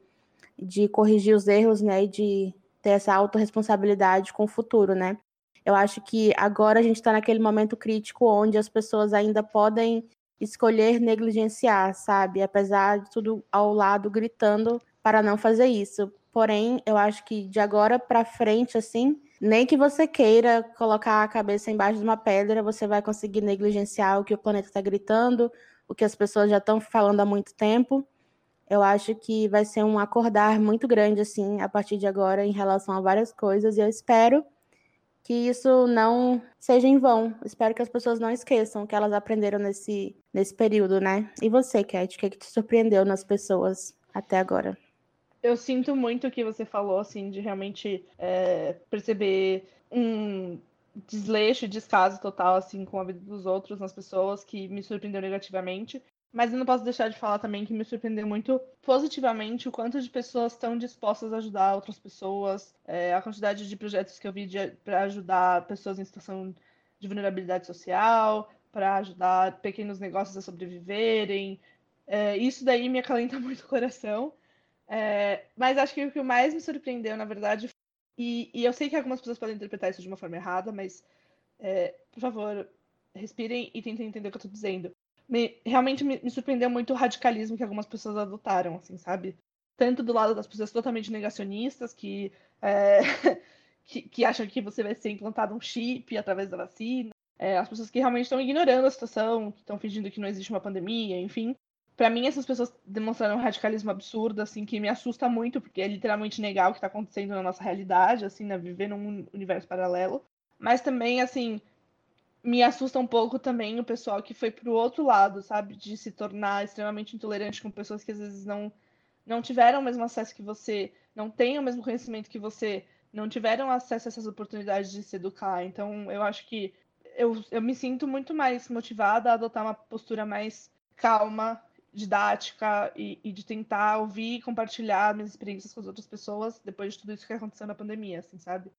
de 0.58 0.88
corrigir 0.88 1.34
os 1.34 1.48
erros, 1.48 1.80
né? 1.80 2.04
E 2.04 2.08
de 2.08 2.54
ter 2.82 2.90
essa 2.90 3.14
autorresponsabilidade 3.14 4.32
com 4.32 4.44
o 4.44 4.48
futuro, 4.48 4.94
né? 4.94 5.16
Eu 5.64 5.74
acho 5.74 6.00
que 6.00 6.32
agora 6.36 6.78
a 6.78 6.82
gente 6.82 6.96
está 6.96 7.12
naquele 7.12 7.40
momento 7.40 7.76
crítico 7.76 8.26
onde 8.26 8.56
as 8.56 8.68
pessoas 8.68 9.12
ainda 9.12 9.42
podem 9.42 10.06
escolher 10.40 11.00
negligenciar, 11.00 11.94
sabe? 11.94 12.42
Apesar 12.42 13.00
de 13.00 13.10
tudo 13.10 13.44
ao 13.50 13.72
lado 13.72 14.10
gritando 14.10 14.80
para 15.02 15.22
não 15.22 15.36
fazer 15.36 15.66
isso. 15.66 16.12
Porém, 16.30 16.80
eu 16.84 16.96
acho 16.96 17.24
que 17.24 17.48
de 17.48 17.58
agora 17.58 17.98
para 17.98 18.24
frente, 18.24 18.76
assim, 18.76 19.18
nem 19.40 19.66
que 19.66 19.76
você 19.76 20.06
queira 20.06 20.62
colocar 20.76 21.22
a 21.22 21.28
cabeça 21.28 21.70
embaixo 21.70 21.98
de 21.98 22.04
uma 22.04 22.16
pedra, 22.16 22.62
você 22.62 22.86
vai 22.86 23.02
conseguir 23.02 23.40
negligenciar 23.40 24.20
o 24.20 24.24
que 24.24 24.34
o 24.34 24.38
planeta 24.38 24.68
está 24.68 24.80
gritando, 24.80 25.52
o 25.88 25.94
que 25.94 26.04
as 26.04 26.14
pessoas 26.14 26.50
já 26.50 26.58
estão 26.58 26.80
falando 26.80 27.20
há 27.20 27.26
muito 27.26 27.54
tempo. 27.54 28.06
Eu 28.68 28.82
acho 28.82 29.14
que 29.14 29.48
vai 29.48 29.64
ser 29.64 29.84
um 29.84 29.98
acordar 29.98 30.58
muito 30.58 30.88
grande, 30.88 31.20
assim, 31.20 31.60
a 31.60 31.68
partir 31.68 31.96
de 31.98 32.06
agora, 32.06 32.44
em 32.44 32.52
relação 32.52 32.94
a 32.94 33.00
várias 33.00 33.32
coisas, 33.32 33.76
e 33.76 33.80
eu 33.80 33.88
espero 33.88 34.44
que 35.22 35.34
isso 35.34 35.88
não 35.88 36.40
seja 36.58 36.86
em 36.86 36.98
vão. 36.98 37.34
espero 37.44 37.74
que 37.74 37.82
as 37.82 37.88
pessoas 37.88 38.20
não 38.20 38.30
esqueçam 38.30 38.84
o 38.84 38.86
que 38.86 38.94
elas 38.94 39.12
aprenderam 39.12 39.58
nesse, 39.58 40.16
nesse 40.32 40.54
período, 40.54 41.00
né? 41.00 41.28
E 41.42 41.48
você, 41.48 41.82
Cat, 41.82 42.16
o 42.16 42.18
que, 42.20 42.26
é 42.26 42.30
que 42.30 42.38
te 42.38 42.46
surpreendeu 42.46 43.04
nas 43.04 43.24
pessoas 43.24 43.92
até 44.14 44.38
agora? 44.38 44.78
Eu 45.42 45.56
sinto 45.56 45.94
muito 45.94 46.26
o 46.26 46.30
que 46.30 46.44
você 46.44 46.64
falou, 46.64 46.98
assim, 46.98 47.30
de 47.30 47.40
realmente 47.40 48.04
é, 48.18 48.74
perceber 48.90 49.68
um 49.90 50.58
desleixo, 51.06 51.68
descaso 51.68 52.20
total, 52.20 52.56
assim, 52.56 52.84
com 52.84 52.98
a 52.98 53.04
vida 53.04 53.20
dos 53.20 53.46
outros, 53.46 53.78
nas 53.78 53.92
pessoas, 53.92 54.44
que 54.44 54.68
me 54.68 54.82
surpreendeu 54.82 55.20
negativamente. 55.20 56.02
Mas 56.32 56.52
eu 56.52 56.58
não 56.58 56.66
posso 56.66 56.84
deixar 56.84 57.08
de 57.08 57.18
falar 57.18 57.38
também 57.38 57.64
que 57.64 57.72
me 57.72 57.84
surpreendeu 57.84 58.26
muito 58.26 58.60
positivamente 58.82 59.68
o 59.68 59.72
quanto 59.72 60.00
de 60.00 60.10
pessoas 60.10 60.52
estão 60.52 60.76
dispostas 60.76 61.32
a 61.32 61.38
ajudar 61.38 61.74
outras 61.74 61.98
pessoas, 61.98 62.74
é, 62.86 63.14
a 63.14 63.22
quantidade 63.22 63.68
de 63.68 63.76
projetos 63.76 64.18
que 64.18 64.28
eu 64.28 64.32
vi 64.32 64.48
para 64.84 65.02
ajudar 65.02 65.66
pessoas 65.66 65.98
em 65.98 66.04
situação 66.04 66.54
de 66.98 67.08
vulnerabilidade 67.08 67.66
social, 67.66 68.50
para 68.70 68.96
ajudar 68.96 69.60
pequenos 69.60 69.98
negócios 69.98 70.36
a 70.36 70.42
sobreviverem. 70.42 71.58
É, 72.06 72.36
isso 72.36 72.64
daí 72.64 72.88
me 72.88 72.98
acalenta 72.98 73.38
muito 73.40 73.60
o 73.60 73.68
coração. 73.68 74.32
É, 74.88 75.44
mas 75.56 75.78
acho 75.78 75.94
que 75.94 76.04
o 76.04 76.12
que 76.12 76.22
mais 76.22 76.54
me 76.54 76.60
surpreendeu, 76.60 77.16
na 77.16 77.24
verdade, 77.24 77.68
e, 78.16 78.50
e, 78.54 78.64
eu 78.64 78.72
sei 78.72 78.88
que 78.88 78.96
algumas 78.96 79.20
pessoas 79.20 79.38
podem 79.38 79.54
interpretar 79.54 79.90
isso 79.90 80.00
de 80.00 80.08
uma 80.08 80.16
forma 80.16 80.36
errada, 80.36 80.72
mas 80.72 81.04
é, 81.58 81.94
por 82.10 82.20
favor, 82.20 82.68
respirem 83.14 83.70
e 83.74 83.82
tentem 83.82 84.06
entender 84.06 84.28
o 84.28 84.30
que 84.30 84.38
eu 84.38 84.42
tô 84.42 84.48
dizendo. 84.48 84.90
Me, 85.28 85.60
realmente 85.66 86.04
me, 86.04 86.20
me, 86.22 86.30
surpreendeu 86.30 86.70
muito 86.70 86.92
o 86.92 86.96
radicalismo 86.96 87.56
que 87.56 87.62
algumas 87.62 87.86
pessoas 87.86 88.16
adotaram, 88.16 88.76
assim, 88.76 88.96
sabe? 88.96 89.36
Tanto 89.76 90.02
do 90.02 90.12
lado 90.12 90.34
das 90.34 90.46
pessoas 90.46 90.72
totalmente 90.72 91.12
negacionistas, 91.12 91.92
que, 91.92 92.32
é, 92.62 93.00
que, 93.84 94.02
que, 94.02 94.24
acham 94.24 94.46
que 94.46 94.62
você 94.62 94.82
vai 94.82 94.94
ser 94.94 95.10
implantado 95.10 95.54
um 95.54 95.60
chip 95.60 96.16
através 96.16 96.48
da 96.48 96.56
vacina, 96.56 97.10
é, 97.38 97.58
as 97.58 97.68
pessoas 97.68 97.90
que 97.90 97.98
realmente 97.98 98.24
estão 98.24 98.40
ignorando 98.40 98.86
a 98.86 98.90
situação, 98.90 99.52
que 99.52 99.60
estão 99.60 99.78
fingindo 99.78 100.10
que 100.10 100.20
não 100.20 100.28
existe 100.28 100.50
uma 100.50 100.60
pandemia, 100.60 101.20
enfim 101.20 101.54
para 101.96 102.10
mim, 102.10 102.26
essas 102.26 102.44
pessoas 102.44 102.72
demonstraram 102.84 103.36
um 103.36 103.40
radicalismo 103.40 103.90
absurdo, 103.90 104.42
assim, 104.42 104.66
que 104.66 104.78
me 104.78 104.88
assusta 104.88 105.28
muito, 105.28 105.60
porque 105.60 105.80
é 105.80 105.88
literalmente 105.88 106.42
negar 106.42 106.68
o 106.68 106.72
que 106.72 106.78
está 106.78 106.88
acontecendo 106.88 107.30
na 107.30 107.42
nossa 107.42 107.64
realidade, 107.64 108.24
assim, 108.24 108.44
né? 108.44 108.58
Viver 108.58 108.88
num 108.88 109.26
universo 109.32 109.66
paralelo. 109.66 110.22
Mas 110.58 110.82
também, 110.82 111.22
assim, 111.22 111.60
me 112.44 112.62
assusta 112.62 112.98
um 112.98 113.06
pouco 113.06 113.38
também 113.38 113.80
o 113.80 113.84
pessoal 113.84 114.22
que 114.22 114.34
foi 114.34 114.50
pro 114.50 114.72
outro 114.72 115.04
lado, 115.04 115.42
sabe? 115.42 115.74
De 115.74 115.96
se 115.96 116.12
tornar 116.12 116.64
extremamente 116.64 117.16
intolerante 117.16 117.62
com 117.62 117.70
pessoas 117.70 118.04
que 118.04 118.12
às 118.12 118.18
vezes 118.18 118.44
não, 118.44 118.70
não 119.24 119.40
tiveram 119.40 119.80
o 119.80 119.82
mesmo 119.82 120.04
acesso 120.04 120.34
que 120.34 120.42
você, 120.42 120.92
não 121.14 121.30
têm 121.30 121.58
o 121.58 121.62
mesmo 121.62 121.82
conhecimento 121.82 122.28
que 122.28 122.38
você, 122.38 122.84
não 123.10 123.26
tiveram 123.26 123.70
acesso 123.70 124.06
a 124.06 124.10
essas 124.10 124.26
oportunidades 124.26 124.92
de 124.92 125.02
se 125.02 125.16
educar. 125.16 125.64
Então, 125.64 126.12
eu 126.12 126.22
acho 126.22 126.46
que 126.46 126.74
eu, 127.16 127.42
eu 127.50 127.62
me 127.62 127.74
sinto 127.74 128.06
muito 128.06 128.34
mais 128.34 128.68
motivada 128.68 129.30
a 129.30 129.34
adotar 129.34 129.64
uma 129.64 129.74
postura 129.74 130.26
mais 130.26 130.70
calma, 130.94 131.62
didática 131.96 132.92
e, 132.94 133.18
e 133.24 133.32
de 133.32 133.44
tentar 133.44 133.98
ouvir 133.98 134.36
e 134.36 134.42
compartilhar 134.42 135.14
minhas 135.14 135.30
experiências 135.30 135.72
com 135.72 135.80
as 135.80 135.86
outras 135.86 136.06
pessoas 136.06 136.60
depois 136.62 136.92
de 136.92 137.00
tudo 137.00 137.14
isso 137.14 137.26
que 137.26 137.32
aconteceu 137.32 137.66
na 137.66 137.74
pandemia, 137.74 138.18
assim, 138.18 138.38
sabe? 138.38 138.70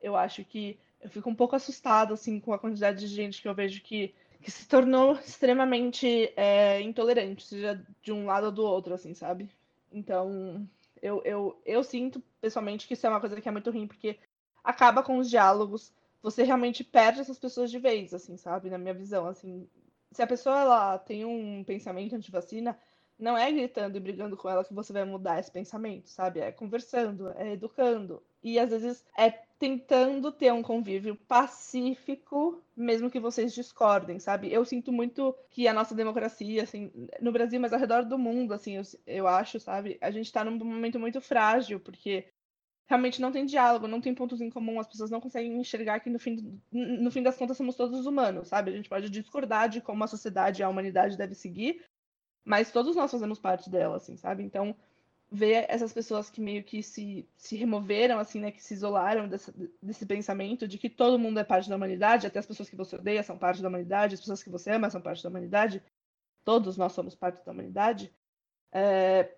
Eu 0.00 0.14
acho 0.14 0.44
que 0.44 0.78
eu 1.00 1.08
fico 1.08 1.30
um 1.30 1.34
pouco 1.34 1.56
assustada, 1.56 2.12
assim, 2.12 2.38
com 2.38 2.52
a 2.52 2.58
quantidade 2.58 3.00
de 3.00 3.06
gente 3.06 3.40
que 3.40 3.48
eu 3.48 3.54
vejo 3.54 3.82
que, 3.82 4.14
que 4.42 4.50
se 4.50 4.68
tornou 4.68 5.14
extremamente 5.14 6.32
é, 6.36 6.82
intolerante, 6.82 7.46
seja 7.46 7.82
de 8.02 8.12
um 8.12 8.26
lado 8.26 8.44
ou 8.44 8.52
do 8.52 8.62
outro, 8.62 8.92
assim, 8.92 9.14
sabe? 9.14 9.50
Então, 9.90 10.68
eu, 11.00 11.22
eu, 11.24 11.62
eu 11.64 11.82
sinto, 11.82 12.22
pessoalmente, 12.42 12.86
que 12.86 12.92
isso 12.92 13.06
é 13.06 13.10
uma 13.10 13.20
coisa 13.20 13.40
que 13.40 13.48
é 13.48 13.52
muito 13.52 13.70
ruim, 13.70 13.86
porque 13.86 14.18
acaba 14.62 15.02
com 15.02 15.16
os 15.16 15.30
diálogos, 15.30 15.90
você 16.22 16.42
realmente 16.42 16.84
perde 16.84 17.20
essas 17.20 17.38
pessoas 17.38 17.70
de 17.70 17.78
vez, 17.78 18.12
assim, 18.12 18.36
sabe? 18.36 18.68
Na 18.68 18.76
minha 18.76 18.92
visão, 18.92 19.26
assim. 19.26 19.66
Se 20.12 20.22
a 20.22 20.26
pessoa, 20.26 20.60
ela 20.60 20.98
tem 20.98 21.24
um 21.24 21.62
pensamento 21.64 22.14
anti-vacina, 22.16 22.78
não 23.18 23.36
é 23.36 23.50
gritando 23.52 23.96
e 23.96 24.00
brigando 24.00 24.36
com 24.36 24.48
ela 24.48 24.64
que 24.64 24.74
você 24.74 24.92
vai 24.92 25.04
mudar 25.04 25.38
esse 25.38 25.50
pensamento, 25.50 26.08
sabe? 26.08 26.40
É 26.40 26.50
conversando, 26.50 27.30
é 27.36 27.52
educando. 27.52 28.22
E 28.42 28.58
às 28.58 28.70
vezes 28.70 29.04
é 29.16 29.30
tentando 29.58 30.32
ter 30.32 30.52
um 30.52 30.62
convívio 30.62 31.14
pacífico, 31.28 32.62
mesmo 32.74 33.10
que 33.10 33.20
vocês 33.20 33.52
discordem, 33.52 34.18
sabe? 34.18 34.50
Eu 34.50 34.64
sinto 34.64 34.90
muito 34.90 35.36
que 35.50 35.68
a 35.68 35.74
nossa 35.74 35.94
democracia, 35.94 36.62
assim, 36.62 36.90
no 37.20 37.30
Brasil, 37.30 37.60
mas 37.60 37.72
ao 37.72 37.78
redor 37.78 38.04
do 38.04 38.18
mundo, 38.18 38.54
assim, 38.54 38.76
eu, 38.76 38.82
eu 39.06 39.28
acho, 39.28 39.60
sabe? 39.60 39.98
A 40.00 40.10
gente 40.10 40.32
tá 40.32 40.42
num 40.42 40.56
momento 40.56 40.98
muito 40.98 41.20
frágil, 41.20 41.78
porque 41.78 42.26
realmente 42.90 43.20
não 43.20 43.30
tem 43.30 43.46
diálogo, 43.46 43.86
não 43.86 44.00
tem 44.00 44.12
pontos 44.12 44.40
em 44.40 44.50
comum, 44.50 44.80
as 44.80 44.88
pessoas 44.88 45.12
não 45.12 45.20
conseguem 45.20 45.60
enxergar 45.60 46.00
que 46.00 46.10
no 46.10 46.18
fim, 46.18 46.60
no 46.72 47.08
fim 47.08 47.22
das 47.22 47.36
contas 47.36 47.56
somos 47.56 47.76
todos 47.76 48.04
humanos, 48.04 48.48
sabe? 48.48 48.72
A 48.72 48.76
gente 48.76 48.88
pode 48.88 49.08
discordar 49.08 49.68
de 49.68 49.80
como 49.80 50.02
a 50.02 50.08
sociedade 50.08 50.60
e 50.60 50.64
a 50.64 50.68
humanidade 50.68 51.16
deve 51.16 51.36
seguir, 51.36 51.84
mas 52.44 52.72
todos 52.72 52.96
nós 52.96 53.08
fazemos 53.08 53.38
parte 53.38 53.70
dela, 53.70 53.96
assim, 53.96 54.16
sabe? 54.16 54.42
Então, 54.42 54.74
ver 55.30 55.66
essas 55.68 55.92
pessoas 55.92 56.28
que 56.28 56.40
meio 56.40 56.64
que 56.64 56.82
se, 56.82 57.28
se 57.36 57.54
removeram, 57.54 58.18
assim, 58.18 58.40
né, 58.40 58.50
que 58.50 58.60
se 58.60 58.74
isolaram 58.74 59.28
desse, 59.28 59.52
desse 59.80 60.04
pensamento 60.04 60.66
de 60.66 60.76
que 60.76 60.90
todo 60.90 61.16
mundo 61.16 61.38
é 61.38 61.44
parte 61.44 61.68
da 61.68 61.76
humanidade, 61.76 62.26
até 62.26 62.40
as 62.40 62.46
pessoas 62.46 62.68
que 62.68 62.74
você 62.74 62.96
odeia 62.96 63.22
são 63.22 63.38
parte 63.38 63.62
da 63.62 63.68
humanidade, 63.68 64.14
as 64.14 64.20
pessoas 64.20 64.42
que 64.42 64.50
você 64.50 64.72
ama 64.72 64.90
são 64.90 65.00
parte 65.00 65.22
da 65.22 65.28
humanidade, 65.28 65.80
todos 66.44 66.76
nós 66.76 66.92
somos 66.92 67.14
parte 67.14 67.46
da 67.46 67.52
humanidade. 67.52 68.12
É, 68.72 69.32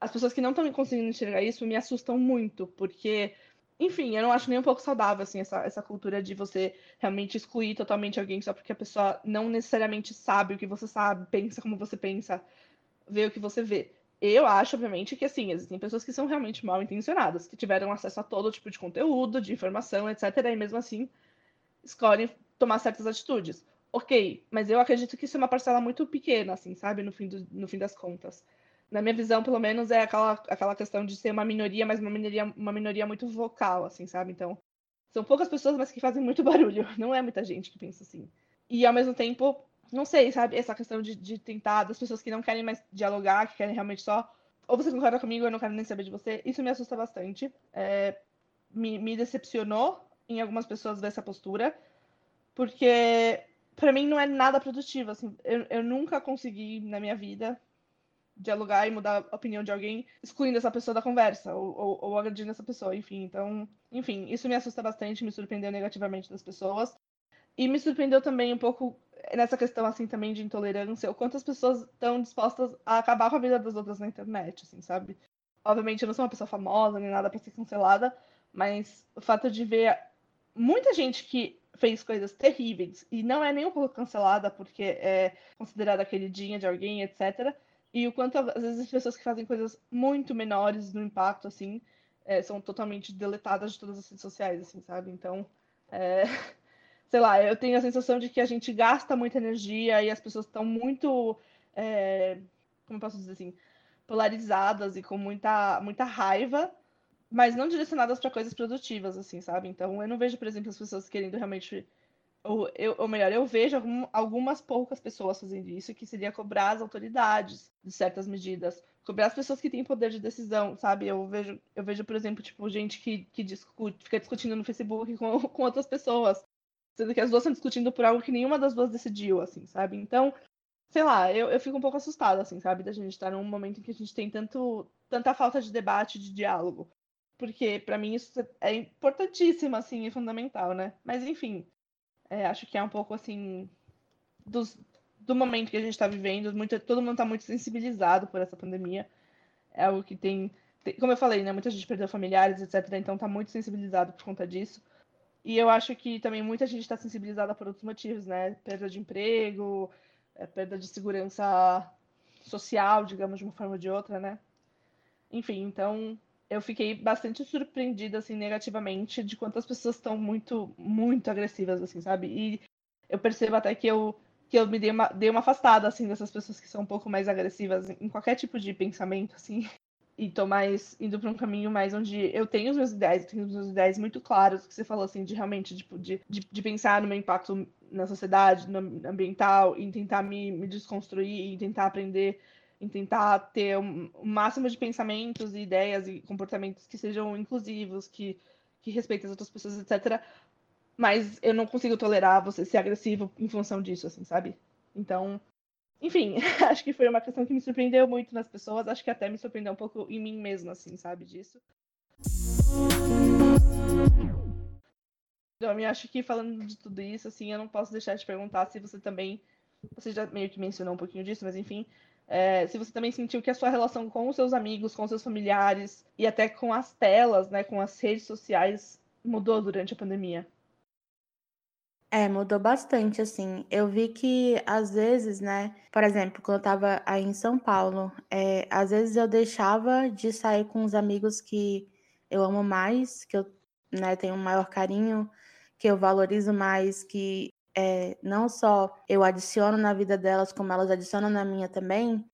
as 0.00 0.10
pessoas 0.10 0.32
que 0.32 0.40
não 0.40 0.50
estão 0.50 0.70
conseguindo 0.72 1.08
enxergar 1.08 1.42
isso 1.42 1.66
me 1.66 1.76
assustam 1.76 2.18
muito, 2.18 2.66
porque, 2.66 3.34
enfim, 3.80 4.16
eu 4.16 4.22
não 4.22 4.32
acho 4.32 4.48
nem 4.48 4.58
um 4.58 4.62
pouco 4.62 4.80
saudável, 4.80 5.22
assim, 5.22 5.40
essa, 5.40 5.64
essa 5.64 5.82
cultura 5.82 6.22
de 6.22 6.34
você 6.34 6.74
realmente 6.98 7.36
excluir 7.36 7.74
totalmente 7.74 8.20
alguém 8.20 8.40
só 8.40 8.52
porque 8.52 8.72
a 8.72 8.76
pessoa 8.76 9.20
não 9.24 9.48
necessariamente 9.48 10.14
sabe 10.14 10.54
o 10.54 10.58
que 10.58 10.66
você 10.66 10.86
sabe, 10.86 11.26
pensa 11.30 11.60
como 11.60 11.76
você 11.76 11.96
pensa, 11.96 12.40
vê 13.08 13.26
o 13.26 13.30
que 13.30 13.40
você 13.40 13.62
vê. 13.62 13.92
Eu 14.20 14.46
acho, 14.46 14.74
obviamente, 14.74 15.16
que 15.16 15.24
assim, 15.24 15.52
existem 15.52 15.78
pessoas 15.78 16.04
que 16.04 16.12
são 16.12 16.26
realmente 16.26 16.66
mal 16.66 16.82
intencionadas, 16.82 17.46
que 17.46 17.56
tiveram 17.56 17.92
acesso 17.92 18.18
a 18.18 18.24
todo 18.24 18.50
tipo 18.50 18.68
de 18.70 18.78
conteúdo, 18.78 19.40
de 19.40 19.52
informação, 19.52 20.10
etc. 20.10 20.24
E 20.52 20.56
mesmo 20.56 20.76
assim 20.76 21.08
escolhem 21.84 22.28
tomar 22.58 22.78
certas 22.80 23.06
atitudes. 23.06 23.64
Ok, 23.92 24.44
mas 24.50 24.68
eu 24.68 24.80
acredito 24.80 25.16
que 25.16 25.24
isso 25.24 25.36
é 25.36 25.38
uma 25.38 25.48
parcela 25.48 25.80
muito 25.80 26.06
pequena, 26.06 26.52
assim, 26.54 26.74
sabe? 26.74 27.02
No 27.02 27.12
fim, 27.12 27.28
do, 27.28 27.46
no 27.50 27.68
fim 27.68 27.78
das 27.78 27.94
contas. 27.94 28.44
Na 28.90 29.02
minha 29.02 29.14
visão, 29.14 29.42
pelo 29.42 29.58
menos, 29.58 29.90
é 29.90 30.00
aquela, 30.00 30.32
aquela 30.48 30.74
questão 30.74 31.04
de 31.04 31.14
ser 31.16 31.30
uma 31.30 31.44
minoria, 31.44 31.84
mas 31.84 32.00
uma 32.00 32.10
minoria, 32.10 32.52
uma 32.56 32.72
minoria 32.72 33.06
muito 33.06 33.28
vocal, 33.28 33.84
assim, 33.84 34.06
sabe? 34.06 34.32
Então, 34.32 34.56
são 35.10 35.22
poucas 35.22 35.48
pessoas, 35.48 35.76
mas 35.76 35.92
que 35.92 36.00
fazem 36.00 36.22
muito 36.22 36.42
barulho. 36.44 36.86
Não 36.96 37.14
é 37.14 37.20
muita 37.20 37.44
gente 37.44 37.70
que 37.70 37.78
pensa 37.78 38.02
assim. 38.02 38.30
E, 38.68 38.86
ao 38.86 38.92
mesmo 38.92 39.14
tempo, 39.14 39.62
não 39.92 40.04
sei, 40.04 40.32
sabe? 40.32 40.56
Essa 40.56 40.74
questão 40.74 41.02
de, 41.02 41.14
de 41.14 41.38
tentar, 41.38 41.84
das 41.84 41.98
pessoas 41.98 42.22
que 42.22 42.30
não 42.30 42.42
querem 42.42 42.62
mais 42.62 42.82
dialogar, 42.92 43.48
que 43.48 43.56
querem 43.56 43.74
realmente 43.74 44.02
só. 44.02 44.30
Ou 44.66 44.76
você 44.76 44.90
concorda 44.90 45.18
comigo, 45.18 45.46
eu 45.46 45.50
não 45.50 45.58
quero 45.58 45.72
nem 45.72 45.84
saber 45.84 46.04
de 46.04 46.10
você. 46.10 46.42
Isso 46.44 46.62
me 46.62 46.70
assusta 46.70 46.96
bastante. 46.96 47.52
É, 47.72 48.18
me, 48.70 48.98
me 48.98 49.16
decepcionou 49.16 50.04
em 50.28 50.40
algumas 50.40 50.66
pessoas 50.66 51.00
ver 51.00 51.06
essa 51.08 51.22
postura, 51.22 51.76
porque 52.54 53.42
para 53.74 53.92
mim 53.92 54.06
não 54.06 54.20
é 54.20 54.26
nada 54.26 54.60
produtivo. 54.60 55.10
Assim, 55.10 55.34
eu, 55.44 55.66
eu 55.70 55.82
nunca 55.82 56.20
consegui 56.20 56.80
na 56.80 57.00
minha 57.00 57.16
vida 57.16 57.58
dialogar 58.38 58.86
e 58.86 58.90
mudar 58.90 59.24
a 59.30 59.36
opinião 59.36 59.62
de 59.62 59.72
alguém 59.72 60.06
excluindo 60.22 60.58
essa 60.58 60.70
pessoa 60.70 60.94
da 60.94 61.02
conversa 61.02 61.54
ou, 61.54 61.76
ou, 61.76 61.98
ou 62.02 62.18
agredindo 62.18 62.50
essa 62.50 62.62
pessoa, 62.62 62.94
enfim. 62.94 63.24
Então, 63.24 63.68
enfim, 63.90 64.26
isso 64.30 64.48
me 64.48 64.54
assusta 64.54 64.82
bastante, 64.82 65.24
me 65.24 65.32
surpreendeu 65.32 65.72
negativamente 65.72 66.30
das 66.30 66.42
pessoas. 66.42 66.96
E 67.56 67.66
me 67.66 67.80
surpreendeu 67.80 68.22
também 68.22 68.52
um 68.52 68.58
pouco 68.58 68.96
nessa 69.34 69.56
questão, 69.56 69.84
assim, 69.84 70.06
também 70.06 70.32
de 70.32 70.42
intolerância, 70.42 71.10
o 71.10 71.14
quanto 71.14 71.36
as 71.36 71.42
pessoas 71.42 71.82
estão 71.82 72.22
dispostas 72.22 72.74
a 72.86 72.98
acabar 72.98 73.28
com 73.30 73.36
a 73.36 73.40
vida 73.40 73.58
das 73.58 73.74
outras 73.74 73.98
na 73.98 74.06
internet, 74.06 74.62
assim, 74.62 74.80
sabe? 74.80 75.18
Obviamente, 75.64 76.02
eu 76.02 76.06
não 76.06 76.14
sou 76.14 76.24
uma 76.24 76.30
pessoa 76.30 76.46
famosa, 76.46 77.00
nem 77.00 77.10
nada 77.10 77.28
pra 77.28 77.38
ser 77.38 77.50
cancelada, 77.50 78.16
mas 78.52 79.04
o 79.14 79.20
fato 79.20 79.50
de 79.50 79.64
ver 79.64 79.98
muita 80.54 80.94
gente 80.94 81.24
que 81.24 81.60
fez 81.76 82.02
coisas 82.02 82.32
terríveis 82.32 83.06
e 83.10 83.22
não 83.22 83.42
é 83.42 83.52
nem 83.52 83.66
um 83.66 83.70
pouco 83.70 83.94
cancelada 83.94 84.50
porque 84.50 84.82
é 84.82 85.36
considerada 85.56 86.04
queridinha 86.04 86.58
de 86.58 86.66
alguém, 86.66 87.02
etc. 87.02 87.54
E 87.92 88.06
o 88.06 88.12
quanto, 88.12 88.38
às 88.38 88.62
vezes, 88.62 88.80
as 88.80 88.90
pessoas 88.90 89.16
que 89.16 89.24
fazem 89.24 89.46
coisas 89.46 89.78
muito 89.90 90.34
menores 90.34 90.92
no 90.92 91.02
impacto, 91.02 91.48
assim, 91.48 91.80
é, 92.24 92.42
são 92.42 92.60
totalmente 92.60 93.12
deletadas 93.12 93.72
de 93.72 93.80
todas 93.80 93.98
as 93.98 94.08
redes 94.08 94.22
sociais, 94.22 94.60
assim, 94.60 94.80
sabe? 94.82 95.10
Então, 95.10 95.46
é 95.90 96.24
sei 97.08 97.20
lá, 97.20 97.42
eu 97.42 97.56
tenho 97.56 97.76
a 97.76 97.80
sensação 97.80 98.18
de 98.18 98.28
que 98.28 98.40
a 98.40 98.46
gente 98.46 98.72
gasta 98.72 99.16
muita 99.16 99.38
energia 99.38 100.02
e 100.02 100.10
as 100.10 100.20
pessoas 100.20 100.46
estão 100.46 100.64
muito, 100.64 101.36
é, 101.74 102.38
como 102.86 103.00
posso 103.00 103.16
dizer 103.16 103.32
assim, 103.32 103.54
polarizadas 104.06 104.96
e 104.96 105.02
com 105.02 105.18
muita, 105.18 105.80
muita 105.80 106.04
raiva, 106.04 106.70
mas 107.30 107.56
não 107.56 107.68
direcionadas 107.68 108.18
para 108.20 108.30
coisas 108.30 108.54
produtivas, 108.54 109.16
assim, 109.18 109.40
sabe? 109.40 109.68
Então, 109.68 110.02
eu 110.02 110.08
não 110.08 110.18
vejo, 110.18 110.38
por 110.38 110.48
exemplo, 110.48 110.70
as 110.70 110.78
pessoas 110.78 111.08
querendo 111.08 111.36
realmente. 111.36 111.86
Ou, 112.44 112.70
eu, 112.76 112.94
ou 112.98 113.08
melhor, 113.08 113.32
eu 113.32 113.44
vejo 113.46 113.76
algum, 113.76 114.06
algumas 114.12 114.60
poucas 114.60 115.00
pessoas 115.00 115.40
fazendo 115.40 115.68
isso, 115.68 115.94
que 115.94 116.06
seria 116.06 116.32
cobrar 116.32 116.70
as 116.70 116.80
autoridades 116.80 117.72
de 117.82 117.92
certas 117.92 118.26
medidas, 118.28 118.82
cobrar 119.04 119.26
as 119.26 119.34
pessoas 119.34 119.60
que 119.60 119.68
têm 119.68 119.84
poder 119.84 120.10
de 120.10 120.20
decisão, 120.20 120.76
sabe? 120.76 121.06
Eu 121.06 121.26
vejo, 121.26 121.60
eu 121.74 121.84
vejo 121.84 122.04
por 122.04 122.16
exemplo, 122.16 122.42
tipo, 122.42 122.68
gente 122.70 123.00
que, 123.00 123.24
que 123.32 123.42
discute, 123.42 124.04
fica 124.04 124.20
discutindo 124.20 124.56
no 124.56 124.64
Facebook 124.64 125.16
com, 125.16 125.40
com 125.48 125.62
outras 125.62 125.86
pessoas, 125.86 126.42
Sendo 126.98 127.14
que 127.14 127.20
as 127.20 127.30
duas 127.30 127.42
estão 127.42 127.52
discutindo 127.52 127.92
por 127.92 128.04
algo 128.04 128.20
que 128.20 128.32
nenhuma 128.32 128.58
das 128.58 128.74
duas 128.74 128.90
decidiu, 128.90 129.40
assim, 129.40 129.64
sabe? 129.66 129.96
Então, 129.96 130.34
sei 130.90 131.04
lá, 131.04 131.32
eu, 131.32 131.48
eu 131.48 131.60
fico 131.60 131.78
um 131.78 131.80
pouco 131.80 131.96
assustada, 131.96 132.42
assim, 132.42 132.58
sabe? 132.58 132.82
Da 132.82 132.90
gente 132.90 133.12
estar 133.12 133.30
num 133.30 133.44
momento 133.44 133.78
em 133.78 133.82
que 133.84 133.92
a 133.92 133.94
gente 133.94 134.12
tem 134.12 134.28
tanto, 134.28 134.84
tanta 135.08 135.32
falta 135.32 135.60
de 135.62 135.70
debate, 135.70 136.18
de 136.18 136.34
diálogo. 136.34 136.90
Porque, 137.38 137.78
para 137.78 137.96
mim, 137.96 138.14
isso 138.14 138.44
é 138.60 138.74
importantíssimo, 138.74 139.76
assim, 139.76 140.06
e 140.06 140.10
fundamental, 140.10 140.74
né? 140.74 140.92
Mas, 141.04 141.22
enfim, 141.22 141.64
é, 142.30 142.46
acho 142.46 142.66
que 142.66 142.76
é 142.76 142.82
um 142.82 142.88
pouco, 142.88 143.14
assim, 143.14 143.68
dos, 144.44 144.76
do 145.20 145.34
momento 145.34 145.70
que 145.70 145.76
a 145.76 145.80
gente 145.80 145.90
está 145.90 146.06
vivendo. 146.06 146.52
Muito, 146.52 146.78
todo 146.80 147.00
mundo 147.00 147.12
está 147.12 147.24
muito 147.24 147.44
sensibilizado 147.44 148.26
por 148.26 148.40
essa 148.40 148.56
pandemia. 148.56 149.08
É 149.72 149.84
algo 149.84 150.02
que 150.02 150.16
tem, 150.16 150.50
tem, 150.82 150.94
como 150.94 151.12
eu 151.12 151.16
falei, 151.16 151.42
né? 151.42 151.52
Muita 151.52 151.70
gente 151.70 151.86
perdeu 151.86 152.08
familiares, 152.08 152.60
etc. 152.60 152.92
Então, 152.94 153.14
está 153.14 153.28
muito 153.28 153.50
sensibilizado 153.50 154.12
por 154.12 154.24
conta 154.24 154.46
disso. 154.46 154.82
E 155.44 155.56
eu 155.56 155.70
acho 155.70 155.94
que 155.96 156.20
também 156.20 156.42
muita 156.42 156.66
gente 156.66 156.82
está 156.82 156.96
sensibilizada 156.96 157.54
por 157.54 157.68
outros 157.68 157.84
motivos, 157.84 158.26
né? 158.26 158.56
Perda 158.64 158.88
de 158.88 158.98
emprego, 158.98 159.90
é, 160.34 160.46
perda 160.46 160.78
de 160.78 160.86
segurança 160.86 161.90
social, 162.42 163.04
digamos, 163.04 163.38
de 163.38 163.44
uma 163.44 163.52
forma 163.52 163.72
ou 163.72 163.78
de 163.78 163.88
outra, 163.88 164.18
né? 164.20 164.38
Enfim, 165.30 165.62
então 165.62 166.18
eu 166.50 166.60
fiquei 166.60 166.94
bastante 166.94 167.44
surpreendida, 167.44 168.18
assim, 168.18 168.34
negativamente, 168.34 169.22
de 169.22 169.36
quantas 169.36 169.66
pessoas 169.66 169.96
estão 169.96 170.16
muito, 170.16 170.72
muito 170.78 171.30
agressivas, 171.30 171.82
assim, 171.82 172.00
sabe? 172.00 172.26
E 172.26 172.60
eu 173.08 173.18
percebo 173.18 173.56
até 173.56 173.74
que 173.74 173.86
eu, 173.86 174.18
que 174.48 174.58
eu 174.58 174.66
me 174.66 174.78
dei 174.78 174.90
uma, 174.90 175.08
dei 175.08 175.30
uma 175.30 175.40
afastada, 175.40 175.86
assim, 175.88 176.08
dessas 176.08 176.30
pessoas 176.30 176.60
que 176.60 176.68
são 176.68 176.82
um 176.82 176.86
pouco 176.86 177.10
mais 177.10 177.28
agressivas 177.28 177.90
em 177.90 178.08
qualquer 178.08 178.34
tipo 178.34 178.58
de 178.58 178.72
pensamento, 178.72 179.34
assim 179.34 179.68
e 180.18 180.28
tô 180.28 180.44
mais 180.44 180.96
indo 180.98 181.18
para 181.20 181.30
um 181.30 181.34
caminho 181.34 181.70
mais 181.70 181.94
onde 181.94 182.36
eu 182.36 182.44
tenho 182.44 182.72
os 182.72 182.76
meus 182.76 182.90
ideais, 182.90 183.24
tenho 183.24 183.44
os 183.44 183.52
meus 183.52 183.68
ideais 183.68 183.96
muito 183.96 184.20
claros, 184.20 184.66
que 184.66 184.74
você 184.74 184.82
falou 184.82 185.04
assim, 185.04 185.22
de 185.22 185.32
realmente 185.32 185.76
tipo, 185.76 185.96
de, 185.96 186.20
de, 186.28 186.40
de 186.40 186.62
pensar 186.62 187.00
no 187.00 187.06
meu 187.06 187.16
impacto 187.16 187.66
na 187.90 188.04
sociedade, 188.04 188.68
no 188.68 188.78
ambiental, 189.08 189.78
e 189.78 189.90
tentar 189.92 190.22
me, 190.24 190.50
me 190.50 190.66
desconstruir, 190.66 191.54
e 191.54 191.56
tentar 191.56 191.86
aprender, 191.86 192.40
em 192.80 192.88
tentar 192.88 193.38
ter 193.38 193.76
um, 193.76 194.10
um, 194.14 194.24
máximo 194.24 194.68
de 194.68 194.76
pensamentos 194.76 195.54
e 195.54 195.60
ideias 195.60 196.06
e 196.06 196.20
comportamentos 196.20 196.86
que 196.86 196.96
sejam 196.96 197.36
inclusivos, 197.36 198.06
que, 198.06 198.40
que 198.80 198.90
respeitem 198.90 199.26
as 199.26 199.30
outras 199.30 199.50
pessoas, 199.50 199.78
etc. 199.78 200.22
mas 200.96 201.38
eu 201.42 201.52
não 201.52 201.66
consigo 201.66 201.96
tolerar 201.96 202.44
você 202.44 202.64
ser 202.64 202.78
agressivo 202.78 203.30
em 203.38 203.48
função 203.48 203.82
disso, 203.82 204.06
assim, 204.06 204.24
sabe? 204.24 204.56
Então, 204.94 205.40
enfim, 206.00 206.36
acho 206.70 206.84
que 206.84 206.92
foi 206.92 207.08
uma 207.08 207.20
questão 207.20 207.44
que 207.44 207.52
me 207.52 207.60
surpreendeu 207.60 208.06
muito 208.06 208.34
nas 208.34 208.48
pessoas, 208.48 208.86
acho 208.86 209.02
que 209.02 209.10
até 209.10 209.28
me 209.28 209.38
surpreendeu 209.38 209.72
um 209.72 209.76
pouco 209.76 210.06
em 210.08 210.20
mim 210.20 210.40
mesmo, 210.40 210.70
assim, 210.70 210.96
sabe, 210.96 211.24
disso. 211.24 211.60
Então, 215.56 215.78
eu 215.78 215.88
acho 215.88 216.06
que 216.08 216.22
falando 216.22 216.64
de 216.64 216.78
tudo 216.78 217.00
isso, 217.00 217.26
assim, 217.26 217.52
eu 217.52 217.58
não 217.58 217.66
posso 217.66 217.90
deixar 217.90 218.14
de 218.14 218.24
perguntar 218.24 218.66
se 218.66 218.78
você 218.78 219.00
também, 219.00 219.42
você 219.96 220.12
já 220.12 220.24
meio 220.26 220.48
que 220.48 220.60
mencionou 220.60 220.94
um 220.94 220.96
pouquinho 220.96 221.24
disso, 221.24 221.44
mas 221.44 221.56
enfim, 221.56 221.84
é, 222.28 222.66
se 222.66 222.76
você 222.76 222.92
também 222.92 223.10
sentiu 223.10 223.40
que 223.40 223.50
a 223.50 223.54
sua 223.54 223.70
relação 223.70 224.10
com 224.10 224.28
os 224.28 224.36
seus 224.36 224.52
amigos, 224.52 224.94
com 224.94 225.04
os 225.04 225.08
seus 225.08 225.22
familiares 225.22 226.04
e 226.18 226.26
até 226.26 226.48
com 226.48 226.72
as 226.72 226.92
telas, 226.92 227.48
né, 227.48 227.64
com 227.64 227.80
as 227.80 227.98
redes 227.98 228.24
sociais 228.24 229.00
mudou 229.24 229.62
durante 229.62 229.94
a 229.94 229.96
pandemia. 229.96 230.46
É, 232.10 232.28
mudou 232.28 232.58
bastante, 232.58 233.20
assim. 233.20 233.66
Eu 233.70 233.86
vi 233.86 234.08
que, 234.08 234.62
às 234.66 234.94
vezes, 234.94 235.40
né, 235.40 235.74
por 235.92 236.02
exemplo, 236.02 236.40
quando 236.42 236.58
eu 236.58 236.62
tava 236.62 237.02
aí 237.04 237.22
em 237.22 237.34
São 237.34 237.58
Paulo, 237.58 238.10
é, 238.30 238.66
às 238.70 238.90
vezes 238.90 239.16
eu 239.16 239.28
deixava 239.28 240.08
de 240.08 240.32
sair 240.32 240.64
com 240.66 240.84
os 240.84 240.94
amigos 240.94 241.40
que 241.40 241.86
eu 242.30 242.42
amo 242.42 242.62
mais, 242.62 243.24
que 243.24 243.36
eu, 243.36 243.46
né, 243.92 244.16
tenho 244.16 244.34
um 244.34 244.38
maior 244.38 244.68
carinho, 244.70 245.30
que 245.78 245.86
eu 245.86 245.98
valorizo 245.98 246.52
mais, 246.52 247.04
que 247.04 247.50
é, 247.78 248.16
não 248.20 248.48
só 248.48 248.92
eu 249.08 249.22
adiciono 249.22 249.78
na 249.78 249.94
vida 249.94 250.18
delas, 250.18 250.52
como 250.52 250.72
elas 250.72 250.90
adicionam 250.90 251.30
na 251.30 251.44
minha 251.44 251.68
também, 251.68 252.24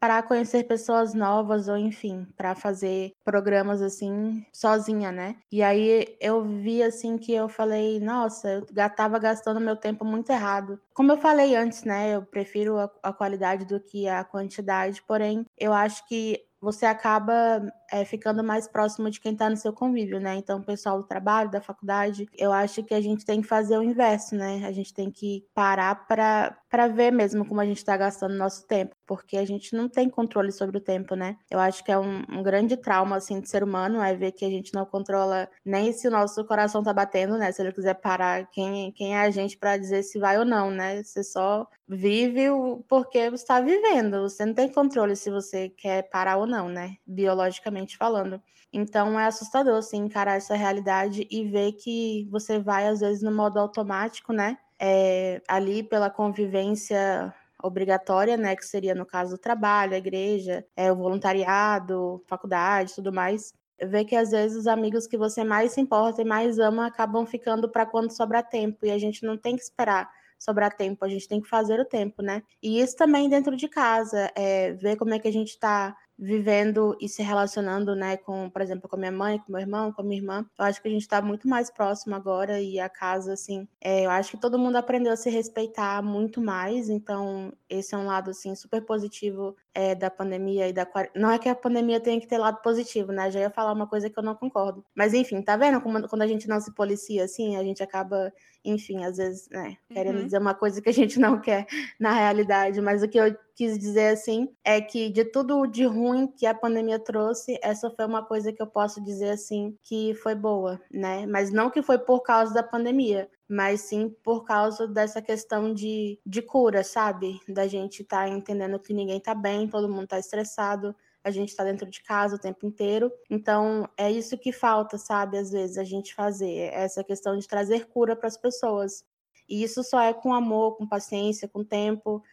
para 0.00 0.22
conhecer 0.22 0.64
pessoas 0.64 1.12
novas 1.12 1.66
ou 1.68 1.76
enfim, 1.76 2.26
para 2.36 2.54
fazer 2.54 3.12
programas 3.24 3.82
assim 3.82 4.46
sozinha, 4.52 5.10
né? 5.10 5.36
E 5.50 5.60
aí 5.60 6.16
eu 6.20 6.44
vi 6.44 6.84
assim 6.84 7.18
que 7.18 7.32
eu 7.32 7.48
falei, 7.48 7.98
nossa, 7.98 8.48
eu 8.48 8.90
tava 8.90 9.18
gastando 9.18 9.60
meu 9.60 9.76
tempo 9.76 10.04
muito 10.04 10.30
errado. 10.30 10.80
Como 10.94 11.10
eu 11.10 11.18
falei 11.18 11.56
antes, 11.56 11.82
né? 11.82 12.14
Eu 12.14 12.22
prefiro 12.22 12.78
a, 12.78 12.90
a 13.02 13.12
qualidade 13.12 13.64
do 13.64 13.80
que 13.80 14.08
a 14.08 14.22
quantidade, 14.22 15.02
porém, 15.02 15.44
eu 15.58 15.72
acho 15.72 16.06
que 16.06 16.44
você 16.60 16.86
acaba 16.86 17.60
é, 17.92 18.06
ficando 18.06 18.42
mais 18.42 18.66
próximo 18.66 19.10
de 19.10 19.20
quem 19.20 19.34
está 19.34 19.50
no 19.50 19.56
seu 19.56 19.70
convívio, 19.70 20.18
né? 20.18 20.34
Então, 20.36 20.58
o 20.58 20.64
pessoal 20.64 20.96
do 20.96 21.06
trabalho, 21.06 21.50
da 21.50 21.60
faculdade, 21.60 22.26
eu 22.38 22.50
acho 22.50 22.82
que 22.82 22.94
a 22.94 23.00
gente 23.02 23.24
tem 23.26 23.42
que 23.42 23.46
fazer 23.46 23.76
o 23.76 23.82
inverso, 23.82 24.34
né? 24.34 24.64
A 24.64 24.72
gente 24.72 24.94
tem 24.94 25.10
que 25.10 25.44
parar 25.54 26.06
para 26.06 26.88
ver 26.88 27.12
mesmo 27.12 27.44
como 27.44 27.60
a 27.60 27.66
gente 27.66 27.76
está 27.76 27.94
gastando 27.94 28.34
nosso 28.34 28.66
tempo, 28.66 28.96
porque 29.06 29.36
a 29.36 29.44
gente 29.44 29.76
não 29.76 29.90
tem 29.90 30.08
controle 30.08 30.50
sobre 30.50 30.78
o 30.78 30.80
tempo, 30.80 31.14
né? 31.14 31.36
Eu 31.50 31.60
acho 31.60 31.84
que 31.84 31.92
é 31.92 31.98
um, 31.98 32.22
um, 32.30 32.42
grande 32.42 32.78
trauma, 32.78 33.16
assim, 33.16 33.40
de 33.40 33.48
ser 33.50 33.62
humano, 33.62 34.00
é 34.00 34.14
ver 34.14 34.32
que 34.32 34.46
a 34.46 34.50
gente 34.50 34.72
não 34.72 34.86
controla 34.86 35.46
nem 35.62 35.92
se 35.92 36.08
o 36.08 36.10
nosso 36.10 36.42
coração 36.46 36.82
tá 36.82 36.94
batendo, 36.94 37.36
né? 37.36 37.52
Se 37.52 37.60
ele 37.60 37.72
quiser 37.72 37.94
parar, 37.94 38.48
quem, 38.50 38.90
quem 38.92 39.14
é 39.14 39.20
a 39.20 39.30
gente 39.30 39.58
para 39.58 39.76
dizer 39.76 40.02
se 40.02 40.18
vai 40.18 40.38
ou 40.38 40.46
não, 40.46 40.70
né? 40.70 41.02
Você 41.02 41.22
só 41.22 41.68
vive 41.86 42.46
porque 42.88 43.28
você 43.30 43.42
está 43.42 43.60
vivendo. 43.60 44.22
Você 44.22 44.46
não 44.46 44.54
tem 44.54 44.68
controle 44.72 45.14
se 45.14 45.30
você 45.30 45.68
quer 45.68 46.08
parar 46.08 46.38
ou 46.38 46.46
não, 46.46 46.68
né? 46.68 46.96
Biologicamente 47.06 47.81
falando. 47.90 48.40
Então 48.72 49.20
é 49.20 49.26
assustador, 49.26 49.76
assim, 49.76 49.98
encarar 49.98 50.36
essa 50.36 50.54
realidade 50.54 51.26
e 51.30 51.44
ver 51.44 51.72
que 51.72 52.26
você 52.30 52.58
vai, 52.58 52.86
às 52.86 53.00
vezes, 53.00 53.22
no 53.22 53.30
modo 53.30 53.58
automático, 53.58 54.32
né? 54.32 54.56
É, 54.80 55.42
ali 55.46 55.82
pela 55.82 56.08
convivência 56.08 57.34
obrigatória, 57.62 58.36
né? 58.36 58.56
Que 58.56 58.64
seria 58.64 58.94
no 58.94 59.04
caso 59.04 59.32
do 59.32 59.38
trabalho, 59.38 59.94
a 59.94 59.98
igreja, 59.98 60.64
é, 60.74 60.90
o 60.90 60.96
voluntariado, 60.96 62.22
faculdade, 62.26 62.94
tudo 62.94 63.12
mais. 63.12 63.52
Ver 63.80 64.04
que 64.04 64.16
às 64.16 64.30
vezes 64.30 64.56
os 64.56 64.66
amigos 64.66 65.06
que 65.06 65.18
você 65.18 65.44
mais 65.44 65.72
se 65.72 65.80
importa 65.80 66.22
e 66.22 66.24
mais 66.24 66.58
ama 66.58 66.86
acabam 66.86 67.26
ficando 67.26 67.68
para 67.68 67.84
quando 67.84 68.10
sobrar 68.10 68.48
tempo 68.48 68.86
e 68.86 68.90
a 68.90 68.98
gente 68.98 69.24
não 69.26 69.36
tem 69.36 69.56
que 69.56 69.62
esperar 69.62 70.10
sobrar 70.42 70.76
tempo, 70.76 71.04
a 71.04 71.08
gente 71.08 71.28
tem 71.28 71.40
que 71.40 71.48
fazer 71.48 71.78
o 71.78 71.84
tempo, 71.84 72.20
né? 72.20 72.42
E 72.60 72.80
isso 72.80 72.96
também 72.96 73.28
dentro 73.28 73.56
de 73.56 73.68
casa, 73.68 74.28
é, 74.34 74.72
ver 74.72 74.96
como 74.96 75.14
é 75.14 75.18
que 75.18 75.28
a 75.28 75.32
gente 75.32 75.50
está 75.50 75.96
vivendo 76.22 76.96
e 77.00 77.08
se 77.08 77.20
relacionando, 77.20 77.96
né, 77.96 78.16
com, 78.16 78.48
por 78.48 78.62
exemplo, 78.62 78.88
com 78.88 78.94
a 78.94 78.98
minha 78.98 79.10
mãe, 79.10 79.40
com 79.40 79.50
meu 79.50 79.60
irmão, 79.60 79.92
com 79.92 80.02
a 80.02 80.04
minha 80.04 80.20
irmã. 80.20 80.46
Eu 80.56 80.64
acho 80.64 80.80
que 80.80 80.86
a 80.86 80.90
gente 80.90 81.02
está 81.02 81.20
muito 81.20 81.48
mais 81.48 81.68
próximo 81.68 82.14
agora 82.14 82.60
e 82.60 82.78
a 82.78 82.88
casa, 82.88 83.32
assim, 83.32 83.66
é, 83.80 84.06
eu 84.06 84.10
acho 84.10 84.30
que 84.30 84.40
todo 84.40 84.58
mundo 84.58 84.76
aprendeu 84.76 85.12
a 85.12 85.16
se 85.16 85.28
respeitar 85.28 86.00
muito 86.00 86.40
mais, 86.40 86.88
então 86.88 87.52
esse 87.68 87.92
é 87.94 87.98
um 87.98 88.06
lado, 88.06 88.30
assim, 88.30 88.54
super 88.54 88.84
positivo 88.84 89.56
é, 89.74 89.94
da 89.94 90.10
pandemia 90.10 90.68
e 90.68 90.72
da 90.72 90.86
Não 91.14 91.30
é 91.30 91.38
que 91.38 91.48
a 91.48 91.54
pandemia 91.54 92.00
tenha 92.00 92.20
que 92.20 92.26
ter 92.26 92.38
lado 92.38 92.60
positivo, 92.62 93.12
né? 93.12 93.30
Já 93.30 93.40
ia 93.40 93.50
falar 93.50 93.72
uma 93.72 93.86
coisa 93.86 94.10
que 94.10 94.18
eu 94.18 94.22
não 94.22 94.34
concordo. 94.34 94.84
Mas 94.94 95.14
enfim, 95.14 95.40
tá 95.42 95.56
vendo 95.56 95.80
como, 95.80 96.06
quando 96.08 96.22
a 96.22 96.26
gente 96.26 96.48
não 96.48 96.60
se 96.60 96.74
policia 96.74 97.24
assim, 97.24 97.56
a 97.56 97.62
gente 97.62 97.82
acaba, 97.82 98.32
enfim, 98.64 99.04
às 99.04 99.16
vezes, 99.16 99.48
né, 99.50 99.76
querendo 99.88 100.18
uhum. 100.18 100.24
dizer 100.24 100.38
uma 100.38 100.54
coisa 100.54 100.80
que 100.82 100.88
a 100.88 100.92
gente 100.92 101.18
não 101.18 101.40
quer 101.40 101.66
na 101.98 102.12
realidade. 102.12 102.80
Mas 102.80 103.02
o 103.02 103.08
que 103.08 103.18
eu 103.18 103.34
quis 103.54 103.78
dizer 103.78 104.08
assim 104.08 104.48
é 104.64 104.80
que 104.80 105.10
de 105.10 105.24
tudo 105.24 105.66
de 105.66 105.84
ruim 105.84 106.26
que 106.26 106.46
a 106.46 106.54
pandemia 106.54 106.98
trouxe, 106.98 107.58
essa 107.62 107.90
foi 107.90 108.04
uma 108.06 108.24
coisa 108.24 108.52
que 108.52 108.62
eu 108.62 108.66
posso 108.66 109.02
dizer 109.02 109.30
assim 109.30 109.76
que 109.82 110.14
foi 110.14 110.34
boa, 110.34 110.80
né? 110.90 111.26
Mas 111.26 111.50
não 111.50 111.70
que 111.70 111.82
foi 111.82 111.98
por 111.98 112.20
causa 112.20 112.52
da 112.52 112.62
pandemia, 112.62 113.28
mas 113.52 113.82
sim 113.82 114.08
por 114.24 114.44
causa 114.44 114.88
dessa 114.88 115.20
questão 115.20 115.74
de, 115.74 116.18
de 116.24 116.40
cura, 116.40 116.82
sabe? 116.82 117.38
Da 117.46 117.66
gente 117.66 118.00
estar 118.00 118.26
tá 118.26 118.28
entendendo 118.30 118.78
que 118.78 118.94
ninguém 118.94 119.20
tá 119.20 119.34
bem, 119.34 119.68
todo 119.68 119.90
mundo 119.92 120.06
tá 120.06 120.18
estressado, 120.18 120.96
a 121.22 121.30
gente 121.30 121.50
está 121.50 121.62
dentro 121.62 121.88
de 121.88 122.02
casa 122.02 122.36
o 122.36 122.38
tempo 122.38 122.64
inteiro. 122.64 123.12
Então, 123.28 123.86
é 123.94 124.10
isso 124.10 124.38
que 124.38 124.52
falta, 124.52 124.96
sabe? 124.96 125.36
Às 125.36 125.52
vezes, 125.52 125.76
a 125.76 125.84
gente 125.84 126.14
fazer 126.14 126.72
essa 126.72 127.04
questão 127.04 127.36
de 127.36 127.46
trazer 127.46 127.88
cura 127.88 128.16
para 128.16 128.26
as 128.26 128.38
pessoas. 128.38 129.04
E 129.46 129.62
isso 129.62 129.84
só 129.84 130.00
é 130.00 130.14
com 130.14 130.32
amor, 130.32 130.78
com 130.78 130.88
paciência, 130.88 131.46
com 131.46 131.62
tempo. 131.62 132.24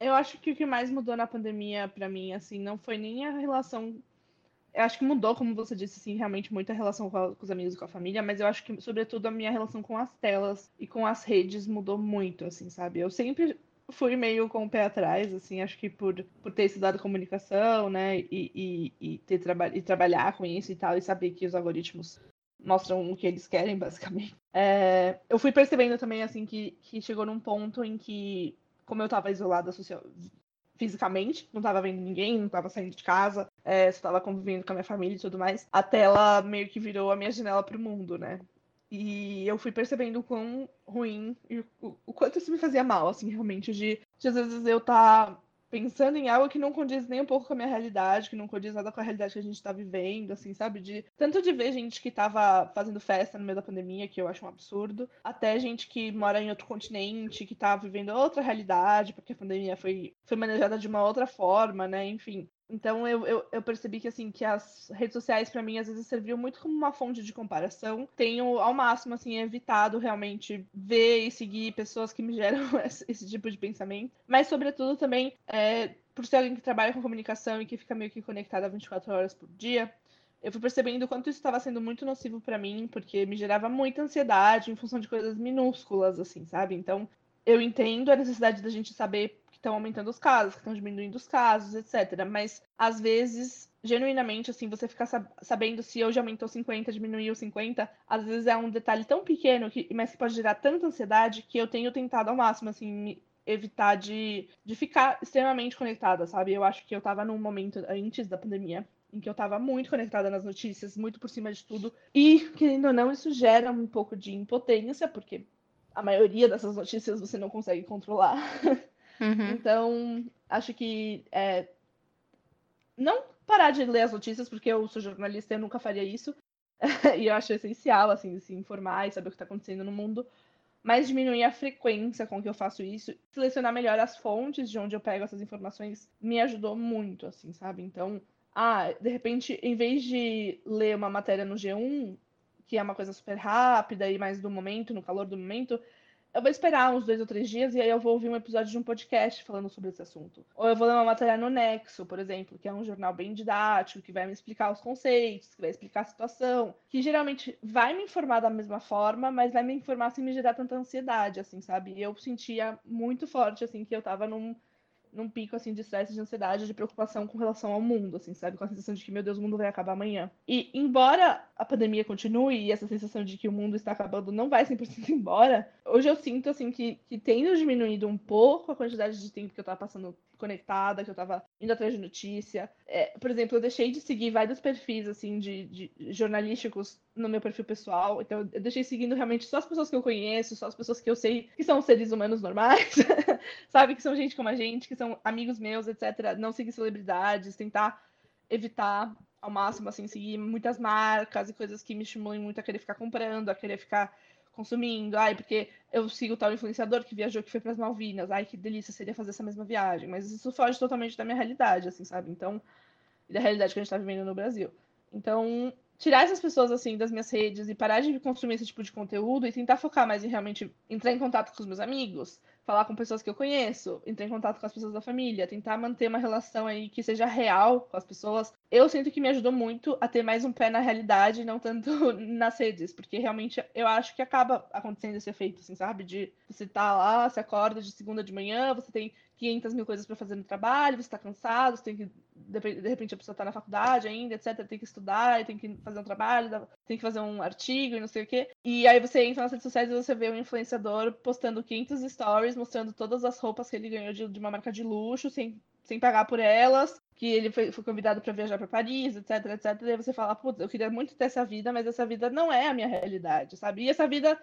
Eu 0.00 0.12
acho 0.12 0.40
que 0.40 0.50
o 0.50 0.56
que 0.56 0.66
mais 0.66 0.90
mudou 0.90 1.16
na 1.16 1.26
pandemia 1.26 1.86
para 1.86 2.08
mim, 2.08 2.32
assim, 2.32 2.58
não 2.58 2.76
foi 2.76 2.98
nem 2.98 3.24
a 3.24 3.30
relação 3.30 3.96
eu 4.74 4.82
acho 4.82 4.98
que 4.98 5.04
mudou, 5.04 5.36
como 5.36 5.54
você 5.54 5.74
disse, 5.76 6.00
assim, 6.00 6.16
realmente 6.16 6.52
muita 6.52 6.72
relação 6.72 7.08
com, 7.08 7.16
a, 7.16 7.34
com, 7.34 7.44
os 7.44 7.50
amigos 7.50 7.74
e 7.74 7.76
com 7.76 7.84
a 7.84 7.88
família, 7.88 8.22
mas 8.22 8.40
eu 8.40 8.46
acho 8.46 8.64
que, 8.64 8.80
sobretudo, 8.80 9.26
a 9.26 9.30
minha 9.30 9.50
relação 9.50 9.80
com 9.80 9.96
as 9.96 10.12
telas 10.14 10.68
e 10.80 10.86
com 10.86 11.06
as 11.06 11.22
redes 11.22 11.66
mudou 11.66 11.96
muito, 11.96 12.44
assim, 12.44 12.68
sabe? 12.68 12.98
Eu 12.98 13.08
sempre 13.08 13.56
fui 13.92 14.16
meio 14.16 14.48
com 14.48 14.64
o 14.64 14.68
pé 14.68 14.84
atrás, 14.84 15.32
assim, 15.32 15.62
acho 15.62 15.78
que 15.78 15.88
por, 15.88 16.24
por 16.42 16.50
ter 16.50 16.64
estudado 16.64 16.98
comunicação, 16.98 17.88
né, 17.88 18.18
e, 18.18 18.26
e, 18.30 18.92
e 19.00 19.18
ter 19.18 19.38
traba 19.38 19.68
e 19.68 19.80
trabalhar 19.80 20.36
com 20.36 20.44
isso 20.44 20.72
e 20.72 20.76
tal, 20.76 20.98
e 20.98 21.02
saber 21.02 21.30
que 21.30 21.46
os 21.46 21.54
algoritmos 21.54 22.20
mostram 22.58 23.12
o 23.12 23.16
que 23.16 23.28
eles 23.28 23.46
querem, 23.46 23.78
basicamente. 23.78 24.34
É, 24.52 25.20
eu 25.28 25.38
fui 25.38 25.52
percebendo 25.52 25.96
também, 25.98 26.22
assim, 26.24 26.44
que, 26.44 26.72
que 26.82 27.00
chegou 27.00 27.24
num 27.24 27.38
ponto 27.38 27.84
em 27.84 27.96
que, 27.96 28.56
como 28.84 29.02
eu 29.02 29.06
estava 29.06 29.30
isolada 29.30 29.70
social, 29.70 30.02
fisicamente, 30.76 31.48
não 31.52 31.62
tava 31.62 31.80
vendo 31.80 32.00
ninguém, 32.00 32.40
não 32.40 32.48
tava 32.48 32.68
saindo 32.68 32.96
de 32.96 33.04
casa, 33.04 33.48
é, 33.64 33.90
só 33.90 34.02
tava 34.02 34.20
convivendo 34.20 34.64
com 34.64 34.72
a 34.72 34.76
minha 34.76 34.84
família 34.84 35.16
e 35.16 35.20
tudo 35.20 35.38
mais, 35.38 35.66
a 35.72 35.82
tela 35.82 36.42
meio 36.42 36.68
que 36.68 36.78
virou 36.78 37.10
a 37.10 37.16
minha 37.16 37.32
janela 37.32 37.62
pro 37.62 37.78
mundo, 37.78 38.18
né? 38.18 38.40
E 38.90 39.46
eu 39.48 39.58
fui 39.58 39.72
percebendo 39.72 40.20
o 40.20 40.22
quão 40.22 40.68
ruim 40.86 41.36
e 41.50 41.58
o, 41.80 41.96
o 42.06 42.12
quanto 42.12 42.38
isso 42.38 42.52
me 42.52 42.58
fazia 42.58 42.84
mal, 42.84 43.08
assim, 43.08 43.28
realmente, 43.30 43.72
de, 43.72 43.98
de 44.18 44.28
às 44.28 44.34
vezes 44.34 44.66
eu 44.66 44.80
tá 44.80 45.36
pensando 45.74 46.16
em 46.16 46.28
algo 46.28 46.48
que 46.48 46.56
não 46.56 46.72
condiz 46.72 47.08
nem 47.08 47.20
um 47.20 47.26
pouco 47.26 47.48
com 47.48 47.52
a 47.52 47.56
minha 47.56 47.68
realidade, 47.68 48.30
que 48.30 48.36
não 48.36 48.46
condiz 48.46 48.72
nada 48.74 48.92
com 48.92 49.00
a 49.00 49.02
realidade 49.02 49.32
que 49.32 49.40
a 49.40 49.42
gente 49.42 49.60
tá 49.60 49.72
vivendo, 49.72 50.30
assim, 50.30 50.54
sabe? 50.54 50.78
De 50.78 51.04
tanto 51.16 51.42
de 51.42 51.50
ver 51.50 51.72
gente 51.72 52.00
que 52.00 52.12
tava 52.12 52.70
fazendo 52.72 53.00
festa 53.00 53.36
no 53.36 53.44
meio 53.44 53.56
da 53.56 53.62
pandemia, 53.62 54.06
que 54.06 54.22
eu 54.22 54.28
acho 54.28 54.44
um 54.44 54.48
absurdo, 54.48 55.10
até 55.24 55.58
gente 55.58 55.88
que 55.88 56.12
mora 56.12 56.40
em 56.40 56.48
outro 56.48 56.64
continente, 56.64 57.44
que 57.44 57.56
tá 57.56 57.74
vivendo 57.74 58.10
outra 58.10 58.40
realidade, 58.40 59.12
porque 59.12 59.32
a 59.32 59.36
pandemia 59.36 59.76
foi, 59.76 60.14
foi 60.24 60.36
manejada 60.36 60.78
de 60.78 60.86
uma 60.86 61.04
outra 61.04 61.26
forma, 61.26 61.88
né? 61.88 62.06
Enfim. 62.06 62.48
Então 62.68 63.06
eu, 63.06 63.26
eu, 63.26 63.44
eu, 63.52 63.62
percebi 63.62 64.00
que 64.00 64.08
assim 64.08 64.30
que 64.30 64.44
as 64.44 64.90
redes 64.94 65.12
sociais 65.12 65.50
para 65.50 65.62
mim 65.62 65.78
às 65.78 65.86
vezes 65.86 66.06
serviam 66.06 66.38
muito 66.38 66.60
como 66.60 66.74
uma 66.74 66.92
fonte 66.92 67.22
de 67.22 67.32
comparação. 67.32 68.08
Tenho 68.16 68.58
ao 68.58 68.72
máximo 68.72 69.14
assim 69.14 69.38
evitado 69.38 69.98
realmente 69.98 70.66
ver 70.72 71.26
e 71.26 71.30
seguir 71.30 71.72
pessoas 71.72 72.12
que 72.12 72.22
me 72.22 72.34
geram 72.34 72.62
esse, 72.84 73.04
esse 73.06 73.28
tipo 73.28 73.50
de 73.50 73.58
pensamento, 73.58 74.12
mas 74.26 74.48
sobretudo 74.48 74.96
também 74.96 75.34
é, 75.46 75.94
por 76.14 76.24
ser 76.26 76.36
alguém 76.36 76.54
que 76.54 76.62
trabalha 76.62 76.92
com 76.92 77.02
comunicação 77.02 77.60
e 77.60 77.66
que 77.66 77.76
fica 77.76 77.94
meio 77.94 78.10
que 78.10 78.22
conectada 78.22 78.68
24 78.68 79.12
horas 79.12 79.34
por 79.34 79.48
dia, 79.58 79.92
eu 80.42 80.52
fui 80.52 80.60
percebendo 80.60 81.04
o 81.04 81.08
quanto 81.08 81.30
isso 81.30 81.38
estava 81.38 81.58
sendo 81.58 81.80
muito 81.80 82.04
nocivo 82.04 82.40
para 82.40 82.58
mim, 82.58 82.86
porque 82.86 83.24
me 83.26 83.36
gerava 83.36 83.68
muita 83.68 84.02
ansiedade 84.02 84.70
em 84.70 84.76
função 84.76 85.00
de 85.00 85.08
coisas 85.08 85.36
minúsculas 85.36 86.20
assim, 86.20 86.44
sabe? 86.46 86.74
Então, 86.74 87.08
eu 87.46 87.60
entendo 87.60 88.10
a 88.10 88.16
necessidade 88.16 88.62
da 88.62 88.68
gente 88.68 88.92
saber 88.94 89.40
estão 89.64 89.74
aumentando 89.74 90.10
os 90.10 90.18
casos, 90.18 90.54
que 90.54 90.60
estão 90.60 90.74
diminuindo 90.74 91.16
os 91.16 91.26
casos, 91.26 91.74
etc. 91.74 92.24
Mas, 92.28 92.62
às 92.76 93.00
vezes, 93.00 93.72
genuinamente, 93.82 94.50
assim, 94.50 94.68
você 94.68 94.86
ficar 94.86 95.06
sabendo 95.42 95.82
se 95.82 96.04
hoje 96.04 96.18
aumentou 96.18 96.46
50, 96.46 96.92
diminuiu 96.92 97.34
50, 97.34 97.90
às 98.06 98.24
vezes 98.24 98.46
é 98.46 98.56
um 98.56 98.70
detalhe 98.70 99.04
tão 99.04 99.24
pequeno, 99.24 99.70
que, 99.70 99.88
mas 99.94 100.12
que 100.12 100.18
pode 100.18 100.34
gerar 100.34 100.54
tanta 100.56 100.86
ansiedade, 100.86 101.42
que 101.42 101.58
eu 101.58 101.66
tenho 101.66 101.90
tentado 101.90 102.28
ao 102.28 102.36
máximo, 102.36 102.68
assim, 102.70 103.18
evitar 103.46 103.94
de, 103.96 104.48
de 104.64 104.74
ficar 104.74 105.18
extremamente 105.22 105.76
conectada, 105.76 106.26
sabe? 106.26 106.52
Eu 106.52 106.62
acho 106.62 106.86
que 106.86 106.94
eu 106.94 107.00
tava 107.00 107.24
num 107.24 107.38
momento 107.38 107.84
antes 107.88 108.28
da 108.28 108.38
pandemia 108.38 108.86
em 109.12 109.20
que 109.20 109.28
eu 109.28 109.32
estava 109.32 109.60
muito 109.60 109.90
conectada 109.90 110.28
nas 110.28 110.44
notícias, 110.44 110.96
muito 110.96 111.20
por 111.20 111.30
cima 111.30 111.52
de 111.52 111.64
tudo. 111.64 111.92
E, 112.12 112.50
querendo 112.56 112.86
ou 112.86 112.92
não, 112.92 113.12
isso 113.12 113.32
gera 113.32 113.70
um 113.70 113.86
pouco 113.86 114.16
de 114.16 114.34
impotência, 114.34 115.06
porque 115.06 115.46
a 115.94 116.02
maioria 116.02 116.48
dessas 116.48 116.74
notícias 116.74 117.20
você 117.20 117.38
não 117.38 117.48
consegue 117.48 117.84
controlar. 117.84 118.36
Uhum. 119.20 119.50
Então, 119.50 120.24
acho 120.48 120.74
que 120.74 121.24
é, 121.30 121.68
não 122.96 123.24
parar 123.46 123.70
de 123.70 123.84
ler 123.84 124.02
as 124.02 124.12
notícias, 124.12 124.48
porque 124.48 124.70
eu 124.70 124.86
sou 124.88 125.02
jornalista 125.02 125.54
e 125.54 125.56
eu 125.56 125.60
nunca 125.60 125.78
faria 125.78 126.02
isso. 126.04 126.34
e 127.18 127.26
eu 127.26 127.34
acho 127.34 127.52
essencial, 127.52 128.10
assim, 128.10 128.38
se 128.40 128.54
informar 128.54 129.06
e 129.06 129.12
saber 129.12 129.28
o 129.28 129.30
que 129.30 129.36
está 129.36 129.44
acontecendo 129.44 129.84
no 129.84 129.92
mundo. 129.92 130.26
Mas 130.82 131.08
diminuir 131.08 131.44
a 131.44 131.52
frequência 131.52 132.26
com 132.26 132.42
que 132.42 132.48
eu 132.48 132.52
faço 132.52 132.82
isso, 132.82 133.14
selecionar 133.30 133.72
melhor 133.72 133.98
as 133.98 134.18
fontes 134.18 134.70
de 134.70 134.78
onde 134.78 134.94
eu 134.94 135.00
pego 135.00 135.24
essas 135.24 135.40
informações, 135.40 136.10
me 136.20 136.40
ajudou 136.40 136.76
muito, 136.76 137.26
assim, 137.26 137.54
sabe? 137.54 137.82
Então, 137.82 138.20
ah, 138.54 138.92
de 139.00 139.08
repente, 139.08 139.58
em 139.62 139.74
vez 139.74 140.02
de 140.02 140.60
ler 140.66 140.94
uma 140.94 141.08
matéria 141.08 141.44
no 141.44 141.54
G1, 141.54 142.16
que 142.66 142.76
é 142.76 142.82
uma 142.82 142.94
coisa 142.94 143.14
super 143.14 143.36
rápida 143.36 144.10
e 144.10 144.18
mais 144.18 144.40
do 144.40 144.50
momento, 144.50 144.92
no 144.92 145.02
calor 145.02 145.26
do 145.26 145.38
momento, 145.38 145.80
eu 146.34 146.42
vou 146.42 146.50
esperar 146.50 146.92
uns 146.92 147.06
dois 147.06 147.20
ou 147.20 147.26
três 147.26 147.48
dias 147.48 147.74
e 147.74 147.80
aí 147.80 147.88
eu 147.88 148.00
vou 148.00 148.12
ouvir 148.12 148.28
um 148.28 148.34
episódio 148.34 148.70
de 148.70 148.76
um 148.76 148.82
podcast 148.82 149.44
falando 149.44 149.68
sobre 149.68 149.90
esse 149.90 150.02
assunto. 150.02 150.44
Ou 150.56 150.68
eu 150.68 150.74
vou 150.74 150.88
ler 150.88 150.94
uma 150.94 151.04
matéria 151.04 151.36
no 151.36 151.48
Nexo, 151.48 152.04
por 152.04 152.18
exemplo, 152.18 152.58
que 152.58 152.68
é 152.68 152.74
um 152.74 152.84
jornal 152.84 153.14
bem 153.14 153.32
didático, 153.32 154.02
que 154.02 154.10
vai 154.10 154.26
me 154.26 154.32
explicar 154.32 154.72
os 154.72 154.80
conceitos, 154.80 155.54
que 155.54 155.60
vai 155.60 155.70
explicar 155.70 156.00
a 156.00 156.06
situação, 156.06 156.74
que 156.88 157.00
geralmente 157.00 157.56
vai 157.62 157.94
me 157.94 158.02
informar 158.02 158.40
da 158.40 158.50
mesma 158.50 158.80
forma, 158.80 159.30
mas 159.30 159.52
vai 159.52 159.62
me 159.62 159.74
informar 159.74 160.10
sem 160.10 160.24
me 160.24 160.32
gerar 160.32 160.54
tanta 160.54 160.74
ansiedade, 160.74 161.38
assim, 161.38 161.60
sabe? 161.60 162.00
Eu 162.00 162.16
sentia 162.16 162.76
muito 162.84 163.28
forte, 163.28 163.62
assim, 163.62 163.84
que 163.84 163.94
eu 163.94 164.02
tava 164.02 164.26
num 164.26 164.56
num 165.14 165.28
pico 165.28 165.56
assim 165.56 165.72
de 165.72 165.80
estresse, 165.80 166.12
de 166.12 166.20
ansiedade, 166.20 166.66
de 166.66 166.74
preocupação 166.74 167.26
com 167.26 167.38
relação 167.38 167.72
ao 167.72 167.80
mundo, 167.80 168.16
assim, 168.16 168.34
sabe? 168.34 168.56
Com 168.56 168.64
a 168.64 168.68
sensação 168.68 168.94
de 168.94 169.04
que, 169.04 169.10
meu 169.10 169.22
Deus, 169.22 169.38
o 169.38 169.42
mundo 169.42 169.56
vai 169.56 169.66
acabar 169.66 169.92
amanhã. 169.92 170.30
E 170.46 170.70
embora 170.74 171.44
a 171.56 171.64
pandemia 171.64 172.04
continue 172.04 172.56
e 172.58 172.72
essa 172.72 172.86
sensação 172.86 173.24
de 173.24 173.38
que 173.38 173.48
o 173.48 173.52
mundo 173.52 173.76
está 173.76 173.92
acabando 173.92 174.32
não 174.32 174.48
vai 174.48 174.64
100% 174.64 175.08
embora, 175.10 175.68
hoje 175.84 176.08
eu 176.08 176.16
sinto 176.16 176.50
assim 176.50 176.70
que, 176.70 176.96
que 177.08 177.18
tendo 177.18 177.56
diminuído 177.56 178.06
um 178.08 178.18
pouco 178.18 178.72
a 178.72 178.76
quantidade 178.76 179.20
de 179.20 179.30
tempo 179.30 179.54
que 179.54 179.60
eu 179.60 179.64
tava 179.64 179.78
passando 179.78 180.16
conectada, 180.36 181.04
que 181.04 181.10
eu 181.10 181.14
tava 181.14 181.42
indo 181.60 181.72
atrás 181.72 181.92
de 181.92 181.98
notícia. 181.98 182.70
É, 182.86 183.16
por 183.18 183.30
exemplo, 183.30 183.56
eu 183.56 183.60
deixei 183.60 183.90
de 183.90 184.00
seguir 184.00 184.30
vários 184.30 184.60
perfis, 184.60 185.06
assim, 185.08 185.38
de, 185.38 185.66
de, 185.66 186.12
jornalísticos 186.12 187.00
no 187.14 187.28
meu 187.28 187.40
perfil 187.40 187.64
pessoal. 187.64 188.20
Então, 188.20 188.48
eu 188.52 188.60
deixei 188.60 188.84
seguindo 188.84 189.14
realmente 189.14 189.44
só 189.46 189.58
as 189.58 189.66
pessoas 189.66 189.90
que 189.90 189.96
eu 189.96 190.02
conheço, 190.02 190.56
só 190.56 190.66
as 190.66 190.74
pessoas 190.74 191.00
que 191.00 191.10
eu 191.10 191.16
sei 191.16 191.48
que 191.56 191.64
são 191.64 191.80
seres 191.80 192.12
humanos 192.12 192.42
normais, 192.42 192.94
sabe? 193.68 193.94
Que 193.94 194.02
são 194.02 194.16
gente 194.16 194.36
como 194.36 194.48
a 194.48 194.54
gente, 194.54 194.88
que 194.88 194.96
são 194.96 195.18
amigos 195.24 195.58
meus, 195.58 195.86
etc. 195.86 196.36
Não 196.38 196.52
seguir 196.52 196.72
celebridades, 196.72 197.56
tentar 197.56 198.02
evitar 198.50 199.14
ao 199.40 199.50
máximo, 199.50 199.88
assim, 199.90 200.06
seguir 200.06 200.38
muitas 200.38 200.78
marcas 200.78 201.50
e 201.50 201.52
coisas 201.52 201.82
que 201.82 201.94
me 201.94 202.02
estimulam 202.02 202.40
muito 202.40 202.58
a 202.58 202.62
querer 202.62 202.78
ficar 202.78 202.94
comprando, 202.94 203.50
a 203.50 203.54
querer 203.54 203.76
ficar 203.76 204.16
consumindo. 204.54 205.16
Ai, 205.16 205.34
porque 205.34 205.68
eu 205.92 206.08
sigo 206.08 206.36
tal 206.36 206.52
influenciador 206.52 207.04
que 207.04 207.14
viajou, 207.14 207.42
que 207.42 207.50
foi 207.50 207.60
para 207.60 207.72
as 207.72 207.78
Malvinas. 207.78 208.30
Ai, 208.30 208.44
que 208.44 208.56
delícia 208.56 208.92
seria 208.92 209.14
fazer 209.14 209.30
essa 209.30 209.42
mesma 209.42 209.64
viagem. 209.64 210.08
Mas 210.08 210.30
isso 210.30 210.50
foge 210.52 210.78
totalmente 210.78 211.16
da 211.16 211.24
minha 211.24 211.36
realidade, 211.36 211.88
assim, 211.88 212.04
sabe? 212.04 212.30
Então, 212.30 212.60
da 213.28 213.40
realidade 213.40 213.72
que 213.72 213.80
a 213.80 213.82
gente 213.82 213.86
está 213.86 213.98
vivendo 213.98 214.24
no 214.24 214.34
Brasil. 214.34 214.70
Então, 215.12 215.72
tirar 215.98 216.24
essas 216.24 216.40
pessoas, 216.40 216.70
assim, 216.70 216.96
das 216.96 217.10
minhas 217.10 217.30
redes 217.30 217.68
e 217.68 217.74
parar 217.74 218.00
de 218.00 218.18
consumir 218.20 218.54
esse 218.54 218.66
tipo 218.66 218.82
de 218.82 218.92
conteúdo 218.92 219.46
e 219.46 219.52
tentar 219.52 219.76
focar 219.76 220.06
mais 220.06 220.24
em 220.24 220.28
realmente 220.28 220.74
entrar 220.88 221.12
em 221.12 221.18
contato 221.18 221.54
com 221.54 221.62
os 221.62 221.66
meus 221.66 221.80
amigos, 221.80 222.40
falar 222.64 222.86
com 222.86 222.94
pessoas 222.94 223.22
que 223.22 223.28
eu 223.28 223.34
conheço, 223.34 224.02
entrar 224.06 224.26
em 224.26 224.30
contato 224.30 224.58
com 224.58 224.66
as 224.66 224.72
pessoas 224.72 224.92
da 224.92 225.00
família, 225.00 225.46
tentar 225.46 225.76
manter 225.76 226.08
uma 226.08 226.18
relação 226.18 226.66
aí 226.66 226.88
que 226.88 227.02
seja 227.02 227.26
real 227.26 227.82
com 227.82 227.96
as 227.96 228.04
pessoas. 228.04 228.52
Eu 228.70 228.88
sinto 228.88 229.10
que 229.10 229.20
me 229.20 229.28
ajudou 229.28 229.52
muito 229.52 229.96
a 230.00 230.08
ter 230.08 230.22
mais 230.22 230.44
um 230.44 230.52
pé 230.52 230.70
na 230.70 230.80
realidade, 230.80 231.44
não 231.44 231.58
tanto 231.58 232.12
nas 232.18 232.58
redes, 232.58 232.92
porque 232.92 233.18
realmente 233.18 233.62
eu 233.74 233.86
acho 233.86 234.16
que 234.16 234.22
acaba 234.22 234.66
acontecendo 234.72 235.16
esse 235.16 235.28
efeito, 235.28 235.60
assim, 235.60 235.74
sabe? 235.74 236.04
De 236.04 236.32
você 236.48 236.66
tá 236.66 236.96
lá, 236.96 237.28
você 237.28 237.40
acorda 237.40 237.82
de 237.82 237.92
segunda 237.92 238.24
de 238.24 238.32
manhã, 238.32 238.72
você 238.74 238.90
tem 238.90 239.12
500 239.44 239.74
mil 239.74 239.84
coisas 239.84 240.06
para 240.06 240.16
fazer 240.16 240.34
no 240.34 240.44
trabalho, 240.44 241.00
você 241.00 241.08
tá 241.08 241.18
cansado, 241.18 241.76
você 241.76 241.84
tem 241.84 241.96
que 241.96 242.10
de 242.34 242.88
repente 242.88 243.14
a 243.14 243.16
pessoa 243.16 243.32
está 243.32 243.44
na 243.44 243.52
faculdade 243.52 244.08
ainda, 244.08 244.34
etc., 244.34 244.66
tem 244.66 244.78
que 244.78 244.84
estudar, 244.84 245.44
tem 245.44 245.56
que 245.56 245.76
fazer 245.82 246.00
um 246.00 246.04
trabalho, 246.04 246.66
tem 246.86 246.96
que 246.96 247.02
fazer 247.02 247.20
um 247.20 247.42
artigo 247.42 247.96
e 247.96 248.00
não 248.00 248.08
sei 248.08 248.24
o 248.24 248.26
quê. 248.26 248.50
E 248.64 248.86
aí 248.86 249.00
você 249.00 249.24
entra 249.24 249.42
nas 249.42 249.52
redes 249.52 249.62
sociais 249.62 249.90
e 249.90 249.94
você 249.94 250.14
vê 250.14 250.30
um 250.30 250.36
influenciador 250.36 251.12
postando 251.12 251.62
500 251.62 252.12
stories, 252.12 252.56
mostrando 252.56 252.92
todas 252.92 253.24
as 253.24 253.38
roupas 253.38 253.70
que 253.70 253.76
ele 253.76 253.88
ganhou 253.88 254.12
de, 254.12 254.28
de 254.28 254.38
uma 254.38 254.50
marca 254.50 254.72
de 254.72 254.82
luxo, 254.82 255.30
sem, 255.30 255.60
sem 255.84 256.00
pagar 256.00 256.26
por 256.26 256.38
elas, 256.38 257.00
que 257.14 257.26
ele 257.26 257.50
foi, 257.50 257.70
foi 257.70 257.84
convidado 257.84 258.20
para 258.20 258.32
viajar 258.32 258.58
para 258.58 258.66
Paris, 258.66 259.16
etc, 259.16 259.46
etc. 259.46 259.82
E 259.82 259.90
aí 259.90 259.96
você 259.96 260.12
fala, 260.12 260.34
putz, 260.34 260.60
eu 260.60 260.68
queria 260.68 260.90
muito 260.90 261.14
ter 261.14 261.26
essa 261.26 261.44
vida, 261.44 261.72
mas 261.72 261.86
essa 261.86 262.04
vida 262.04 262.30
não 262.30 262.52
é 262.52 262.68
a 262.68 262.74
minha 262.74 262.88
realidade, 262.88 263.56
sabe? 263.56 263.84
E 263.84 263.90
essa 263.90 264.06
vida 264.06 264.38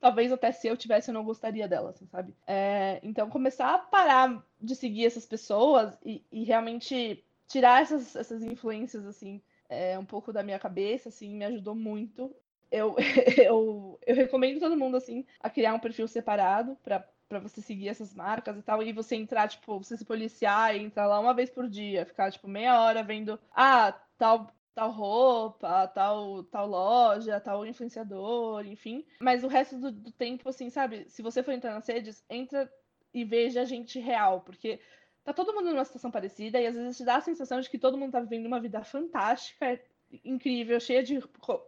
talvez 0.00 0.32
até 0.32 0.50
se 0.50 0.66
eu 0.66 0.76
tivesse 0.76 1.10
eu 1.10 1.14
não 1.14 1.24
gostaria 1.24 1.68
dela, 1.68 1.90
assim, 1.90 2.06
sabe? 2.06 2.34
É, 2.46 3.00
então 3.02 3.28
começar 3.28 3.74
a 3.74 3.78
parar 3.78 4.42
de 4.60 4.74
seguir 4.74 5.06
essas 5.06 5.26
pessoas 5.26 5.96
e, 6.04 6.24
e 6.32 6.44
realmente 6.44 7.24
tirar 7.46 7.82
essas, 7.82 8.16
essas 8.16 8.42
influências, 8.42 9.04
assim, 9.06 9.42
é, 9.68 9.98
um 9.98 10.04
pouco 10.04 10.32
da 10.32 10.42
minha 10.42 10.58
cabeça, 10.58 11.08
assim, 11.08 11.36
me 11.36 11.44
ajudou 11.44 11.74
muito. 11.74 12.34
Eu, 12.70 12.96
eu, 13.44 13.98
eu 14.06 14.14
recomendo 14.14 14.60
todo 14.60 14.76
mundo, 14.76 14.96
assim, 14.96 15.26
a 15.40 15.50
criar 15.50 15.74
um 15.74 15.80
perfil 15.80 16.08
separado 16.08 16.76
para 16.82 17.06
para 17.28 17.38
você 17.38 17.62
seguir 17.62 17.88
essas 17.88 18.12
marcas 18.12 18.58
e 18.58 18.62
tal, 18.62 18.82
e 18.82 18.92
você 18.92 19.14
entrar, 19.14 19.46
tipo, 19.48 19.78
você 19.78 19.96
se 19.96 20.04
policiar 20.04 20.74
e 20.74 20.82
entrar 20.82 21.06
lá 21.06 21.20
uma 21.20 21.32
vez 21.32 21.48
por 21.48 21.68
dia, 21.68 22.04
ficar, 22.04 22.32
tipo, 22.32 22.48
meia 22.48 22.80
hora 22.80 23.04
vendo, 23.04 23.38
ah, 23.54 23.96
tal, 24.18 24.52
tal 24.80 24.90
roupa, 24.92 25.86
tal, 25.88 26.42
tal 26.44 26.66
loja, 26.66 27.38
tal 27.38 27.66
influenciador, 27.66 28.66
enfim. 28.66 29.04
Mas 29.20 29.44
o 29.44 29.46
resto 29.46 29.76
do, 29.76 29.92
do 29.92 30.10
tempo, 30.10 30.48
assim, 30.48 30.70
sabe, 30.70 31.04
se 31.06 31.20
você 31.20 31.42
for 31.42 31.52
entrar 31.52 31.74
nas 31.74 31.86
redes, 31.86 32.24
entra 32.30 32.72
e 33.12 33.22
veja 33.22 33.60
a 33.60 33.64
gente 33.66 34.00
real, 34.00 34.40
porque 34.40 34.80
tá 35.22 35.34
todo 35.34 35.52
mundo 35.52 35.68
numa 35.68 35.84
situação 35.84 36.10
parecida 36.10 36.58
e 36.58 36.66
às 36.66 36.74
vezes 36.74 36.96
te 36.96 37.04
dá 37.04 37.16
a 37.16 37.20
sensação 37.20 37.60
de 37.60 37.68
que 37.68 37.78
todo 37.78 37.98
mundo 37.98 38.12
tá 38.12 38.20
vivendo 38.20 38.46
uma 38.46 38.58
vida 38.58 38.82
fantástica, 38.82 39.78
incrível, 40.24 40.80
cheia 40.80 41.02
de 41.02 41.22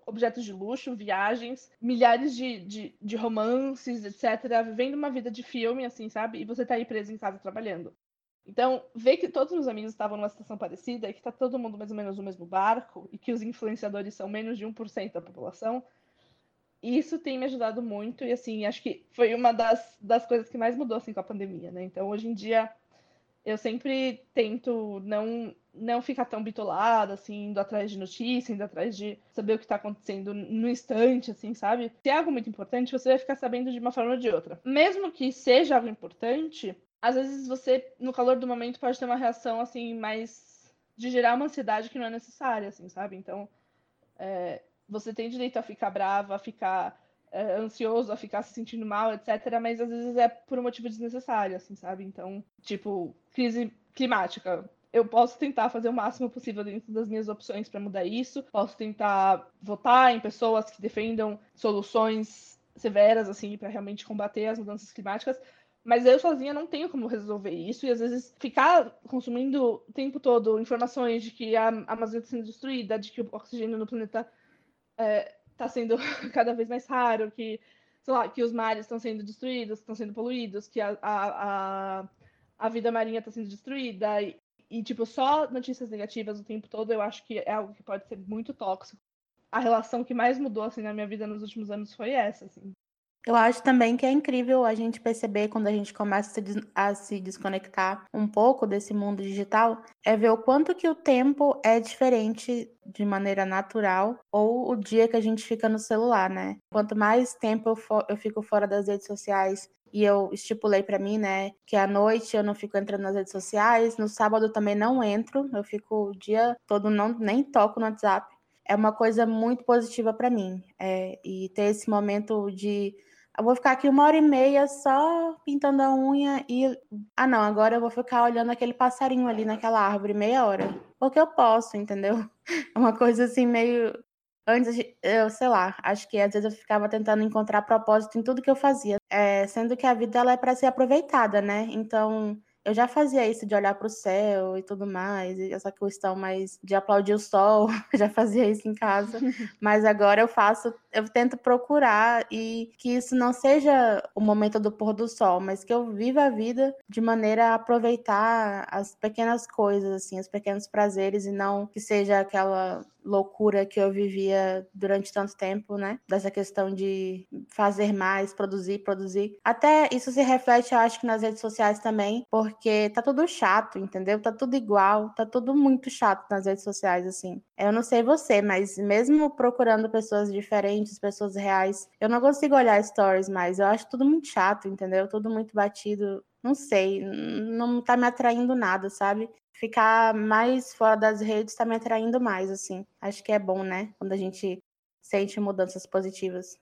objetos 0.06 0.42
de 0.42 0.52
luxo, 0.54 0.96
viagens, 0.96 1.70
milhares 1.82 2.34
de, 2.34 2.60
de, 2.60 2.96
de, 2.98 3.16
romances, 3.16 4.06
etc. 4.06 4.64
Vivendo 4.64 4.94
uma 4.94 5.10
vida 5.10 5.30
de 5.30 5.42
filme, 5.42 5.84
assim, 5.84 6.08
sabe? 6.08 6.40
E 6.40 6.46
você 6.46 6.64
tá 6.64 6.76
aí 6.76 6.86
preso 6.86 7.12
em 7.12 7.18
casa 7.18 7.38
trabalhando. 7.38 7.94
Então, 8.46 8.82
ver 8.94 9.18
que 9.18 9.28
todos 9.28 9.52
os 9.52 9.68
amigos 9.68 9.92
estavam 9.92 10.16
numa 10.16 10.28
situação 10.28 10.58
parecida 10.58 11.08
e 11.08 11.12
que 11.12 11.22
tá 11.22 11.30
todo 11.30 11.58
mundo 11.58 11.78
mais 11.78 11.90
ou 11.90 11.96
menos 11.96 12.16
no 12.16 12.22
mesmo 12.22 12.44
barco 12.44 13.08
e 13.12 13.18
que 13.18 13.32
os 13.32 13.40
influenciadores 13.40 14.14
são 14.14 14.28
menos 14.28 14.58
de 14.58 14.66
1% 14.66 15.12
da 15.12 15.20
população, 15.20 15.82
isso 16.82 17.18
tem 17.18 17.38
me 17.38 17.44
ajudado 17.44 17.80
muito 17.80 18.24
e, 18.24 18.32
assim, 18.32 18.66
acho 18.66 18.82
que 18.82 19.06
foi 19.12 19.34
uma 19.34 19.52
das, 19.52 19.96
das 20.00 20.26
coisas 20.26 20.48
que 20.48 20.58
mais 20.58 20.76
mudou, 20.76 20.96
assim, 20.96 21.12
com 21.12 21.20
a 21.20 21.24
pandemia, 21.24 21.70
né? 21.70 21.84
Então, 21.84 22.08
hoje 22.08 22.26
em 22.26 22.34
dia, 22.34 22.68
eu 23.44 23.56
sempre 23.56 24.24
tento 24.34 25.00
não 25.04 25.54
não 25.74 26.02
ficar 26.02 26.26
tão 26.26 26.42
bitolada, 26.42 27.14
assim, 27.14 27.46
indo 27.46 27.58
atrás 27.58 27.90
de 27.90 27.98
notícia, 27.98 28.52
indo 28.52 28.62
atrás 28.62 28.94
de 28.94 29.18
saber 29.30 29.54
o 29.54 29.58
que 29.58 29.64
está 29.64 29.76
acontecendo 29.76 30.34
no 30.34 30.68
instante, 30.68 31.30
assim, 31.30 31.54
sabe? 31.54 31.90
Se 32.02 32.10
é 32.10 32.18
algo 32.18 32.30
muito 32.30 32.48
importante, 32.48 32.92
você 32.92 33.08
vai 33.08 33.18
ficar 33.18 33.36
sabendo 33.36 33.72
de 33.72 33.78
uma 33.78 33.90
forma 33.90 34.10
ou 34.10 34.18
de 34.18 34.28
outra. 34.28 34.60
Mesmo 34.66 35.10
que 35.10 35.32
seja 35.32 35.76
algo 35.76 35.88
importante, 35.88 36.76
às 37.02 37.16
vezes 37.16 37.48
você, 37.48 37.92
no 37.98 38.12
calor 38.12 38.36
do 38.36 38.46
momento, 38.46 38.78
pode 38.78 38.96
ter 38.96 39.04
uma 39.04 39.16
reação, 39.16 39.60
assim, 39.60 39.98
mais 39.98 40.72
de 40.96 41.10
gerar 41.10 41.34
uma 41.34 41.46
ansiedade 41.46 41.90
que 41.90 41.98
não 41.98 42.06
é 42.06 42.10
necessária, 42.10 42.68
assim, 42.68 42.88
sabe? 42.88 43.16
Então, 43.16 43.48
é, 44.16 44.62
você 44.88 45.12
tem 45.12 45.28
direito 45.28 45.56
a 45.56 45.62
ficar 45.62 45.90
brava, 45.90 46.36
a 46.36 46.38
ficar 46.38 47.02
é, 47.32 47.54
ansioso, 47.54 48.12
a 48.12 48.16
ficar 48.16 48.42
se 48.42 48.54
sentindo 48.54 48.86
mal, 48.86 49.12
etc. 49.12 49.58
Mas 49.60 49.80
às 49.80 49.88
vezes 49.88 50.16
é 50.16 50.28
por 50.28 50.58
um 50.58 50.62
motivo 50.62 50.88
desnecessário, 50.88 51.56
assim, 51.56 51.74
sabe? 51.74 52.04
Então, 52.04 52.44
tipo, 52.60 53.16
crise 53.32 53.72
climática. 53.94 54.70
Eu 54.92 55.04
posso 55.04 55.38
tentar 55.38 55.70
fazer 55.70 55.88
o 55.88 55.92
máximo 55.92 56.30
possível 56.30 56.62
dentro 56.62 56.92
das 56.92 57.08
minhas 57.08 57.28
opções 57.28 57.68
para 57.68 57.80
mudar 57.80 58.04
isso. 58.04 58.44
Posso 58.52 58.76
tentar 58.76 59.50
votar 59.60 60.14
em 60.14 60.20
pessoas 60.20 60.70
que 60.70 60.80
defendam 60.80 61.40
soluções 61.54 62.60
severas, 62.76 63.28
assim, 63.28 63.56
para 63.56 63.68
realmente 63.68 64.04
combater 64.04 64.46
as 64.46 64.58
mudanças 64.58 64.92
climáticas. 64.92 65.40
Mas 65.84 66.06
eu 66.06 66.18
sozinha 66.18 66.54
não 66.54 66.66
tenho 66.66 66.88
como 66.88 67.08
resolver 67.08 67.50
isso, 67.50 67.84
e 67.84 67.90
às 67.90 67.98
vezes 67.98 68.34
ficar 68.38 68.90
consumindo 69.08 69.64
o 69.64 69.92
tempo 69.92 70.20
todo 70.20 70.60
informações 70.60 71.24
de 71.24 71.32
que 71.32 71.56
a 71.56 71.68
Amazônia 71.68 72.18
está 72.20 72.30
sendo 72.30 72.44
destruída, 72.44 72.98
de 72.98 73.10
que 73.10 73.20
o 73.20 73.28
oxigênio 73.32 73.76
no 73.76 73.86
planeta 73.86 74.30
é, 74.96 75.34
está 75.50 75.68
sendo 75.68 75.96
cada 76.32 76.54
vez 76.54 76.68
mais 76.68 76.86
raro, 76.86 77.32
que, 77.32 77.60
sei 78.02 78.14
lá, 78.14 78.28
que 78.28 78.42
os 78.42 78.52
mares 78.52 78.84
estão 78.84 78.98
sendo 78.98 79.24
destruídos, 79.24 79.80
estão 79.80 79.94
sendo 79.94 80.12
poluídos, 80.12 80.68
que 80.68 80.80
a, 80.80 80.96
a, 81.02 82.00
a, 82.00 82.08
a 82.58 82.68
vida 82.68 82.92
marinha 82.92 83.18
está 83.18 83.30
sendo 83.30 83.48
destruída. 83.48 84.22
E, 84.22 84.40
e, 84.70 84.82
tipo, 84.82 85.04
só 85.04 85.50
notícias 85.50 85.90
negativas 85.90 86.40
o 86.40 86.44
tempo 86.44 86.68
todo, 86.68 86.92
eu 86.92 87.02
acho 87.02 87.24
que 87.26 87.38
é 87.38 87.52
algo 87.52 87.74
que 87.74 87.82
pode 87.82 88.06
ser 88.06 88.18
muito 88.18 88.54
tóxico. 88.54 89.02
A 89.50 89.58
relação 89.60 90.04
que 90.04 90.14
mais 90.14 90.38
mudou, 90.38 90.62
assim, 90.62 90.82
na 90.82 90.94
minha 90.94 91.06
vida 91.06 91.26
nos 91.26 91.42
últimos 91.42 91.70
anos 91.70 91.94
foi 91.94 92.10
essa, 92.10 92.46
assim. 92.46 92.72
Eu 93.26 93.36
acho 93.36 93.62
também 93.62 93.96
que 93.96 94.04
é 94.04 94.10
incrível 94.10 94.64
a 94.64 94.74
gente 94.74 95.00
perceber 95.00 95.48
quando 95.48 95.68
a 95.68 95.72
gente 95.72 95.94
começa 95.94 96.42
a 96.74 96.94
se 96.94 97.20
desconectar 97.20 98.04
um 98.12 98.26
pouco 98.26 98.66
desse 98.66 98.92
mundo 98.92 99.22
digital, 99.22 99.80
é 100.04 100.16
ver 100.16 100.30
o 100.30 100.38
quanto 100.38 100.74
que 100.74 100.88
o 100.88 100.94
tempo 100.94 101.60
é 101.64 101.78
diferente 101.78 102.68
de 102.84 103.04
maneira 103.04 103.46
natural 103.46 104.18
ou 104.32 104.72
o 104.72 104.76
dia 104.76 105.06
que 105.06 105.16
a 105.16 105.20
gente 105.20 105.44
fica 105.44 105.68
no 105.68 105.78
celular, 105.78 106.28
né? 106.28 106.56
Quanto 106.72 106.96
mais 106.96 107.34
tempo 107.34 107.70
eu, 107.70 107.76
eu 108.08 108.16
fico 108.16 108.42
fora 108.42 108.66
das 108.66 108.88
redes 108.88 109.06
sociais, 109.06 109.68
e 109.92 110.02
eu 110.04 110.30
estipulei 110.32 110.82
para 110.82 110.98
mim, 110.98 111.18
né, 111.18 111.50
que 111.66 111.76
à 111.76 111.86
noite 111.86 112.34
eu 112.34 112.42
não 112.42 112.54
fico 112.54 112.78
entrando 112.78 113.02
nas 113.02 113.14
redes 113.14 113.30
sociais, 113.30 113.98
no 113.98 114.08
sábado 114.08 114.50
também 114.50 114.74
não 114.74 115.02
entro, 115.04 115.48
eu 115.54 115.62
fico 115.62 116.08
o 116.08 116.12
dia 116.12 116.56
todo 116.66 116.88
não 116.88 117.18
nem 117.18 117.44
toco 117.44 117.78
no 117.78 117.86
WhatsApp. 117.86 118.34
É 118.66 118.74
uma 118.74 118.92
coisa 118.92 119.26
muito 119.26 119.64
positiva 119.64 120.14
para 120.14 120.30
mim. 120.30 120.62
É, 120.80 121.18
e 121.24 121.50
ter 121.50 121.64
esse 121.64 121.90
momento 121.90 122.50
de 122.50 122.94
eu 123.38 123.44
vou 123.44 123.54
ficar 123.54 123.72
aqui 123.72 123.88
uma 123.88 124.04
hora 124.04 124.16
e 124.16 124.20
meia 124.20 124.66
só 124.66 125.34
pintando 125.44 125.82
a 125.82 125.94
unha 125.94 126.44
e. 126.48 126.66
Ah, 127.16 127.26
não, 127.26 127.40
agora 127.40 127.76
eu 127.76 127.80
vou 127.80 127.90
ficar 127.90 128.24
olhando 128.24 128.50
aquele 128.50 128.74
passarinho 128.74 129.26
ali 129.26 129.44
naquela 129.44 129.80
árvore 129.80 130.14
meia 130.14 130.44
hora. 130.44 130.68
Porque 130.98 131.18
eu 131.18 131.26
posso, 131.26 131.76
entendeu? 131.76 132.18
É 132.74 132.78
uma 132.78 132.96
coisa 132.96 133.24
assim 133.24 133.46
meio. 133.46 133.92
Antes, 134.46 134.76
eu 135.02 135.30
sei 135.30 135.48
lá, 135.48 135.76
acho 135.82 136.08
que 136.08 136.18
às 136.20 136.32
vezes 136.32 136.52
eu 136.52 136.58
ficava 136.58 136.88
tentando 136.88 137.22
encontrar 137.22 137.62
propósito 137.62 138.18
em 138.18 138.22
tudo 138.22 138.42
que 138.42 138.50
eu 138.50 138.56
fazia. 138.56 138.96
É, 139.08 139.46
sendo 139.46 139.76
que 139.76 139.86
a 139.86 139.94
vida 139.94 140.18
ela 140.18 140.32
é 140.32 140.36
para 140.36 140.54
ser 140.54 140.66
aproveitada, 140.66 141.40
né? 141.40 141.68
Então, 141.70 142.36
eu 142.64 142.74
já 142.74 142.86
fazia 142.86 143.26
isso 143.28 143.46
de 143.46 143.54
olhar 143.54 143.74
para 143.74 143.86
o 143.86 143.90
céu 143.90 144.56
e 144.56 144.62
tudo 144.62 144.86
mais, 144.86 145.38
e 145.38 145.52
essa 145.52 145.72
questão 145.72 146.14
mais 146.14 146.58
de 146.62 146.74
aplaudir 146.74 147.14
o 147.14 147.18
sol, 147.18 147.68
já 147.94 148.08
fazia 148.08 148.48
isso 148.48 148.68
em 148.68 148.74
casa, 148.74 149.18
mas 149.60 149.84
agora 149.84 150.20
eu 150.20 150.28
faço, 150.28 150.72
eu 150.92 151.08
tento 151.08 151.36
procurar 151.36 152.26
e 152.30 152.70
que 152.78 152.90
isso 152.94 153.14
não 153.14 153.32
seja 153.32 154.02
o 154.14 154.20
momento 154.20 154.60
do 154.60 154.70
pôr 154.70 154.92
do 154.92 155.08
sol, 155.08 155.40
mas 155.40 155.64
que 155.64 155.72
eu 155.72 155.92
viva 155.92 156.24
a 156.24 156.30
vida 156.30 156.74
de 156.88 157.00
maneira 157.00 157.50
a 157.50 157.54
aproveitar 157.54 158.66
as 158.70 158.94
pequenas 158.94 159.46
coisas, 159.46 159.90
assim, 159.92 160.20
os 160.20 160.28
pequenos 160.28 160.66
prazeres 160.66 161.26
e 161.26 161.32
não 161.32 161.66
que 161.66 161.80
seja 161.80 162.20
aquela 162.20 162.84
loucura 163.04 163.66
que 163.66 163.80
eu 163.80 163.90
vivia 163.92 164.66
durante 164.74 165.12
tanto 165.12 165.36
tempo, 165.36 165.76
né? 165.76 165.98
Dessa 166.08 166.30
questão 166.30 166.72
de 166.72 167.26
fazer 167.48 167.92
mais, 167.92 168.32
produzir, 168.34 168.78
produzir. 168.80 169.36
Até 169.44 169.88
isso 169.92 170.10
se 170.10 170.22
reflete, 170.22 170.72
eu 170.72 170.78
acho 170.78 171.00
que 171.00 171.06
nas 171.06 171.22
redes 171.22 171.40
sociais 171.40 171.78
também, 171.78 172.26
porque 172.30 172.90
tá 172.90 173.02
tudo 173.02 173.26
chato, 173.26 173.78
entendeu? 173.78 174.20
Tá 174.20 174.32
tudo 174.32 174.56
igual, 174.56 175.10
tá 175.14 175.26
tudo 175.26 175.54
muito 175.54 175.90
chato 175.90 176.26
nas 176.30 176.46
redes 176.46 176.64
sociais, 176.64 177.06
assim. 177.06 177.42
Eu 177.56 177.72
não 177.72 177.82
sei 177.82 178.02
você, 178.02 178.42
mas 178.42 178.76
mesmo 178.78 179.30
procurando 179.34 179.88
pessoas 179.90 180.32
diferentes, 180.32 180.98
pessoas 180.98 181.34
reais, 181.36 181.88
eu 182.00 182.08
não 182.08 182.20
consigo 182.20 182.54
olhar 182.54 182.82
stories 182.82 183.28
mais. 183.28 183.58
Eu 183.58 183.66
acho 183.66 183.88
tudo 183.88 184.04
muito 184.04 184.28
chato, 184.28 184.68
entendeu? 184.68 185.08
Tudo 185.08 185.30
muito 185.30 185.54
batido 185.54 186.24
não 186.42 186.54
sei, 186.54 187.04
não 187.04 187.80
tá 187.82 187.96
me 187.96 188.06
atraindo 188.06 188.54
nada, 188.54 188.90
sabe? 188.90 189.28
ficar 189.52 190.14
mais 190.14 190.74
fora 190.74 190.96
das 190.96 191.20
redes 191.20 191.52
está 191.52 191.64
me 191.64 191.76
atraindo 191.76 192.20
mais, 192.20 192.50
assim. 192.50 192.86
Acho 193.00 193.22
que 193.22 193.32
é 193.32 193.38
bom, 193.38 193.62
né? 193.62 193.94
Quando 193.98 194.12
a 194.12 194.16
gente 194.16 194.62
sente 195.00 195.38
mudanças 195.38 195.86
positivas. 195.86 196.58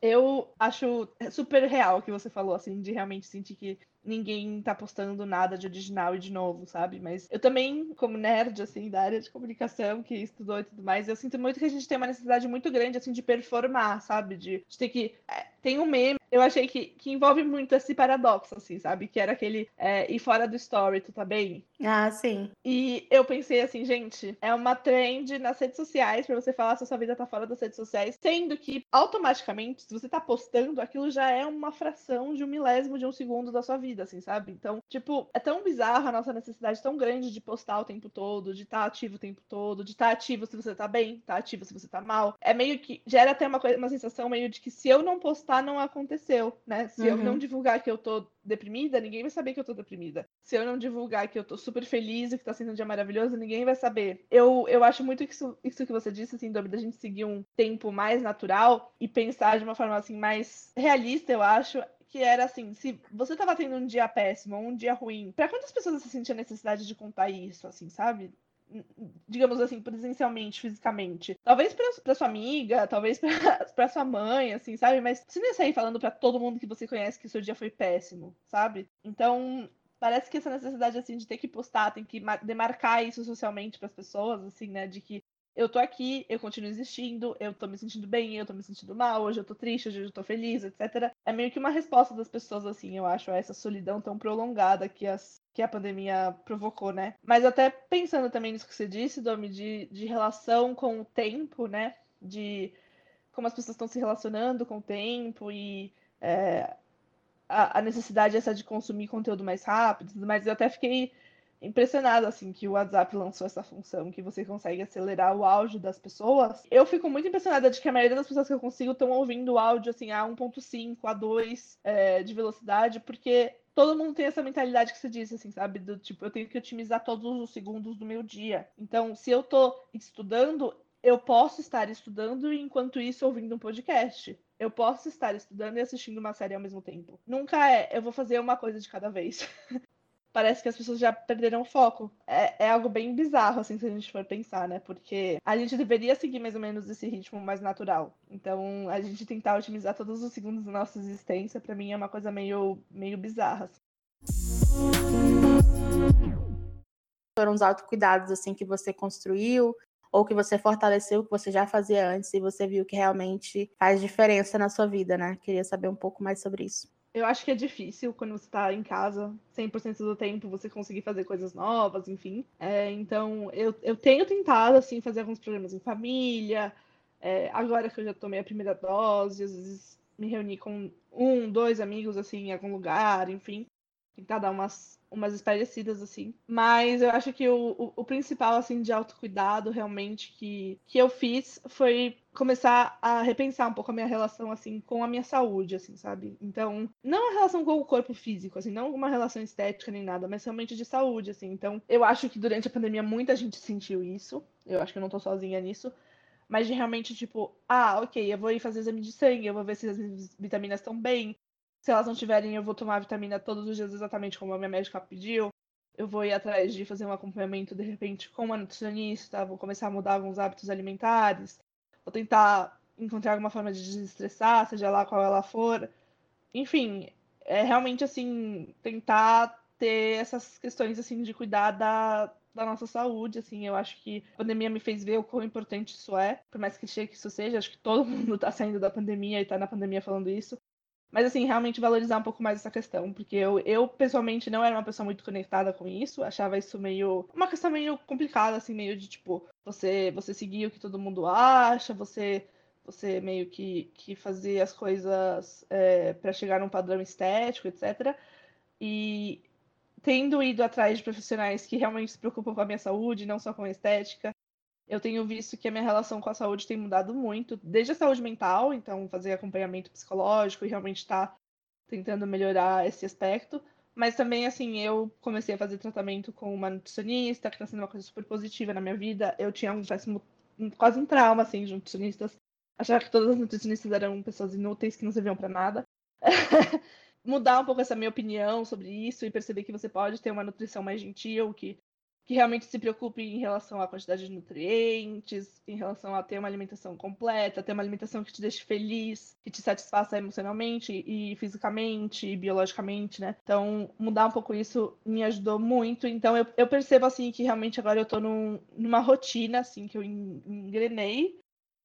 Eu 0.00 0.52
acho 0.58 1.08
super 1.30 1.64
real 1.64 1.98
o 1.98 2.02
que 2.02 2.12
você 2.12 2.30
falou, 2.30 2.54
assim, 2.54 2.80
de 2.80 2.92
realmente 2.92 3.26
sentir 3.26 3.56
que 3.56 3.78
ninguém 4.08 4.62
tá 4.62 4.74
postando 4.74 5.24
nada 5.26 5.56
de 5.56 5.66
original 5.66 6.14
e 6.14 6.18
de 6.18 6.32
novo, 6.32 6.66
sabe? 6.66 6.98
Mas 7.00 7.28
eu 7.30 7.38
também, 7.38 7.92
como 7.94 8.16
nerd, 8.16 8.62
assim, 8.62 8.90
da 8.90 9.02
área 9.02 9.20
de 9.20 9.30
comunicação, 9.30 10.02
que 10.02 10.14
estudou 10.14 10.58
e 10.58 10.64
tudo 10.64 10.82
mais, 10.82 11.08
eu 11.08 11.16
sinto 11.16 11.38
muito 11.38 11.58
que 11.58 11.64
a 11.64 11.70
gente 11.70 11.86
tem 11.86 11.96
uma 11.96 12.06
necessidade 12.06 12.48
muito 12.48 12.70
grande, 12.70 12.98
assim, 12.98 13.12
de 13.12 13.22
performar, 13.22 14.00
sabe? 14.02 14.36
De, 14.36 14.64
de 14.68 14.78
ter 14.78 14.88
que. 14.88 15.14
É, 15.28 15.46
tem 15.62 15.78
um 15.78 15.86
meme 15.86 16.18
eu 16.30 16.42
achei 16.42 16.66
que, 16.66 16.86
que 16.86 17.10
envolve 17.10 17.42
muito 17.42 17.74
esse 17.74 17.94
paradoxo, 17.94 18.54
assim, 18.54 18.78
sabe? 18.78 19.08
Que 19.08 19.18
era 19.18 19.32
aquele 19.32 19.68
é, 19.76 20.10
ir 20.12 20.18
fora 20.18 20.46
do 20.46 20.56
story, 20.56 21.00
tu 21.00 21.12
tá 21.12 21.24
bem? 21.24 21.64
Ah, 21.82 22.10
sim. 22.10 22.50
E 22.64 23.06
eu 23.10 23.24
pensei 23.24 23.60
assim, 23.62 23.84
gente, 23.84 24.36
é 24.40 24.52
uma 24.52 24.74
trend 24.74 25.38
nas 25.38 25.58
redes 25.58 25.76
sociais 25.76 26.26
pra 26.26 26.34
você 26.34 26.52
falar 26.52 26.76
se 26.76 26.84
a 26.84 26.86
sua 26.86 26.98
vida 26.98 27.16
tá 27.16 27.26
fora 27.26 27.46
das 27.46 27.60
redes 27.60 27.76
sociais, 27.76 28.18
sendo 28.20 28.56
que 28.56 28.84
automaticamente, 28.92 29.82
se 29.82 29.92
você 29.92 30.08
tá 30.08 30.20
postando, 30.20 30.80
aquilo 30.80 31.10
já 31.10 31.30
é 31.30 31.46
uma 31.46 31.72
fração 31.72 32.34
de 32.34 32.44
um 32.44 32.48
milésimo 32.48 32.98
de 32.98 33.06
um 33.06 33.12
segundo 33.12 33.50
da 33.50 33.62
sua 33.62 33.78
vida, 33.78 33.97
assim, 34.00 34.20
sabe? 34.20 34.52
Então, 34.52 34.82
tipo, 34.88 35.28
é 35.34 35.38
tão 35.38 35.62
bizarra 35.62 36.08
a 36.08 36.12
nossa 36.12 36.32
necessidade 36.32 36.82
tão 36.82 36.96
grande 36.96 37.32
de 37.32 37.40
postar 37.40 37.80
o 37.80 37.84
tempo 37.84 38.08
todo, 38.08 38.54
de 38.54 38.62
estar 38.62 38.80
tá 38.80 38.86
ativo 38.86 39.16
o 39.16 39.18
tempo 39.18 39.42
todo, 39.48 39.84
de 39.84 39.92
estar 39.92 40.06
tá 40.06 40.12
ativo 40.12 40.46
se 40.46 40.56
você 40.56 40.74
tá 40.74 40.88
bem, 40.88 41.22
tá 41.26 41.36
ativo 41.36 41.64
se 41.64 41.72
você 41.72 41.88
tá 41.88 42.00
mal. 42.00 42.36
É 42.40 42.54
meio 42.54 42.78
que 42.78 43.02
gera 43.06 43.32
até 43.32 43.46
uma, 43.46 43.60
coisa, 43.60 43.76
uma 43.76 43.88
sensação 43.88 44.28
meio 44.28 44.48
de 44.48 44.60
que 44.60 44.70
se 44.70 44.88
eu 44.88 45.02
não 45.02 45.18
postar, 45.18 45.62
não 45.62 45.78
aconteceu 45.78 46.38
né? 46.66 46.88
Se 46.88 47.02
uhum. 47.02 47.08
eu 47.08 47.16
não 47.16 47.32
uhum. 47.32 47.38
divulgar 47.38 47.82
que 47.82 47.90
eu 47.90 47.98
tô 47.98 48.26
deprimida, 48.44 49.00
ninguém 49.00 49.22
vai 49.22 49.30
saber 49.30 49.54
que 49.54 49.60
eu 49.60 49.64
tô 49.64 49.74
deprimida. 49.74 50.26
Se 50.42 50.56
eu 50.56 50.64
não 50.64 50.78
divulgar 50.78 51.28
que 51.28 51.38
eu 51.38 51.44
tô 51.44 51.56
super 51.56 51.84
feliz 51.84 52.32
e 52.32 52.38
que 52.38 52.44
tá 52.44 52.52
sendo 52.52 52.72
um 52.72 52.74
dia 52.74 52.84
maravilhoso, 52.84 53.36
ninguém 53.36 53.64
vai 53.64 53.74
saber. 53.74 54.24
Eu, 54.30 54.66
eu 54.68 54.82
acho 54.84 55.04
muito 55.04 55.22
isso, 55.22 55.56
isso 55.62 55.86
que 55.86 55.92
você 55.92 56.10
disse, 56.10 56.36
assim, 56.36 56.50
da 56.50 56.62
gente 56.76 56.96
seguir 56.96 57.24
um 57.24 57.44
tempo 57.56 57.92
mais 57.92 58.22
natural 58.22 58.94
e 59.00 59.06
pensar 59.06 59.58
de 59.58 59.64
uma 59.64 59.74
forma, 59.74 59.96
assim, 59.96 60.16
mais 60.16 60.72
realista, 60.76 61.32
eu 61.32 61.42
acho, 61.42 61.82
que 62.08 62.22
era 62.22 62.44
assim, 62.44 62.74
se 62.74 63.00
você 63.12 63.36
tava 63.36 63.54
tendo 63.54 63.76
um 63.76 63.86
dia 63.86 64.08
péssimo, 64.08 64.56
um 64.56 64.74
dia 64.74 64.94
ruim, 64.94 65.32
para 65.32 65.48
quantas 65.48 65.72
pessoas 65.72 66.02
você 66.02 66.08
sentia 66.08 66.34
necessidade 66.34 66.86
de 66.86 66.94
contar 66.94 67.30
isso, 67.30 67.66
assim, 67.66 67.88
sabe? 67.88 68.32
digamos 69.26 69.60
assim, 69.60 69.80
presencialmente, 69.80 70.60
fisicamente. 70.60 71.38
Talvez 71.42 71.74
pra, 72.02 72.14
sua 72.14 72.26
amiga, 72.26 72.86
talvez 72.86 73.18
pra, 73.18 73.28
pra 73.74 73.88
sua 73.88 74.04
mãe, 74.04 74.52
assim, 74.52 74.76
sabe? 74.76 75.00
Mas 75.00 75.24
você 75.26 75.40
nem 75.40 75.54
sair 75.54 75.72
falando 75.72 75.98
para 75.98 76.10
todo 76.10 76.40
mundo 76.40 76.60
que 76.60 76.66
você 76.66 76.86
conhece 76.86 77.18
que 77.18 77.28
seu 77.28 77.40
dia 77.40 77.54
foi 77.54 77.70
péssimo, 77.70 78.36
sabe? 78.46 78.88
Então, 79.02 79.68
parece 79.98 80.30
que 80.30 80.36
essa 80.36 80.50
necessidade, 80.50 80.98
assim, 80.98 81.16
de 81.16 81.26
ter 81.26 81.38
que 81.38 81.48
postar, 81.48 81.92
tem 81.92 82.04
que 82.04 82.22
demarcar 82.42 83.04
isso 83.04 83.24
socialmente 83.24 83.78
para 83.78 83.86
as 83.86 83.94
pessoas, 83.94 84.44
assim, 84.44 84.68
né? 84.68 84.86
De 84.86 85.00
que 85.00 85.22
eu 85.58 85.68
tô 85.68 85.80
aqui, 85.80 86.24
eu 86.28 86.38
continuo 86.38 86.70
existindo, 86.70 87.36
eu 87.40 87.52
tô 87.52 87.66
me 87.66 87.76
sentindo 87.76 88.06
bem, 88.06 88.36
eu 88.36 88.46
tô 88.46 88.54
me 88.54 88.62
sentindo 88.62 88.94
mal, 88.94 89.22
hoje 89.22 89.40
eu 89.40 89.44
tô 89.44 89.56
triste, 89.56 89.88
hoje 89.88 90.02
eu 90.02 90.12
tô 90.12 90.22
feliz, 90.22 90.62
etc. 90.62 91.12
É 91.26 91.32
meio 91.32 91.50
que 91.50 91.58
uma 91.58 91.68
resposta 91.68 92.14
das 92.14 92.28
pessoas, 92.28 92.64
assim, 92.64 92.96
eu 92.96 93.04
acho, 93.04 93.28
a 93.32 93.36
essa 93.36 93.52
solidão 93.52 94.00
tão 94.00 94.16
prolongada 94.16 94.88
que 94.88 95.04
as 95.04 95.42
que 95.52 95.60
a 95.60 95.66
pandemia 95.66 96.32
provocou, 96.44 96.92
né? 96.92 97.14
Mas 97.20 97.44
até 97.44 97.70
pensando 97.70 98.30
também 98.30 98.52
nisso 98.52 98.68
que 98.68 98.74
você 98.74 98.86
disse, 98.86 99.20
Domi, 99.20 99.48
de, 99.48 99.88
de 99.90 100.06
relação 100.06 100.76
com 100.76 101.00
o 101.00 101.04
tempo, 101.04 101.66
né? 101.66 101.96
De 102.22 102.72
como 103.32 103.48
as 103.48 103.52
pessoas 103.52 103.74
estão 103.74 103.88
se 103.88 103.98
relacionando 103.98 104.64
com 104.64 104.78
o 104.78 104.82
tempo 104.82 105.50
e 105.50 105.92
é, 106.20 106.76
a, 107.48 107.80
a, 107.80 107.82
necessidade 107.82 108.36
essa 108.36 108.54
de 108.54 108.62
consumir 108.62 109.08
conteúdo 109.08 109.42
mais 109.42 109.64
rápido, 109.64 110.12
mas 110.24 110.46
eu 110.46 110.52
até 110.52 110.68
fiquei 110.68 111.10
impressionado 111.60 112.26
assim 112.26 112.52
que 112.52 112.68
o 112.68 112.72
WhatsApp 112.72 113.16
lançou 113.16 113.46
essa 113.46 113.62
função 113.62 114.10
que 114.10 114.22
você 114.22 114.44
consegue 114.44 114.82
acelerar 114.82 115.36
o 115.36 115.44
áudio 115.44 115.78
das 115.78 115.98
pessoas. 115.98 116.62
Eu 116.70 116.86
fico 116.86 117.10
muito 117.10 117.28
impressionada 117.28 117.70
de 117.70 117.80
que 117.80 117.88
a 117.88 117.92
maioria 117.92 118.16
das 118.16 118.28
pessoas 118.28 118.46
que 118.46 118.54
eu 118.54 118.60
consigo 118.60 118.92
estão 118.92 119.10
ouvindo 119.10 119.52
o 119.52 119.58
áudio 119.58 119.90
assim 119.90 120.10
a 120.10 120.24
1.5, 120.24 120.98
a 121.04 121.12
2 121.12 121.78
é, 121.82 122.22
de 122.22 122.34
velocidade, 122.34 123.00
porque 123.00 123.54
todo 123.74 123.96
mundo 123.96 124.14
tem 124.14 124.26
essa 124.26 124.42
mentalidade 124.42 124.92
que 124.92 124.98
você 124.98 125.08
disse, 125.08 125.34
assim, 125.34 125.50
sabe? 125.50 125.78
Do 125.78 125.96
tipo, 125.96 126.24
eu 126.24 126.30
tenho 126.30 126.48
que 126.48 126.58
otimizar 126.58 127.04
todos 127.04 127.40
os 127.40 127.50
segundos 127.50 127.96
do 127.96 128.04
meu 128.04 128.22
dia. 128.22 128.68
Então, 128.76 129.14
se 129.14 129.30
eu 129.30 129.42
tô 129.42 129.72
estudando, 129.94 130.74
eu 131.02 131.18
posso 131.18 131.60
estar 131.60 131.88
estudando 131.88 132.52
e 132.52 132.60
enquanto 132.60 133.00
isso 133.00 133.24
ouvindo 133.24 133.54
um 133.54 133.58
podcast. 133.58 134.38
Eu 134.58 134.70
posso 134.70 135.08
estar 135.08 135.34
estudando 135.36 135.76
e 135.76 135.80
assistindo 135.80 136.18
uma 136.18 136.32
série 136.32 136.54
ao 136.54 136.60
mesmo 136.60 136.82
tempo. 136.82 137.20
Nunca 137.24 137.70
é, 137.70 137.96
eu 137.96 138.02
vou 138.02 138.10
fazer 138.10 138.40
uma 138.40 138.56
coisa 138.56 138.80
de 138.80 138.88
cada 138.88 139.08
vez. 139.08 139.48
parece 140.38 140.62
que 140.62 140.68
as 140.68 140.76
pessoas 140.76 141.00
já 141.00 141.12
perderam 141.12 141.62
o 141.62 141.64
foco. 141.64 142.12
É, 142.24 142.66
é, 142.66 142.70
algo 142.70 142.88
bem 142.88 143.12
bizarro, 143.12 143.58
assim, 143.58 143.76
se 143.76 143.84
a 143.84 143.90
gente 143.90 144.12
for 144.12 144.24
pensar, 144.24 144.68
né? 144.68 144.78
Porque 144.78 145.38
a 145.44 145.56
gente 145.56 145.76
deveria 145.76 146.14
seguir 146.14 146.38
mais 146.38 146.54
ou 146.54 146.60
menos 146.60 146.88
esse 146.88 147.08
ritmo 147.08 147.40
mais 147.40 147.60
natural. 147.60 148.16
Então, 148.30 148.88
a 148.88 149.00
gente 149.00 149.26
tentar 149.26 149.58
otimizar 149.58 149.96
todos 149.96 150.22
os 150.22 150.32
segundos 150.32 150.64
da 150.64 150.70
nossa 150.70 150.96
existência, 150.96 151.60
para 151.60 151.74
mim, 151.74 151.90
é 151.90 151.96
uma 151.96 152.08
coisa 152.08 152.30
meio, 152.30 152.78
meio 152.88 153.18
bizarra. 153.18 153.64
Assim. 153.64 153.80
Foram 157.36 157.52
os 157.52 157.60
autocuidados, 157.60 158.30
assim, 158.30 158.54
que 158.54 158.64
você 158.64 158.92
construiu, 158.92 159.74
ou 160.12 160.24
que 160.24 160.34
você 160.34 160.56
fortaleceu, 160.56 161.24
que 161.24 161.30
você 161.32 161.50
já 161.50 161.66
fazia 161.66 162.08
antes, 162.08 162.32
e 162.32 162.38
você 162.38 162.64
viu 162.64 162.84
que 162.84 162.94
realmente 162.94 163.68
faz 163.76 164.00
diferença 164.00 164.56
na 164.56 164.68
sua 164.68 164.86
vida, 164.86 165.18
né? 165.18 165.36
Queria 165.42 165.64
saber 165.64 165.88
um 165.88 165.96
pouco 165.96 166.22
mais 166.22 166.40
sobre 166.40 166.62
isso. 166.62 166.88
Eu 167.14 167.24
acho 167.24 167.44
que 167.44 167.50
é 167.50 167.54
difícil 167.54 168.12
quando 168.12 168.32
você 168.32 168.48
tá 168.48 168.72
em 168.72 168.82
casa, 168.82 169.34
100% 169.56 169.98
do 169.98 170.14
tempo, 170.14 170.48
você 170.48 170.68
conseguir 170.68 171.02
fazer 171.02 171.24
coisas 171.24 171.54
novas, 171.54 172.06
enfim. 172.06 172.44
É, 172.58 172.90
então, 172.92 173.50
eu, 173.52 173.74
eu 173.82 173.96
tenho 173.96 174.26
tentado, 174.26 174.76
assim, 174.76 175.00
fazer 175.00 175.20
alguns 175.20 175.38
programas 175.38 175.72
em 175.72 175.80
família. 175.80 176.72
É, 177.20 177.50
agora 177.52 177.88
que 177.88 178.00
eu 178.00 178.04
já 178.04 178.14
tomei 178.14 178.38
a 178.40 178.44
primeira 178.44 178.74
dose, 178.74 179.42
às 179.44 179.52
vezes 179.52 179.98
me 180.18 180.28
reunir 180.28 180.58
com 180.58 180.90
um, 181.12 181.50
dois 181.50 181.80
amigos, 181.80 182.16
assim, 182.16 182.48
em 182.48 182.52
algum 182.52 182.72
lugar, 182.72 183.28
enfim. 183.30 183.66
Tentar 184.18 184.40
dar 184.40 184.50
umas, 184.50 184.98
umas 185.10 185.32
esparecidas, 185.32 186.02
assim. 186.02 186.34
Mas 186.46 187.02
eu 187.02 187.10
acho 187.10 187.32
que 187.32 187.48
o, 187.48 187.70
o, 187.78 187.92
o, 187.96 188.04
principal, 188.04 188.56
assim, 188.56 188.82
de 188.82 188.92
autocuidado, 188.92 189.70
realmente, 189.70 190.32
que, 190.32 190.78
que 190.86 190.98
eu 190.98 191.08
fiz 191.08 191.60
foi 191.68 192.16
começar 192.34 192.98
a 193.00 193.22
repensar 193.22 193.68
um 193.68 193.74
pouco 193.74 193.92
a 193.92 193.94
minha 193.94 194.06
relação, 194.06 194.50
assim, 194.50 194.80
com 194.80 195.04
a 195.04 195.08
minha 195.08 195.22
saúde, 195.22 195.76
assim, 195.76 195.96
sabe? 195.96 196.36
Então, 196.40 196.90
não 197.02 197.30
a 197.30 197.34
relação 197.34 197.64
com 197.64 197.78
o 197.78 197.84
corpo 197.84 198.12
físico, 198.12 198.58
assim, 198.58 198.72
não 198.72 198.92
uma 198.92 199.08
relação 199.08 199.40
estética 199.40 199.92
nem 199.92 200.02
nada, 200.02 200.26
mas 200.26 200.44
realmente 200.44 200.76
de 200.76 200.84
saúde, 200.84 201.30
assim. 201.30 201.50
Então, 201.52 201.80
eu 201.88 202.02
acho 202.02 202.28
que 202.28 202.38
durante 202.38 202.66
a 202.66 202.70
pandemia 202.70 203.02
muita 203.02 203.36
gente 203.36 203.56
sentiu 203.56 204.02
isso. 204.02 204.42
Eu 204.66 204.82
acho 204.82 204.92
que 204.92 204.98
eu 204.98 205.02
não 205.02 205.08
tô 205.08 205.20
sozinha 205.20 205.60
nisso 205.60 205.92
mas 206.50 206.66
de 206.66 206.72
realmente, 206.72 207.14
tipo, 207.14 207.54
ah, 207.68 208.00
ok, 208.00 208.32
eu 208.32 208.38
vou 208.38 208.50
ir 208.50 208.58
fazer 208.58 208.80
exame 208.80 209.02
de 209.02 209.12
sangue, 209.12 209.46
eu 209.46 209.52
vou 209.52 209.62
ver 209.62 209.76
se 209.76 209.86
as 209.86 210.34
vitaminas 210.38 210.80
estão 210.80 210.98
bem, 210.98 211.36
se 211.80 211.90
elas 211.90 212.06
não 212.06 212.14
tiverem, 212.14 212.54
eu 212.54 212.62
vou 212.62 212.74
tomar 212.74 213.00
vitamina 213.00 213.38
todos 213.38 213.66
os 213.68 213.76
dias 213.76 213.92
exatamente 213.92 214.38
como 214.38 214.52
a 214.52 214.58
minha 214.58 214.68
médica 214.68 215.00
pediu. 215.00 215.50
Eu 215.96 216.06
vou 216.06 216.24
ir 216.24 216.32
atrás 216.32 216.72
de 216.74 216.84
fazer 216.84 217.06
um 217.06 217.12
acompanhamento, 217.12 217.74
de 217.74 217.82
repente, 217.82 218.28
com 218.30 218.44
uma 218.44 218.56
nutricionista, 218.56 219.44
vou 219.44 219.58
começar 219.58 219.88
a 219.88 219.90
mudar 219.90 220.14
alguns 220.14 220.38
hábitos 220.38 220.70
alimentares, 220.70 221.58
vou 222.04 222.12
tentar 222.12 222.80
encontrar 222.96 223.32
alguma 223.32 223.50
forma 223.50 223.72
de 223.72 223.82
desestressar, 223.82 224.68
seja 224.68 224.90
lá 224.90 225.04
qual 225.04 225.22
ela 225.22 225.42
for. 225.42 225.88
Enfim, 226.54 227.08
é 227.44 227.62
realmente 227.62 228.04
assim, 228.04 228.74
tentar 228.82 229.58
ter 229.78 230.20
essas 230.20 230.58
questões 230.58 230.98
assim 230.98 231.22
de 231.22 231.32
cuidar 231.32 231.72
da, 231.72 232.32
da 232.54 232.66
nossa 232.66 232.86
saúde, 232.86 233.38
assim, 233.38 233.66
eu 233.66 233.74
acho 233.74 233.96
que 234.02 234.24
a 234.34 234.38
pandemia 234.38 234.68
me 234.68 234.80
fez 234.80 235.04
ver 235.04 235.18
o 235.18 235.24
quão 235.24 235.42
importante 235.42 235.94
isso 235.94 236.16
é, 236.16 236.42
por 236.50 236.60
mais 236.60 236.78
chegue 236.86 237.08
que 237.08 237.16
isso 237.16 237.30
seja, 237.30 237.58
acho 237.58 237.70
que 237.70 237.78
todo 237.78 238.04
mundo 238.04 238.36
tá 238.36 238.50
saindo 238.50 238.80
da 238.80 238.90
pandemia 238.90 239.40
e 239.40 239.46
tá 239.46 239.56
na 239.56 239.66
pandemia 239.66 240.02
falando 240.02 240.28
isso, 240.28 240.58
mas, 241.10 241.26
assim, 241.26 241.46
realmente 241.46 241.80
valorizar 241.80 242.18
um 242.18 242.22
pouco 242.22 242.42
mais 242.42 242.58
essa 242.58 242.70
questão, 242.70 243.12
porque 243.12 243.36
eu, 243.36 243.58
eu 243.60 243.88
pessoalmente 243.88 244.50
não 244.50 244.62
era 244.62 244.76
uma 244.76 244.84
pessoa 244.84 245.04
muito 245.04 245.24
conectada 245.24 245.72
com 245.72 245.88
isso, 245.88 246.22
achava 246.22 246.58
isso 246.58 246.78
meio. 246.78 247.28
uma 247.34 247.46
questão 247.46 247.70
meio 247.70 247.98
complicada, 247.98 248.56
assim, 248.56 248.74
meio 248.74 248.96
de 248.96 249.08
tipo, 249.08 249.46
você, 249.64 250.10
você 250.12 250.34
seguir 250.34 250.66
o 250.66 250.70
que 250.70 250.80
todo 250.80 250.98
mundo 250.98 251.26
acha, 251.26 251.94
você 251.94 252.46
você 252.84 253.20
meio 253.20 253.50
que, 253.50 253.90
que 253.94 254.16
fazer 254.16 254.62
as 254.62 254.72
coisas 254.72 255.62
é, 255.68 256.14
para 256.14 256.32
chegar 256.32 256.58
num 256.58 256.70
padrão 256.70 257.02
estético, 257.02 257.68
etc. 257.68 258.16
E 258.80 259.42
tendo 260.02 260.42
ido 260.42 260.62
atrás 260.62 260.96
de 260.96 261.04
profissionais 261.04 261.66
que 261.66 261.76
realmente 261.76 262.12
se 262.12 262.18
preocupam 262.18 262.54
com 262.54 262.60
a 262.62 262.64
minha 262.64 262.78
saúde, 262.78 263.26
não 263.26 263.38
só 263.38 263.52
com 263.52 263.64
a 263.64 263.70
estética, 263.70 264.34
eu 264.88 265.00
tenho 265.00 265.24
visto 265.26 265.56
que 265.56 265.68
a 265.68 265.70
minha 265.70 265.84
relação 265.84 266.20
com 266.20 266.30
a 266.30 266.34
saúde 266.34 266.66
tem 266.66 266.76
mudado 266.76 267.14
muito, 267.14 267.58
desde 267.62 267.92
a 267.92 267.94
saúde 267.94 268.22
mental, 268.22 268.72
então 268.72 269.08
fazer 269.08 269.32
acompanhamento 269.32 269.90
psicológico 269.90 270.64
e 270.64 270.68
realmente 270.68 270.98
estar 270.98 271.26
tá 271.28 271.36
tentando 271.86 272.26
melhorar 272.26 272.86
esse 272.86 273.04
aspecto. 273.04 273.62
Mas 273.94 274.14
também, 274.14 274.46
assim, 274.46 274.78
eu 274.78 275.12
comecei 275.20 275.54
a 275.54 275.58
fazer 275.58 275.76
tratamento 275.76 276.32
com 276.32 276.54
uma 276.54 276.70
nutricionista, 276.70 277.50
que 277.50 277.56
está 277.56 277.66
sendo 277.66 277.80
uma 277.80 277.88
coisa 277.88 278.06
super 278.06 278.24
positiva 278.24 278.72
na 278.72 278.80
minha 278.80 278.96
vida. 278.96 279.34
Eu 279.38 279.50
tinha 279.50 279.72
um 279.72 279.84
péssimo, 279.84 280.22
quase 280.76 281.00
um 281.00 281.04
trauma, 281.04 281.42
assim, 281.42 281.64
de 281.64 281.74
nutricionistas. 281.74 282.38
Achava 282.78 283.04
que 283.04 283.10
todas 283.10 283.30
as 283.30 283.36
nutricionistas 283.36 283.90
eram 283.90 284.22
pessoas 284.22 284.54
inúteis, 284.54 284.94
que 284.94 285.04
não 285.04 285.10
serviam 285.10 285.34
para 285.34 285.48
nada. 285.48 285.84
Mudar 287.24 287.60
um 287.60 287.64
pouco 287.64 287.80
essa 287.80 287.96
minha 287.96 288.08
opinião 288.08 288.64
sobre 288.64 288.88
isso 288.88 289.26
e 289.26 289.30
perceber 289.30 289.64
que 289.64 289.72
você 289.72 289.88
pode 289.88 290.22
ter 290.22 290.30
uma 290.30 290.44
nutrição 290.44 290.82
mais 290.82 291.00
gentil, 291.00 291.52
que 291.52 291.76
que 292.28 292.34
realmente 292.34 292.66
se 292.66 292.78
preocupe 292.78 293.22
em 293.22 293.38
relação 293.38 293.80
à 293.80 293.88
quantidade 293.88 294.26
de 294.26 294.30
nutrientes, 294.30 295.62
em 295.66 295.76
relação 295.76 296.14
a 296.14 296.22
ter 296.22 296.38
uma 296.38 296.46
alimentação 296.46 296.94
completa, 296.94 297.62
ter 297.62 297.72
uma 297.72 297.82
alimentação 297.82 298.22
que 298.22 298.30
te 298.30 298.42
deixe 298.42 298.62
feliz, 298.62 299.34
que 299.42 299.50
te 299.50 299.62
satisfaça 299.62 300.18
emocionalmente 300.18 300.92
e 300.92 301.34
fisicamente 301.36 302.26
e 302.26 302.36
biologicamente, 302.36 303.18
né? 303.18 303.34
Então, 303.42 303.90
mudar 303.98 304.26
um 304.26 304.30
pouco 304.30 304.52
isso 304.54 304.94
me 305.06 305.24
ajudou 305.24 305.58
muito. 305.58 306.06
Então, 306.06 306.36
eu, 306.36 306.46
eu 306.54 306.66
percebo, 306.66 307.06
assim, 307.06 307.32
que 307.32 307.44
realmente 307.44 307.80
agora 307.80 307.98
eu 307.98 308.04
tô 308.04 308.20
num, 308.20 308.60
numa 308.76 308.98
rotina, 308.98 309.60
assim, 309.60 309.88
que 309.88 309.96
eu 309.96 310.02
engrenei, 310.02 311.40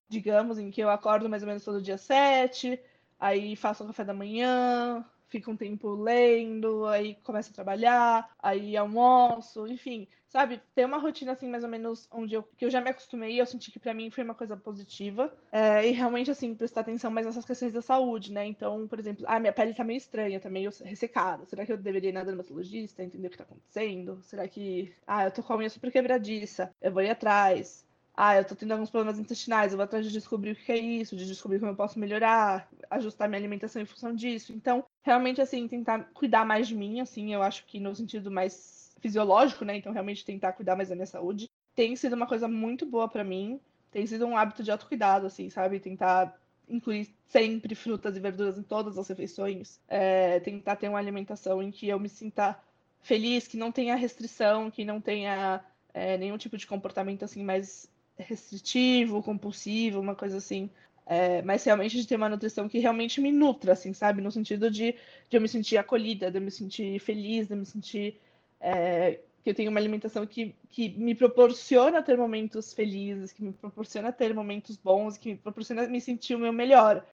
digamos, 0.10 0.60
em 0.60 0.70
que 0.70 0.82
eu 0.82 0.90
acordo 0.90 1.30
mais 1.30 1.42
ou 1.42 1.48
menos 1.48 1.64
todo 1.64 1.82
dia 1.82 1.98
sete, 1.98 2.78
aí 3.18 3.56
faço 3.56 3.86
o 3.86 3.88
café 3.88 4.04
da 4.04 4.14
manhã, 4.14 5.06
fico 5.34 5.50
um 5.50 5.58
tempo 5.58 5.96
lendo, 5.96 6.86
aí 6.86 7.16
começo 7.24 7.50
a 7.50 7.56
trabalhar, 7.56 8.30
aí 8.38 8.78
almoço, 8.78 9.66
enfim, 9.66 10.08
sabe? 10.28 10.62
Ter 10.76 10.86
uma 10.86 11.00
rotina 11.00 11.32
assim, 11.32 11.50
mais 11.50 11.64
ou 11.64 11.70
menos, 11.70 12.08
onde 12.12 12.36
eu, 12.36 12.44
que 12.44 12.66
eu 12.66 12.70
já 12.70 12.80
me 12.80 12.92
acostumei, 12.92 13.42
eu 13.42 13.46
senti 13.48 13.72
que 13.72 13.80
para 13.80 13.96
mim 13.96 14.12
foi 14.12 14.24
uma 14.24 14.36
coisa 14.36 14.56
positiva. 14.56 15.36
É, 15.52 15.88
e 15.88 15.92
realmente, 15.92 16.30
assim, 16.30 16.54
prestar 16.54 16.82
atenção 16.82 17.10
mais 17.10 17.26
nessas 17.26 17.46
questões 17.46 17.74
da 17.74 17.82
saúde, 17.82 18.32
né? 18.32 18.46
Então, 18.46 18.88
por 18.88 19.00
exemplo, 19.00 19.26
ah, 19.28 19.40
minha 19.40 19.52
pele 19.52 19.74
tá 19.74 19.84
meio 19.84 19.98
estranha, 19.98 20.40
tá 20.40 20.52
meio 20.52 20.70
ressecada. 20.84 21.46
Será 21.46 21.66
que 21.66 21.74
eu 21.74 21.78
deveria 21.78 22.10
ir 22.10 22.14
na 22.14 22.24
dermatologista, 22.24 23.04
entender 23.04 23.28
o 23.28 23.32
que 23.32 23.38
tá 23.38 23.44
acontecendo? 23.44 24.22
Será 24.22 24.48
que, 24.48 24.94
ah, 25.08 25.26
eu 25.26 25.32
tô 25.32 25.42
com 25.42 25.54
a 25.54 25.58
unha 25.58 25.70
super 25.70 25.92
quebradiça, 25.92 26.72
eu 26.80 26.92
vou 26.92 27.02
ir 27.02 27.10
atrás 27.10 27.92
ah, 28.16 28.38
eu 28.38 28.46
tô 28.46 28.56
tendo 28.56 28.72
alguns 28.72 28.92
problemas 28.92 29.20
intestinais, 29.20 29.72
eu 29.72 29.78
vou 29.78 29.84
atrás 29.84 30.06
de 30.06 30.12
descobrir 30.12 30.52
o 30.52 30.56
que 30.56 30.72
é 30.72 30.78
isso, 30.78 31.16
de 31.16 31.26
descobrir 31.26 31.60
como 31.60 31.72
eu 31.72 31.76
posso 31.76 31.98
melhorar, 31.98 32.70
ajustar 32.90 33.28
minha 33.28 33.40
alimentação 33.40 33.82
em 33.82 33.86
função 33.86 34.14
disso. 34.14 34.54
Então, 34.54 34.86
realmente, 35.02 35.42
assim, 35.42 35.68
tentar 35.68 36.12
cuidar 36.14 36.46
mais 36.46 36.68
de 36.68 36.76
mim, 36.76 37.00
assim, 37.00 37.34
eu 37.34 37.42
acho 37.42 37.66
que 37.66 37.80
no 37.80 37.96
sentido 37.96 38.30
mais 38.30 38.96
fisiológico, 39.00 39.66
né? 39.66 39.78
Então, 39.78 39.92
realmente 39.92 40.24
tentar 40.24 40.54
cuidar 40.54 40.76
mais 40.76 40.90
da 40.90 40.96
minha 40.96 41.08
saúde. 41.08 41.50
Tem 41.76 41.96
sido 41.96 42.14
uma 42.14 42.28
coisa 42.28 42.48
muito 42.48 42.86
boa 42.86 43.10
para 43.10 43.24
mim, 43.24 43.60
tem 43.92 44.06
sido 44.06 44.28
um 44.28 44.38
hábito 44.38 44.64
de 44.64 44.72
autocuidado, 44.72 45.26
assim, 45.26 45.50
sabe? 45.50 45.80
Tentar 45.80 46.40
incluir 46.70 47.14
sempre 47.26 47.74
frutas 47.74 48.16
e 48.16 48.20
verduras 48.20 48.58
em 48.58 48.64
todas 48.64 48.98
as 48.98 49.08
refeições, 49.08 49.80
é, 49.88 50.40
tentar 50.40 50.76
ter 50.76 50.88
uma 50.88 51.00
alimentação 51.00 51.62
em 51.62 51.72
que 51.72 51.90
eu 51.90 52.00
me 52.00 52.08
sinta 52.08 52.58
feliz, 53.02 53.48
que 53.48 53.58
não 53.58 53.72
tenha 53.72 53.96
restrição, 53.96 54.72
que 54.72 54.86
não 54.86 55.02
tenha 55.02 55.64
é, 55.94 56.18
nenhum 56.18 56.38
tipo 56.38 56.58
de 56.58 56.66
comportamento 56.66 57.24
assim 57.24 57.44
mais 57.44 57.92
restritivo, 58.24 59.24
compulsivo, 59.24 60.00
uma 60.00 60.16
coisa 60.16 60.38
assim. 60.38 60.70
É, 61.06 61.42
mas 61.42 61.64
realmente 61.64 61.98
de 61.98 62.08
ter 62.08 62.16
uma 62.16 62.30
nutrição 62.30 62.70
que 62.70 62.80
realmente 62.80 63.20
me 63.20 63.32
nutra, 63.32 63.74
assim, 63.74 63.94
sabe? 63.94 64.22
No 64.22 64.32
sentido 64.32 64.72
de, 64.72 64.96
de 65.30 65.38
eu 65.38 65.42
me 65.42 65.50
sentir 65.50 65.78
acolhida, 65.78 66.32
de 66.32 66.38
eu 66.38 66.42
me 66.42 66.52
sentir 66.52 66.98
feliz, 67.00 67.48
de 67.48 67.54
eu 67.54 67.58
me 67.58 67.66
sentir 67.66 68.20
é, 68.60 69.20
que 69.44 69.50
eu 69.50 69.54
tenho 69.54 69.70
uma 69.70 69.80
alimentação 69.80 70.26
que, 70.26 70.56
que 70.70 70.90
me 70.90 71.14
proporciona 71.14 72.02
ter 72.02 72.18
momentos 72.18 72.74
felizes, 72.74 73.34
que 73.34 73.44
me 73.44 73.52
proporciona 73.52 74.12
ter 74.12 74.34
momentos 74.34 74.78
bons, 74.78 75.18
que 75.18 75.30
me 75.30 75.38
proporciona 75.38 75.86
me 75.88 76.00
sentir 76.00 76.36
o 76.36 76.40
meu 76.40 76.54
melhor. 76.54 77.06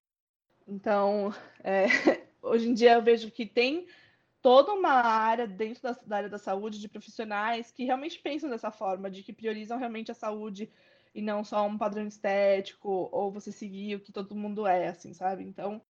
Então, 0.66 1.34
é, 1.64 1.86
hoje 2.40 2.68
em 2.68 2.74
dia 2.74 2.92
eu 2.94 3.02
vejo 3.02 3.32
que 3.32 3.44
tem 3.44 3.88
toda 4.40 4.72
uma 4.72 4.92
área 4.92 5.46
dentro 5.46 5.82
da, 5.82 5.92
da, 6.06 6.16
área 6.16 6.28
da 6.28 6.38
saúde 6.38 6.80
de 6.80 6.88
profissionais 6.88 7.72
que 7.72 7.84
realmente 7.84 8.20
pensam 8.20 8.48
dessa 8.48 8.70
forma, 8.70 9.10
de 9.10 9.24
que 9.24 9.32
priorizam 9.32 9.76
realmente 9.76 10.12
a 10.12 10.14
saúde 10.14 10.70
e 11.14 11.20
não 11.22 11.44
só 11.44 11.66
um 11.66 11.78
padrão 11.78 12.06
estético 12.06 13.08
ou 13.12 13.30
você 13.32 13.50
seguir 13.50 13.96
o 13.96 14.00
que 14.00 14.12
todo 14.12 14.34
mundo 14.34 14.66
é, 14.66 14.88
assim, 14.88 15.12
sabe? 15.12 15.44
Então, 15.44 15.82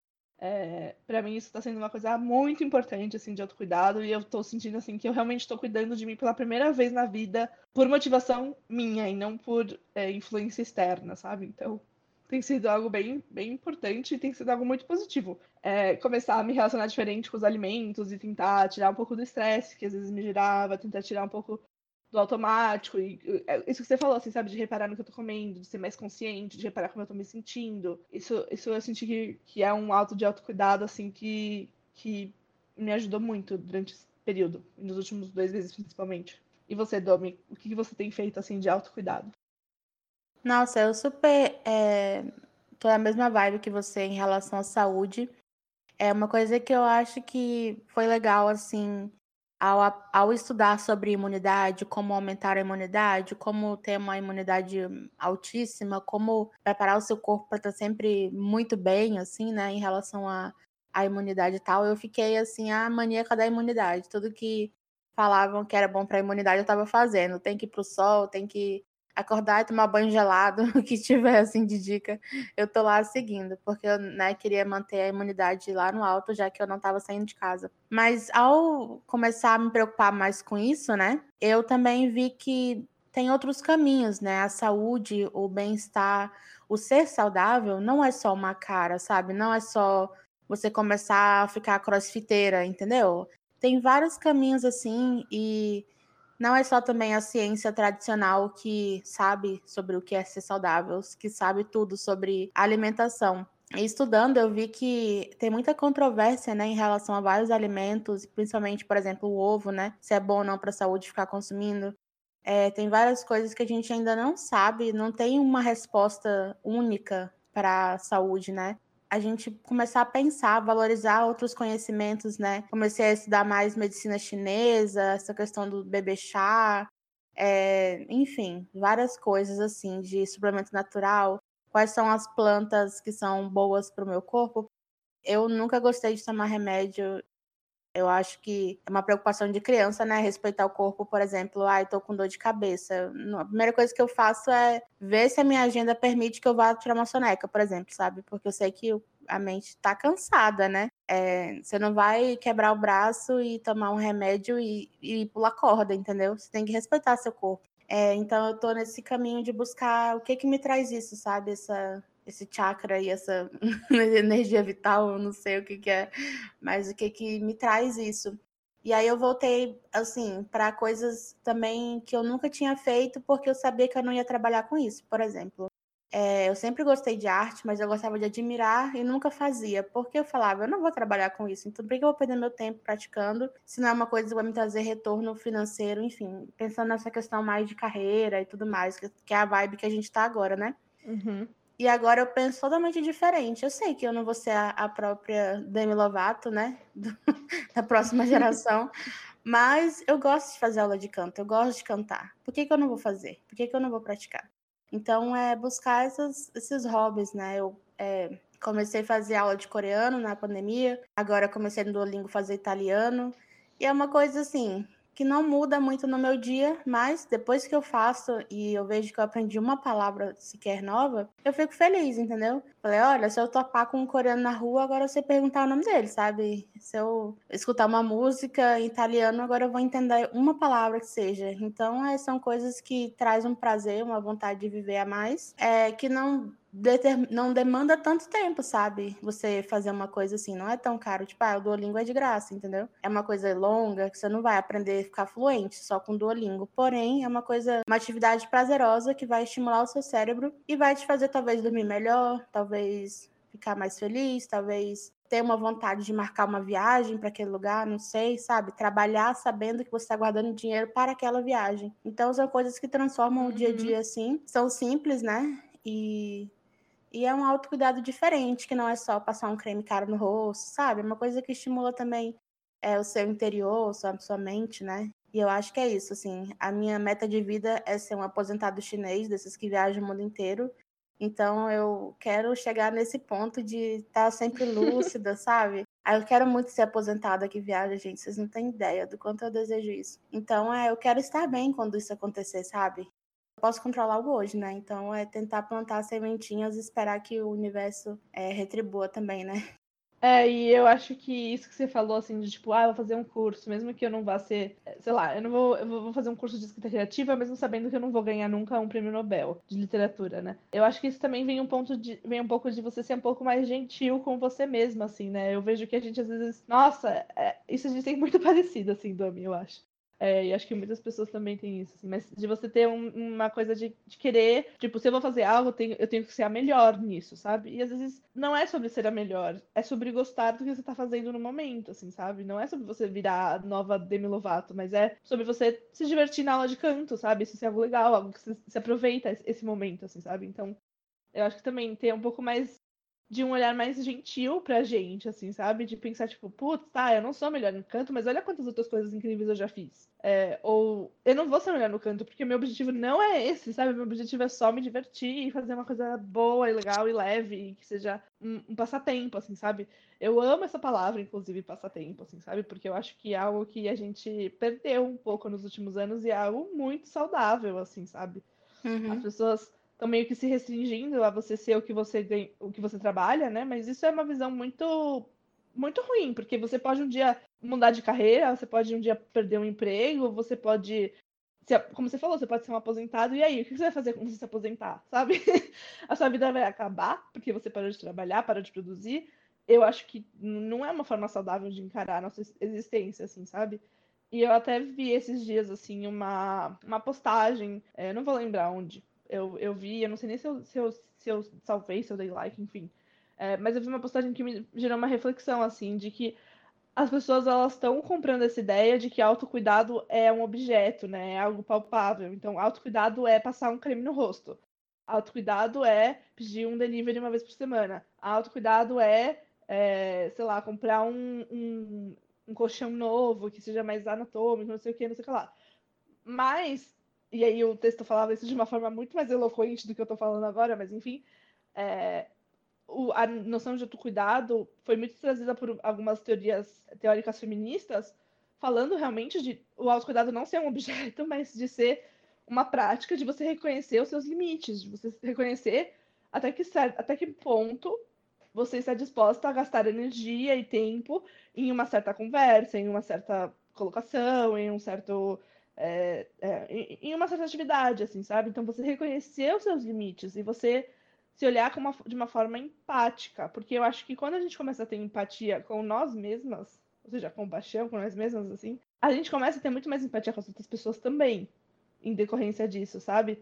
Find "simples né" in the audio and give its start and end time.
264.70-265.62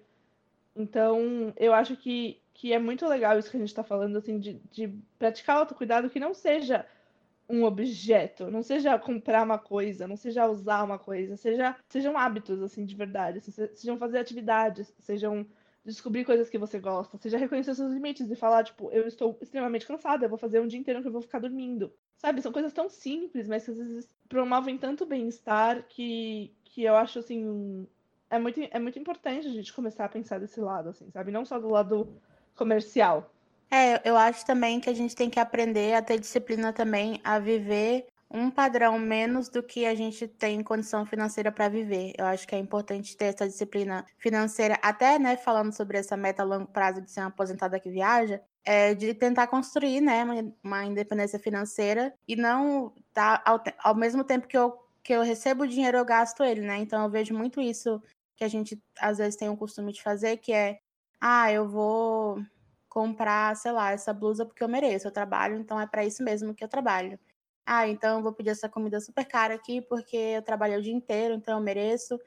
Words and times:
Então, 0.77 1.55
eu 1.57 1.73
acho 1.73 1.97
que, 1.97 2.39
que 2.53 2.71
é 2.71 2.79
muito 2.79 3.09
legal 3.09 3.39
isso 3.39 3.51
que 3.51 3.57
a 3.57 3.61
gente 3.61 3.71
está 3.71 3.83
falando, 3.83 4.19
assim, 4.19 4.39
de, 4.39 4.61
de 4.71 4.89
praticar 5.19 5.57
autocuidado 5.57 6.11
que 6.11 6.21
não 6.21 6.35
seja 6.35 6.87
um 7.49 7.65
objeto, 7.65 8.51
não 8.51 8.63
seja 8.63 8.99
comprar 8.99 9.45
uma 9.45 9.59
coisa, 9.59 10.07
não 10.07 10.17
seja 10.17 10.47
usar 10.47 10.83
uma 10.83 10.99
coisa, 10.99 11.37
seja, 11.37 11.77
sejam 11.89 12.17
hábitos, 12.17 12.61
assim, 12.63 12.85
de 12.85 12.95
verdade, 12.95 13.41
sejam 13.41 13.97
fazer 13.99 14.19
atividades, 14.19 14.93
sejam 14.99 15.47
descobrir 15.85 16.25
coisas 16.25 16.51
que 16.51 16.59
você 16.59 16.81
gosta, 16.81 17.17
seja 17.17 17.39
reconhecer 17.39 17.75
seus 17.75 17.93
limites 17.93 18.29
e 18.29 18.35
falar, 18.35 18.65
tipo, 18.65 18.91
eu 18.91 19.07
estou 19.07 19.39
extremamente 19.41 19.87
cansada, 19.87 20.25
eu 20.25 20.29
vou 20.29 20.39
fazer 20.39 20.61
um 20.61 20.67
dia 20.67 20.79
inteiro 20.79 21.01
que 21.01 21.07
eu 21.07 21.13
vou 21.13 21.23
ficar 21.23 21.39
dormindo. 21.39 21.93
Sabe, 22.17 22.43
são 22.43 22.51
coisas 22.51 22.73
tão 22.73 22.89
simples, 22.89 23.47
mas 23.47 23.65
que 23.65 23.71
às 23.71 23.79
vezes 23.79 24.09
promovem 24.29 24.77
tanto 24.77 25.07
bem-estar 25.07 25.87
que, 25.87 26.53
que 26.65 26.83
eu 26.83 26.97
acho, 26.97 27.21
assim, 27.21 27.87
é 28.29 28.39
muito, 28.39 28.61
é 28.61 28.79
muito 28.81 28.99
importante 28.99 29.47
a 29.47 29.53
gente 29.53 29.73
começar 29.73 30.05
a 30.05 30.09
pensar 30.09 30.41
desse 30.41 30.61
lado, 30.61 30.89
assim, 30.89 31.09
sabe? 31.11 31.31
Não 31.31 31.45
só 31.45 31.59
do 31.61 31.69
lado 31.69 32.21
comercial. 32.57 33.33
É, 33.71 34.09
eu 34.09 34.17
acho 34.17 34.47
também 34.47 34.81
que 34.81 34.89
a 34.89 34.95
gente 34.95 35.17
tem 35.17 35.29
que 35.29 35.41
aprender 35.41 35.95
a 35.95 36.03
ter 36.03 36.19
disciplina 36.19 36.73
também, 36.73 37.21
a 37.25 37.39
viver 37.39 38.07
um 38.31 38.51
padrão 38.51 38.99
menos 38.99 39.49
do 39.49 39.63
que 39.63 39.87
a 39.87 39.95
gente 39.95 40.27
tem 40.27 40.63
condição 40.63 41.07
financeira 41.07 41.53
para 41.53 41.69
viver. 41.69 42.13
Eu 42.19 42.27
acho 42.27 42.47
que 42.47 42.55
é 42.55 42.59
importante 42.59 43.17
ter 43.17 43.27
essa 43.27 43.47
disciplina 43.47 44.05
financeira, 44.19 44.79
até, 44.83 45.19
né, 45.19 45.37
falando 45.37 45.73
sobre 45.73 45.99
essa 45.99 46.17
meta 46.17 46.43
a 46.43 46.45
longo 46.45 46.67
prazo 46.67 47.01
de 47.01 47.11
ser 47.11 47.21
uma 47.21 47.29
aposentada 47.29 47.79
que 47.79 47.91
viaja, 47.91 48.41
é 48.65 48.95
de 48.95 49.15
tentar 49.15 49.47
construir, 49.47 50.01
né, 50.01 50.25
uma, 50.63 50.85
independência 50.85 51.39
financeira 51.39 52.13
e 52.27 52.35
não 52.35 52.93
tá 53.15 53.41
ao, 53.45 53.63
ao 53.83 53.95
mesmo 53.95 54.25
tempo 54.25 54.47
que 54.49 54.59
eu 54.59 54.77
que 55.05 55.13
eu 55.13 55.23
recebo 55.23 55.63
o 55.63 55.69
dinheiro 55.69 55.97
eu 55.99 56.05
gasto 56.05 56.43
ele, 56.43 56.63
né? 56.63 56.79
Então 56.79 57.05
eu 57.05 57.09
vejo 57.09 57.33
muito 57.33 57.61
isso 57.61 58.03
que 58.37 58.43
a 58.43 58.49
gente 58.49 58.77
às 58.99 59.19
vezes 59.19 59.37
tem 59.37 59.49
o 59.49 59.57
costume 59.57 59.93
de 59.93 60.03
fazer, 60.03 60.39
que 60.39 60.53
é, 60.53 60.81
ah, 61.21 61.53
eu 61.53 61.69
vou 61.69 62.43
comprar, 62.97 63.55
sei 63.57 63.73
lá, 63.73 63.93
essa 63.93 64.11
blusa 64.11 64.47
porque 64.47 64.65
eu 64.65 64.69
mereço, 64.69 65.07
eu 65.07 65.13
trabalho, 65.13 65.59
então 65.59 65.79
é 65.79 65.87
para 65.87 66.03
isso 66.03 66.25
mesmo 66.25 66.55
que 66.55 66.65
eu 66.65 66.69
trabalho. 66.69 67.19
Ah, 67.67 67.87
então 67.87 68.17
eu 68.17 68.23
vou 68.23 68.33
pedir 68.33 68.49
essa 68.49 68.71
comida 68.71 68.99
super 69.01 69.27
cara 69.27 69.53
aqui 69.55 69.83
porque 69.83 70.17
eu 70.17 70.41
trabalhei 70.41 70.79
o 70.79 70.83
dia 70.83 70.95
inteiro, 70.95 71.35
então 71.35 71.59
eu 71.59 71.63
mereço, 71.63 72.19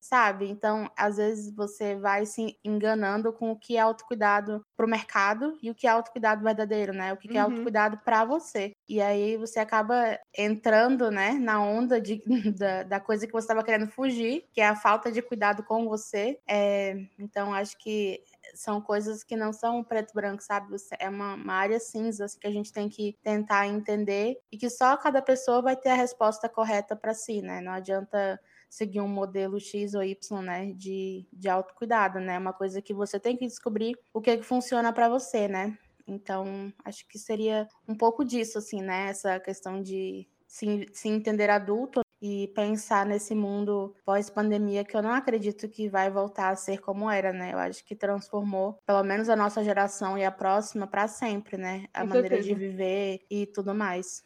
sabe? 0.00 0.48
Então, 0.48 0.90
às 0.96 1.16
vezes 1.16 1.54
você 1.54 1.96
vai 1.96 2.24
se 2.26 2.58
enganando 2.64 3.32
com 3.32 3.50
o 3.50 3.58
que 3.58 3.76
é 3.76 3.80
autocuidado 3.80 4.64
pro 4.76 4.88
mercado 4.88 5.58
e 5.62 5.70
o 5.70 5.74
que 5.74 5.86
é 5.86 5.90
autocuidado 5.90 6.42
verdadeiro, 6.42 6.92
né? 6.92 7.12
O 7.12 7.16
que 7.16 7.36
é 7.36 7.44
uhum. 7.44 7.50
autocuidado 7.50 7.98
para 8.04 8.24
você. 8.24 8.72
E 8.88 9.00
aí 9.00 9.36
você 9.36 9.58
acaba 9.58 10.18
entrando, 10.36 11.10
né, 11.10 11.32
na 11.32 11.60
onda 11.62 12.00
de, 12.00 12.22
da, 12.56 12.82
da 12.82 13.00
coisa 13.00 13.26
que 13.26 13.32
você 13.32 13.44
estava 13.44 13.64
querendo 13.64 13.90
fugir, 13.90 14.44
que 14.52 14.60
é 14.60 14.68
a 14.68 14.76
falta 14.76 15.10
de 15.10 15.22
cuidado 15.22 15.62
com 15.64 15.88
você. 15.88 16.38
É, 16.48 16.96
então, 17.18 17.52
acho 17.52 17.76
que 17.78 18.22
são 18.54 18.80
coisas 18.80 19.22
que 19.22 19.36
não 19.36 19.52
são 19.52 19.82
preto 19.82 20.10
e 20.10 20.14
branco, 20.14 20.42
sabe? 20.42 20.74
É 20.98 21.08
uma, 21.08 21.34
uma 21.34 21.54
área 21.54 21.80
cinza 21.80 22.24
assim, 22.24 22.38
que 22.38 22.46
a 22.46 22.50
gente 22.50 22.72
tem 22.72 22.88
que 22.88 23.16
tentar 23.22 23.66
entender 23.66 24.38
e 24.50 24.56
que 24.56 24.70
só 24.70 24.96
cada 24.96 25.20
pessoa 25.20 25.62
vai 25.62 25.76
ter 25.76 25.90
a 25.90 25.94
resposta 25.94 26.48
correta 26.48 26.94
para 26.94 27.14
si, 27.14 27.42
né? 27.42 27.60
Não 27.60 27.72
adianta 27.72 28.40
seguir 28.68 29.00
um 29.00 29.08
modelo 29.08 29.58
X 29.60 29.94
ou 29.94 30.02
Y, 30.02 30.42
né, 30.42 30.72
de, 30.72 31.26
de 31.32 31.48
autocuidado, 31.48 32.20
né? 32.20 32.34
É 32.34 32.38
uma 32.38 32.52
coisa 32.52 32.82
que 32.82 32.92
você 32.94 33.18
tem 33.18 33.36
que 33.36 33.46
descobrir 33.46 33.96
o 34.12 34.20
que, 34.20 34.36
que 34.36 34.42
funciona 34.42 34.92
para 34.92 35.08
você, 35.08 35.48
né? 35.48 35.78
Então, 36.06 36.72
acho 36.84 37.06
que 37.08 37.18
seria 37.18 37.68
um 37.88 37.96
pouco 37.96 38.24
disso, 38.24 38.58
assim, 38.58 38.80
né? 38.80 39.08
Essa 39.08 39.40
questão 39.40 39.82
de 39.82 40.28
se, 40.46 40.88
se 40.92 41.08
entender 41.08 41.50
adulto 41.50 42.00
e 42.20 42.48
pensar 42.48 43.04
nesse 43.04 43.34
mundo 43.34 43.94
pós-pandemia 44.04 44.84
que 44.84 44.96
eu 44.96 45.02
não 45.02 45.12
acredito 45.12 45.68
que 45.68 45.88
vai 45.88 46.10
voltar 46.10 46.50
a 46.50 46.56
ser 46.56 46.80
como 46.80 47.10
era, 47.10 47.32
né? 47.32 47.52
Eu 47.52 47.58
acho 47.58 47.84
que 47.84 47.94
transformou, 47.94 48.78
pelo 48.86 49.02
menos 49.02 49.28
a 49.28 49.36
nossa 49.36 49.62
geração 49.62 50.16
e 50.16 50.24
a 50.24 50.30
próxima, 50.32 50.86
para 50.86 51.08
sempre, 51.08 51.56
né? 51.56 51.86
A 51.92 52.02
Com 52.02 52.08
maneira 52.08 52.36
certeza. 52.36 52.48
de 52.48 52.54
viver 52.54 53.26
e 53.30 53.46
tudo 53.46 53.74
mais. 53.74 54.24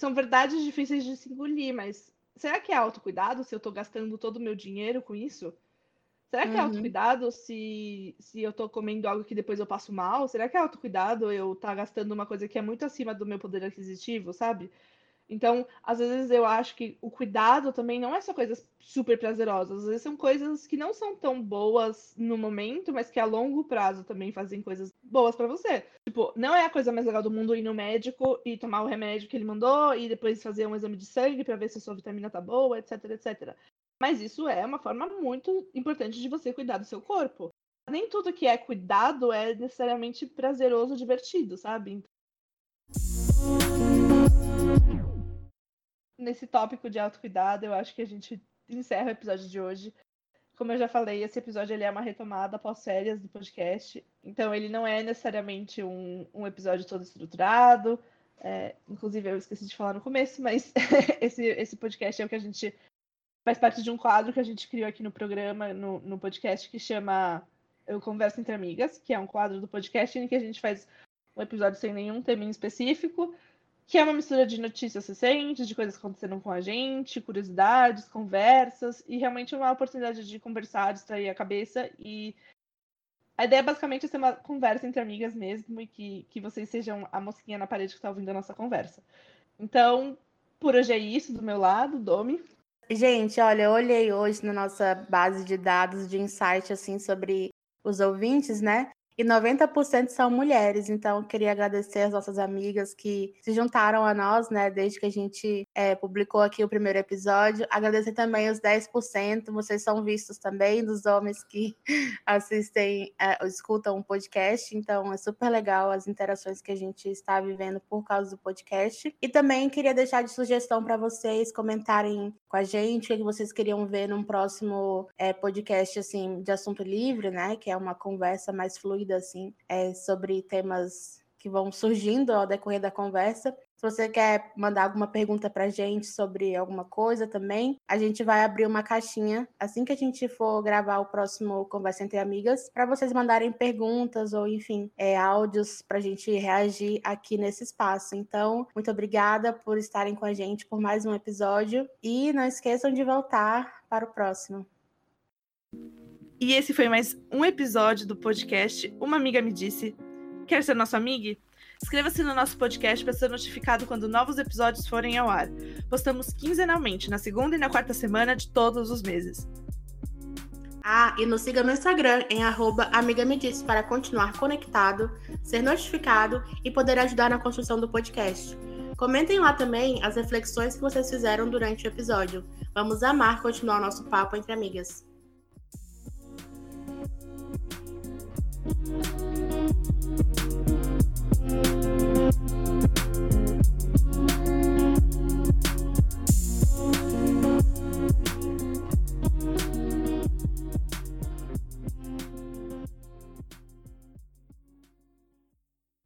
São 0.00 0.12
verdades 0.14 0.62
difíceis 0.64 1.04
de 1.04 1.16
se 1.16 1.32
engolir, 1.32 1.72
mas 1.72 2.11
será 2.36 2.60
que 2.60 2.72
é 2.72 2.76
autocuidado 2.76 3.44
se 3.44 3.54
eu 3.54 3.60
tô 3.60 3.70
gastando 3.70 4.16
todo 4.18 4.36
o 4.36 4.40
meu 4.40 4.54
dinheiro 4.54 5.02
com 5.02 5.14
isso? 5.14 5.54
Será 6.30 6.44
que 6.44 6.48
é 6.48 6.52
uhum. 6.52 6.60
é 6.60 6.60
autocuidado 6.60 7.30
se, 7.30 8.16
se 8.18 8.40
eu 8.42 8.54
tô 8.54 8.66
comendo 8.68 9.06
algo 9.06 9.22
que 9.22 9.34
depois 9.34 9.60
eu 9.60 9.66
passo 9.66 9.92
mal? 9.92 10.26
Será 10.26 10.48
que 10.48 10.56
é 10.56 10.60
autocuidado 10.60 11.30
eu 11.30 11.52
estar 11.52 11.68
tá 11.68 11.74
gastando 11.74 12.12
uma 12.12 12.24
coisa 12.24 12.48
que 12.48 12.58
é 12.58 12.62
muito 12.62 12.84
acima 12.86 13.14
do 13.14 13.26
meu 13.26 13.38
poder 13.38 13.62
aquisitivo, 13.62 14.32
sabe? 14.32 14.70
Então, 15.32 15.66
às 15.82 15.98
vezes 15.98 16.30
eu 16.30 16.44
acho 16.44 16.76
que 16.76 16.98
o 17.00 17.10
cuidado 17.10 17.72
também 17.72 17.98
não 17.98 18.14
é 18.14 18.20
só 18.20 18.34
coisas 18.34 18.68
super 18.78 19.18
prazerosas, 19.18 19.78
às 19.78 19.86
vezes 19.86 20.02
são 20.02 20.14
coisas 20.14 20.66
que 20.66 20.76
não 20.76 20.92
são 20.92 21.16
tão 21.16 21.42
boas 21.42 22.14
no 22.18 22.36
momento, 22.36 22.92
mas 22.92 23.10
que 23.10 23.18
a 23.18 23.24
longo 23.24 23.64
prazo 23.64 24.04
também 24.04 24.30
fazem 24.30 24.60
coisas 24.60 24.92
boas 25.02 25.34
para 25.34 25.46
você. 25.46 25.86
Tipo, 26.06 26.34
não 26.36 26.54
é 26.54 26.66
a 26.66 26.70
coisa 26.70 26.92
mais 26.92 27.06
legal 27.06 27.22
do 27.22 27.30
mundo 27.30 27.56
ir 27.56 27.62
no 27.62 27.72
médico 27.72 28.38
e 28.44 28.58
tomar 28.58 28.82
o 28.82 28.86
remédio 28.86 29.26
que 29.26 29.34
ele 29.34 29.46
mandou 29.46 29.94
e 29.94 30.06
depois 30.06 30.42
fazer 30.42 30.66
um 30.66 30.76
exame 30.76 30.96
de 30.96 31.06
sangue 31.06 31.44
para 31.44 31.56
ver 31.56 31.70
se 31.70 31.78
a 31.78 31.80
sua 31.80 31.94
vitamina 31.94 32.28
tá 32.28 32.40
boa, 32.40 32.78
etc, 32.78 32.92
etc. 33.04 33.56
Mas 33.98 34.20
isso 34.20 34.46
é 34.46 34.66
uma 34.66 34.78
forma 34.78 35.06
muito 35.06 35.66
importante 35.74 36.20
de 36.20 36.28
você 36.28 36.52
cuidar 36.52 36.76
do 36.76 36.84
seu 36.84 37.00
corpo. 37.00 37.48
Nem 37.90 38.06
tudo 38.06 38.34
que 38.34 38.46
é 38.46 38.58
cuidado 38.58 39.32
é 39.32 39.54
necessariamente 39.54 40.26
prazeroso, 40.26 40.94
divertido, 40.94 41.56
sabe? 41.56 42.04
Nesse 46.22 46.46
tópico 46.46 46.88
de 46.88 46.98
autocuidado, 46.98 47.66
eu 47.66 47.74
acho 47.74 47.94
que 47.94 48.02
a 48.02 48.06
gente 48.06 48.40
encerra 48.68 49.08
o 49.08 49.10
episódio 49.10 49.48
de 49.48 49.60
hoje. 49.60 49.94
Como 50.56 50.72
eu 50.72 50.78
já 50.78 50.88
falei, 50.88 51.22
esse 51.22 51.38
episódio 51.38 51.74
ele 51.74 51.84
é 51.84 51.90
uma 51.90 52.00
retomada 52.00 52.56
após 52.56 52.84
férias 52.84 53.20
do 53.20 53.28
podcast. 53.28 54.04
Então, 54.22 54.54
ele 54.54 54.68
não 54.68 54.86
é 54.86 55.02
necessariamente 55.02 55.82
um, 55.82 56.26
um 56.32 56.46
episódio 56.46 56.86
todo 56.86 57.02
estruturado. 57.02 57.98
É, 58.40 58.74
inclusive, 58.88 59.30
eu 59.30 59.36
esqueci 59.36 59.66
de 59.66 59.76
falar 59.76 59.94
no 59.94 60.00
começo, 60.00 60.42
mas 60.42 60.72
esse, 61.20 61.44
esse 61.44 61.76
podcast 61.76 62.20
é 62.20 62.24
o 62.24 62.28
que 62.28 62.34
a 62.34 62.40
gente 62.40 62.74
faz 63.44 63.58
parte 63.58 63.82
de 63.82 63.90
um 63.90 63.96
quadro 63.96 64.32
que 64.32 64.40
a 64.40 64.44
gente 64.44 64.68
criou 64.68 64.88
aqui 64.88 65.02
no 65.02 65.10
programa, 65.10 65.72
no, 65.72 66.00
no 66.00 66.18
podcast, 66.18 66.68
que 66.70 66.78
chama 66.78 67.42
Eu 67.86 68.00
Converso 68.00 68.40
Entre 68.40 68.54
Amigas, 68.54 68.98
que 68.98 69.12
é 69.12 69.18
um 69.18 69.26
quadro 69.26 69.60
do 69.60 69.68
podcast 69.68 70.18
em 70.18 70.28
que 70.28 70.34
a 70.34 70.40
gente 70.40 70.60
faz 70.60 70.86
um 71.36 71.42
episódio 71.42 71.78
sem 71.78 71.92
nenhum 71.92 72.22
tema 72.22 72.44
em 72.44 72.50
específico, 72.50 73.34
que 73.92 73.98
é 73.98 74.04
uma 74.04 74.14
mistura 74.14 74.46
de 74.46 74.58
notícias 74.58 75.06
recentes, 75.06 75.68
de 75.68 75.74
coisas 75.74 75.94
que 75.94 76.00
aconteceram 76.00 76.40
com 76.40 76.50
a 76.50 76.62
gente, 76.62 77.20
curiosidades, 77.20 78.08
conversas, 78.08 79.04
e 79.06 79.18
realmente 79.18 79.54
uma 79.54 79.70
oportunidade 79.70 80.26
de 80.26 80.38
conversar, 80.38 80.94
distrair 80.94 81.28
a 81.28 81.34
cabeça. 81.34 81.90
E 81.98 82.34
a 83.36 83.44
ideia 83.44 83.60
é 83.60 83.62
basicamente 83.62 84.08
ser 84.08 84.16
uma 84.16 84.32
conversa 84.32 84.86
entre 84.86 84.98
amigas 84.98 85.34
mesmo, 85.34 85.78
e 85.78 85.86
que, 85.86 86.26
que 86.30 86.40
vocês 86.40 86.70
sejam 86.70 87.06
a 87.12 87.20
mosquinha 87.20 87.58
na 87.58 87.66
parede 87.66 87.92
que 87.92 87.98
está 87.98 88.08
ouvindo 88.08 88.30
a 88.30 88.32
nossa 88.32 88.54
conversa. 88.54 89.02
Então, 89.60 90.16
por 90.58 90.74
hoje 90.74 90.90
é 90.90 90.96
isso 90.96 91.34
do 91.34 91.42
meu 91.42 91.58
lado, 91.58 91.98
Domi. 91.98 92.42
Gente, 92.90 93.42
olha, 93.42 93.64
eu 93.64 93.72
olhei 93.72 94.10
hoje 94.10 94.42
na 94.42 94.54
nossa 94.54 94.94
base 94.94 95.44
de 95.44 95.58
dados 95.58 96.08
de 96.08 96.18
insight 96.18 96.72
assim 96.72 96.98
sobre 96.98 97.50
os 97.84 98.00
ouvintes, 98.00 98.62
né? 98.62 98.90
E 99.16 99.24
90% 99.24 100.08
são 100.08 100.30
mulheres. 100.30 100.88
Então, 100.88 101.22
queria 101.22 101.52
agradecer 101.52 102.00
as 102.00 102.12
nossas 102.12 102.38
amigas 102.38 102.94
que 102.94 103.34
se 103.42 103.52
juntaram 103.52 104.04
a 104.04 104.14
nós, 104.14 104.48
né, 104.48 104.70
desde 104.70 104.98
que 104.98 105.06
a 105.06 105.10
gente 105.10 105.68
é, 105.74 105.94
publicou 105.94 106.40
aqui 106.40 106.64
o 106.64 106.68
primeiro 106.68 106.98
episódio. 106.98 107.66
Agradecer 107.70 108.12
também 108.12 108.50
os 108.50 108.60
10%, 108.60 109.52
vocês 109.52 109.82
são 109.82 110.02
vistos 110.02 110.38
também, 110.38 110.84
dos 110.84 111.04
homens 111.04 111.44
que 111.44 111.76
assistem, 112.26 113.12
é, 113.20 113.46
escutam 113.46 113.98
o 113.98 114.04
podcast. 114.04 114.76
Então, 114.76 115.12
é 115.12 115.16
super 115.16 115.50
legal 115.50 115.90
as 115.90 116.06
interações 116.06 116.62
que 116.62 116.72
a 116.72 116.76
gente 116.76 117.10
está 117.10 117.40
vivendo 117.40 117.80
por 117.80 118.02
causa 118.04 118.30
do 118.30 118.38
podcast. 118.38 119.14
E 119.20 119.28
também 119.28 119.68
queria 119.68 119.94
deixar 119.94 120.22
de 120.22 120.30
sugestão 120.30 120.82
para 120.82 120.96
vocês 120.96 121.52
comentarem 121.52 122.34
com 122.48 122.56
a 122.56 122.62
gente 122.62 123.12
o 123.12 123.16
que 123.16 123.22
vocês 123.22 123.52
queriam 123.52 123.86
ver 123.86 124.08
num 124.08 124.22
próximo 124.22 125.08
é, 125.18 125.32
podcast, 125.32 125.98
assim, 125.98 126.42
de 126.42 126.50
assunto 126.50 126.82
livre, 126.82 127.30
né, 127.30 127.56
que 127.56 127.70
é 127.70 127.76
uma 127.76 127.94
conversa 127.94 128.52
mais 128.52 128.78
fluida 128.78 129.01
fluida, 129.02 129.16
assim, 129.16 129.52
é, 129.68 129.92
sobre 129.94 130.42
temas 130.42 131.20
que 131.38 131.48
vão 131.48 131.72
surgindo 131.72 132.32
ao 132.32 132.46
decorrer 132.46 132.80
da 132.80 132.90
conversa. 132.90 133.50
Se 133.74 133.82
você 133.82 134.08
quer 134.08 134.52
mandar 134.56 134.84
alguma 134.84 135.08
pergunta 135.08 135.50
para 135.50 135.64
a 135.64 135.68
gente 135.68 136.06
sobre 136.06 136.54
alguma 136.54 136.84
coisa 136.84 137.26
também, 137.26 137.80
a 137.88 137.98
gente 137.98 138.22
vai 138.22 138.44
abrir 138.44 138.64
uma 138.64 138.80
caixinha 138.80 139.48
assim 139.58 139.84
que 139.84 139.92
a 139.92 139.96
gente 139.96 140.28
for 140.28 140.62
gravar 140.62 141.00
o 141.00 141.06
próximo 141.06 141.64
Conversa 141.64 142.04
Entre 142.04 142.16
Amigas, 142.16 142.70
para 142.72 142.86
vocês 142.86 143.12
mandarem 143.12 143.50
perguntas 143.50 144.32
ou, 144.32 144.46
enfim, 144.46 144.88
é, 144.96 145.16
áudios 145.16 145.82
para 145.82 145.98
a 145.98 146.00
gente 146.00 146.30
reagir 146.30 147.00
aqui 147.02 147.36
nesse 147.36 147.64
espaço. 147.64 148.14
Então, 148.14 148.68
muito 148.72 148.92
obrigada 148.92 149.52
por 149.52 149.76
estarem 149.76 150.14
com 150.14 150.24
a 150.24 150.32
gente 150.32 150.64
por 150.64 150.80
mais 150.80 151.04
um 151.04 151.12
episódio 151.12 151.88
e 152.00 152.32
não 152.32 152.44
esqueçam 152.44 152.92
de 152.92 153.02
voltar 153.02 153.82
para 153.90 154.04
o 154.04 154.12
próximo. 154.12 154.64
E 156.42 156.54
esse 156.54 156.74
foi 156.74 156.88
mais 156.88 157.16
um 157.30 157.44
episódio 157.44 158.04
do 158.04 158.16
podcast 158.16 158.92
Uma 159.00 159.16
Amiga 159.16 159.40
Me 159.40 159.52
Disse. 159.52 159.94
Quer 160.44 160.64
ser 160.64 160.74
nosso 160.74 160.96
amigo? 160.96 161.40
Inscreva-se 161.80 162.20
no 162.24 162.34
nosso 162.34 162.58
podcast 162.58 163.04
para 163.04 163.14
ser 163.14 163.30
notificado 163.30 163.86
quando 163.86 164.08
novos 164.08 164.38
episódios 164.38 164.88
forem 164.88 165.16
ao 165.16 165.30
ar. 165.30 165.46
Postamos 165.88 166.32
quinzenalmente, 166.32 167.08
na 167.08 167.16
segunda 167.16 167.54
e 167.54 167.60
na 167.60 167.70
quarta 167.70 167.94
semana 167.94 168.34
de 168.34 168.48
todos 168.48 168.90
os 168.90 169.02
meses. 169.02 169.48
Ah, 170.82 171.14
e 171.16 171.24
nos 171.26 171.42
siga 171.42 171.62
no 171.62 171.70
Instagram 171.70 172.24
em 172.28 172.42
arroba 172.42 172.90
Disse 173.38 173.62
para 173.62 173.84
continuar 173.84 174.36
conectado, 174.36 175.12
ser 175.44 175.62
notificado 175.62 176.42
e 176.64 176.72
poder 176.72 176.98
ajudar 176.98 177.30
na 177.30 177.38
construção 177.38 177.78
do 177.78 177.88
podcast. 177.88 178.58
Comentem 178.96 179.38
lá 179.38 179.52
também 179.52 180.02
as 180.02 180.16
reflexões 180.16 180.74
que 180.74 180.80
vocês 180.80 181.08
fizeram 181.08 181.48
durante 181.48 181.86
o 181.86 181.88
episódio. 181.88 182.44
Vamos 182.74 183.04
amar 183.04 183.40
continuar 183.40 183.80
nosso 183.80 184.02
papo 184.06 184.34
entre 184.34 184.52
amigas. 184.52 185.11
Thank 188.64 188.86
you. 193.06 193.11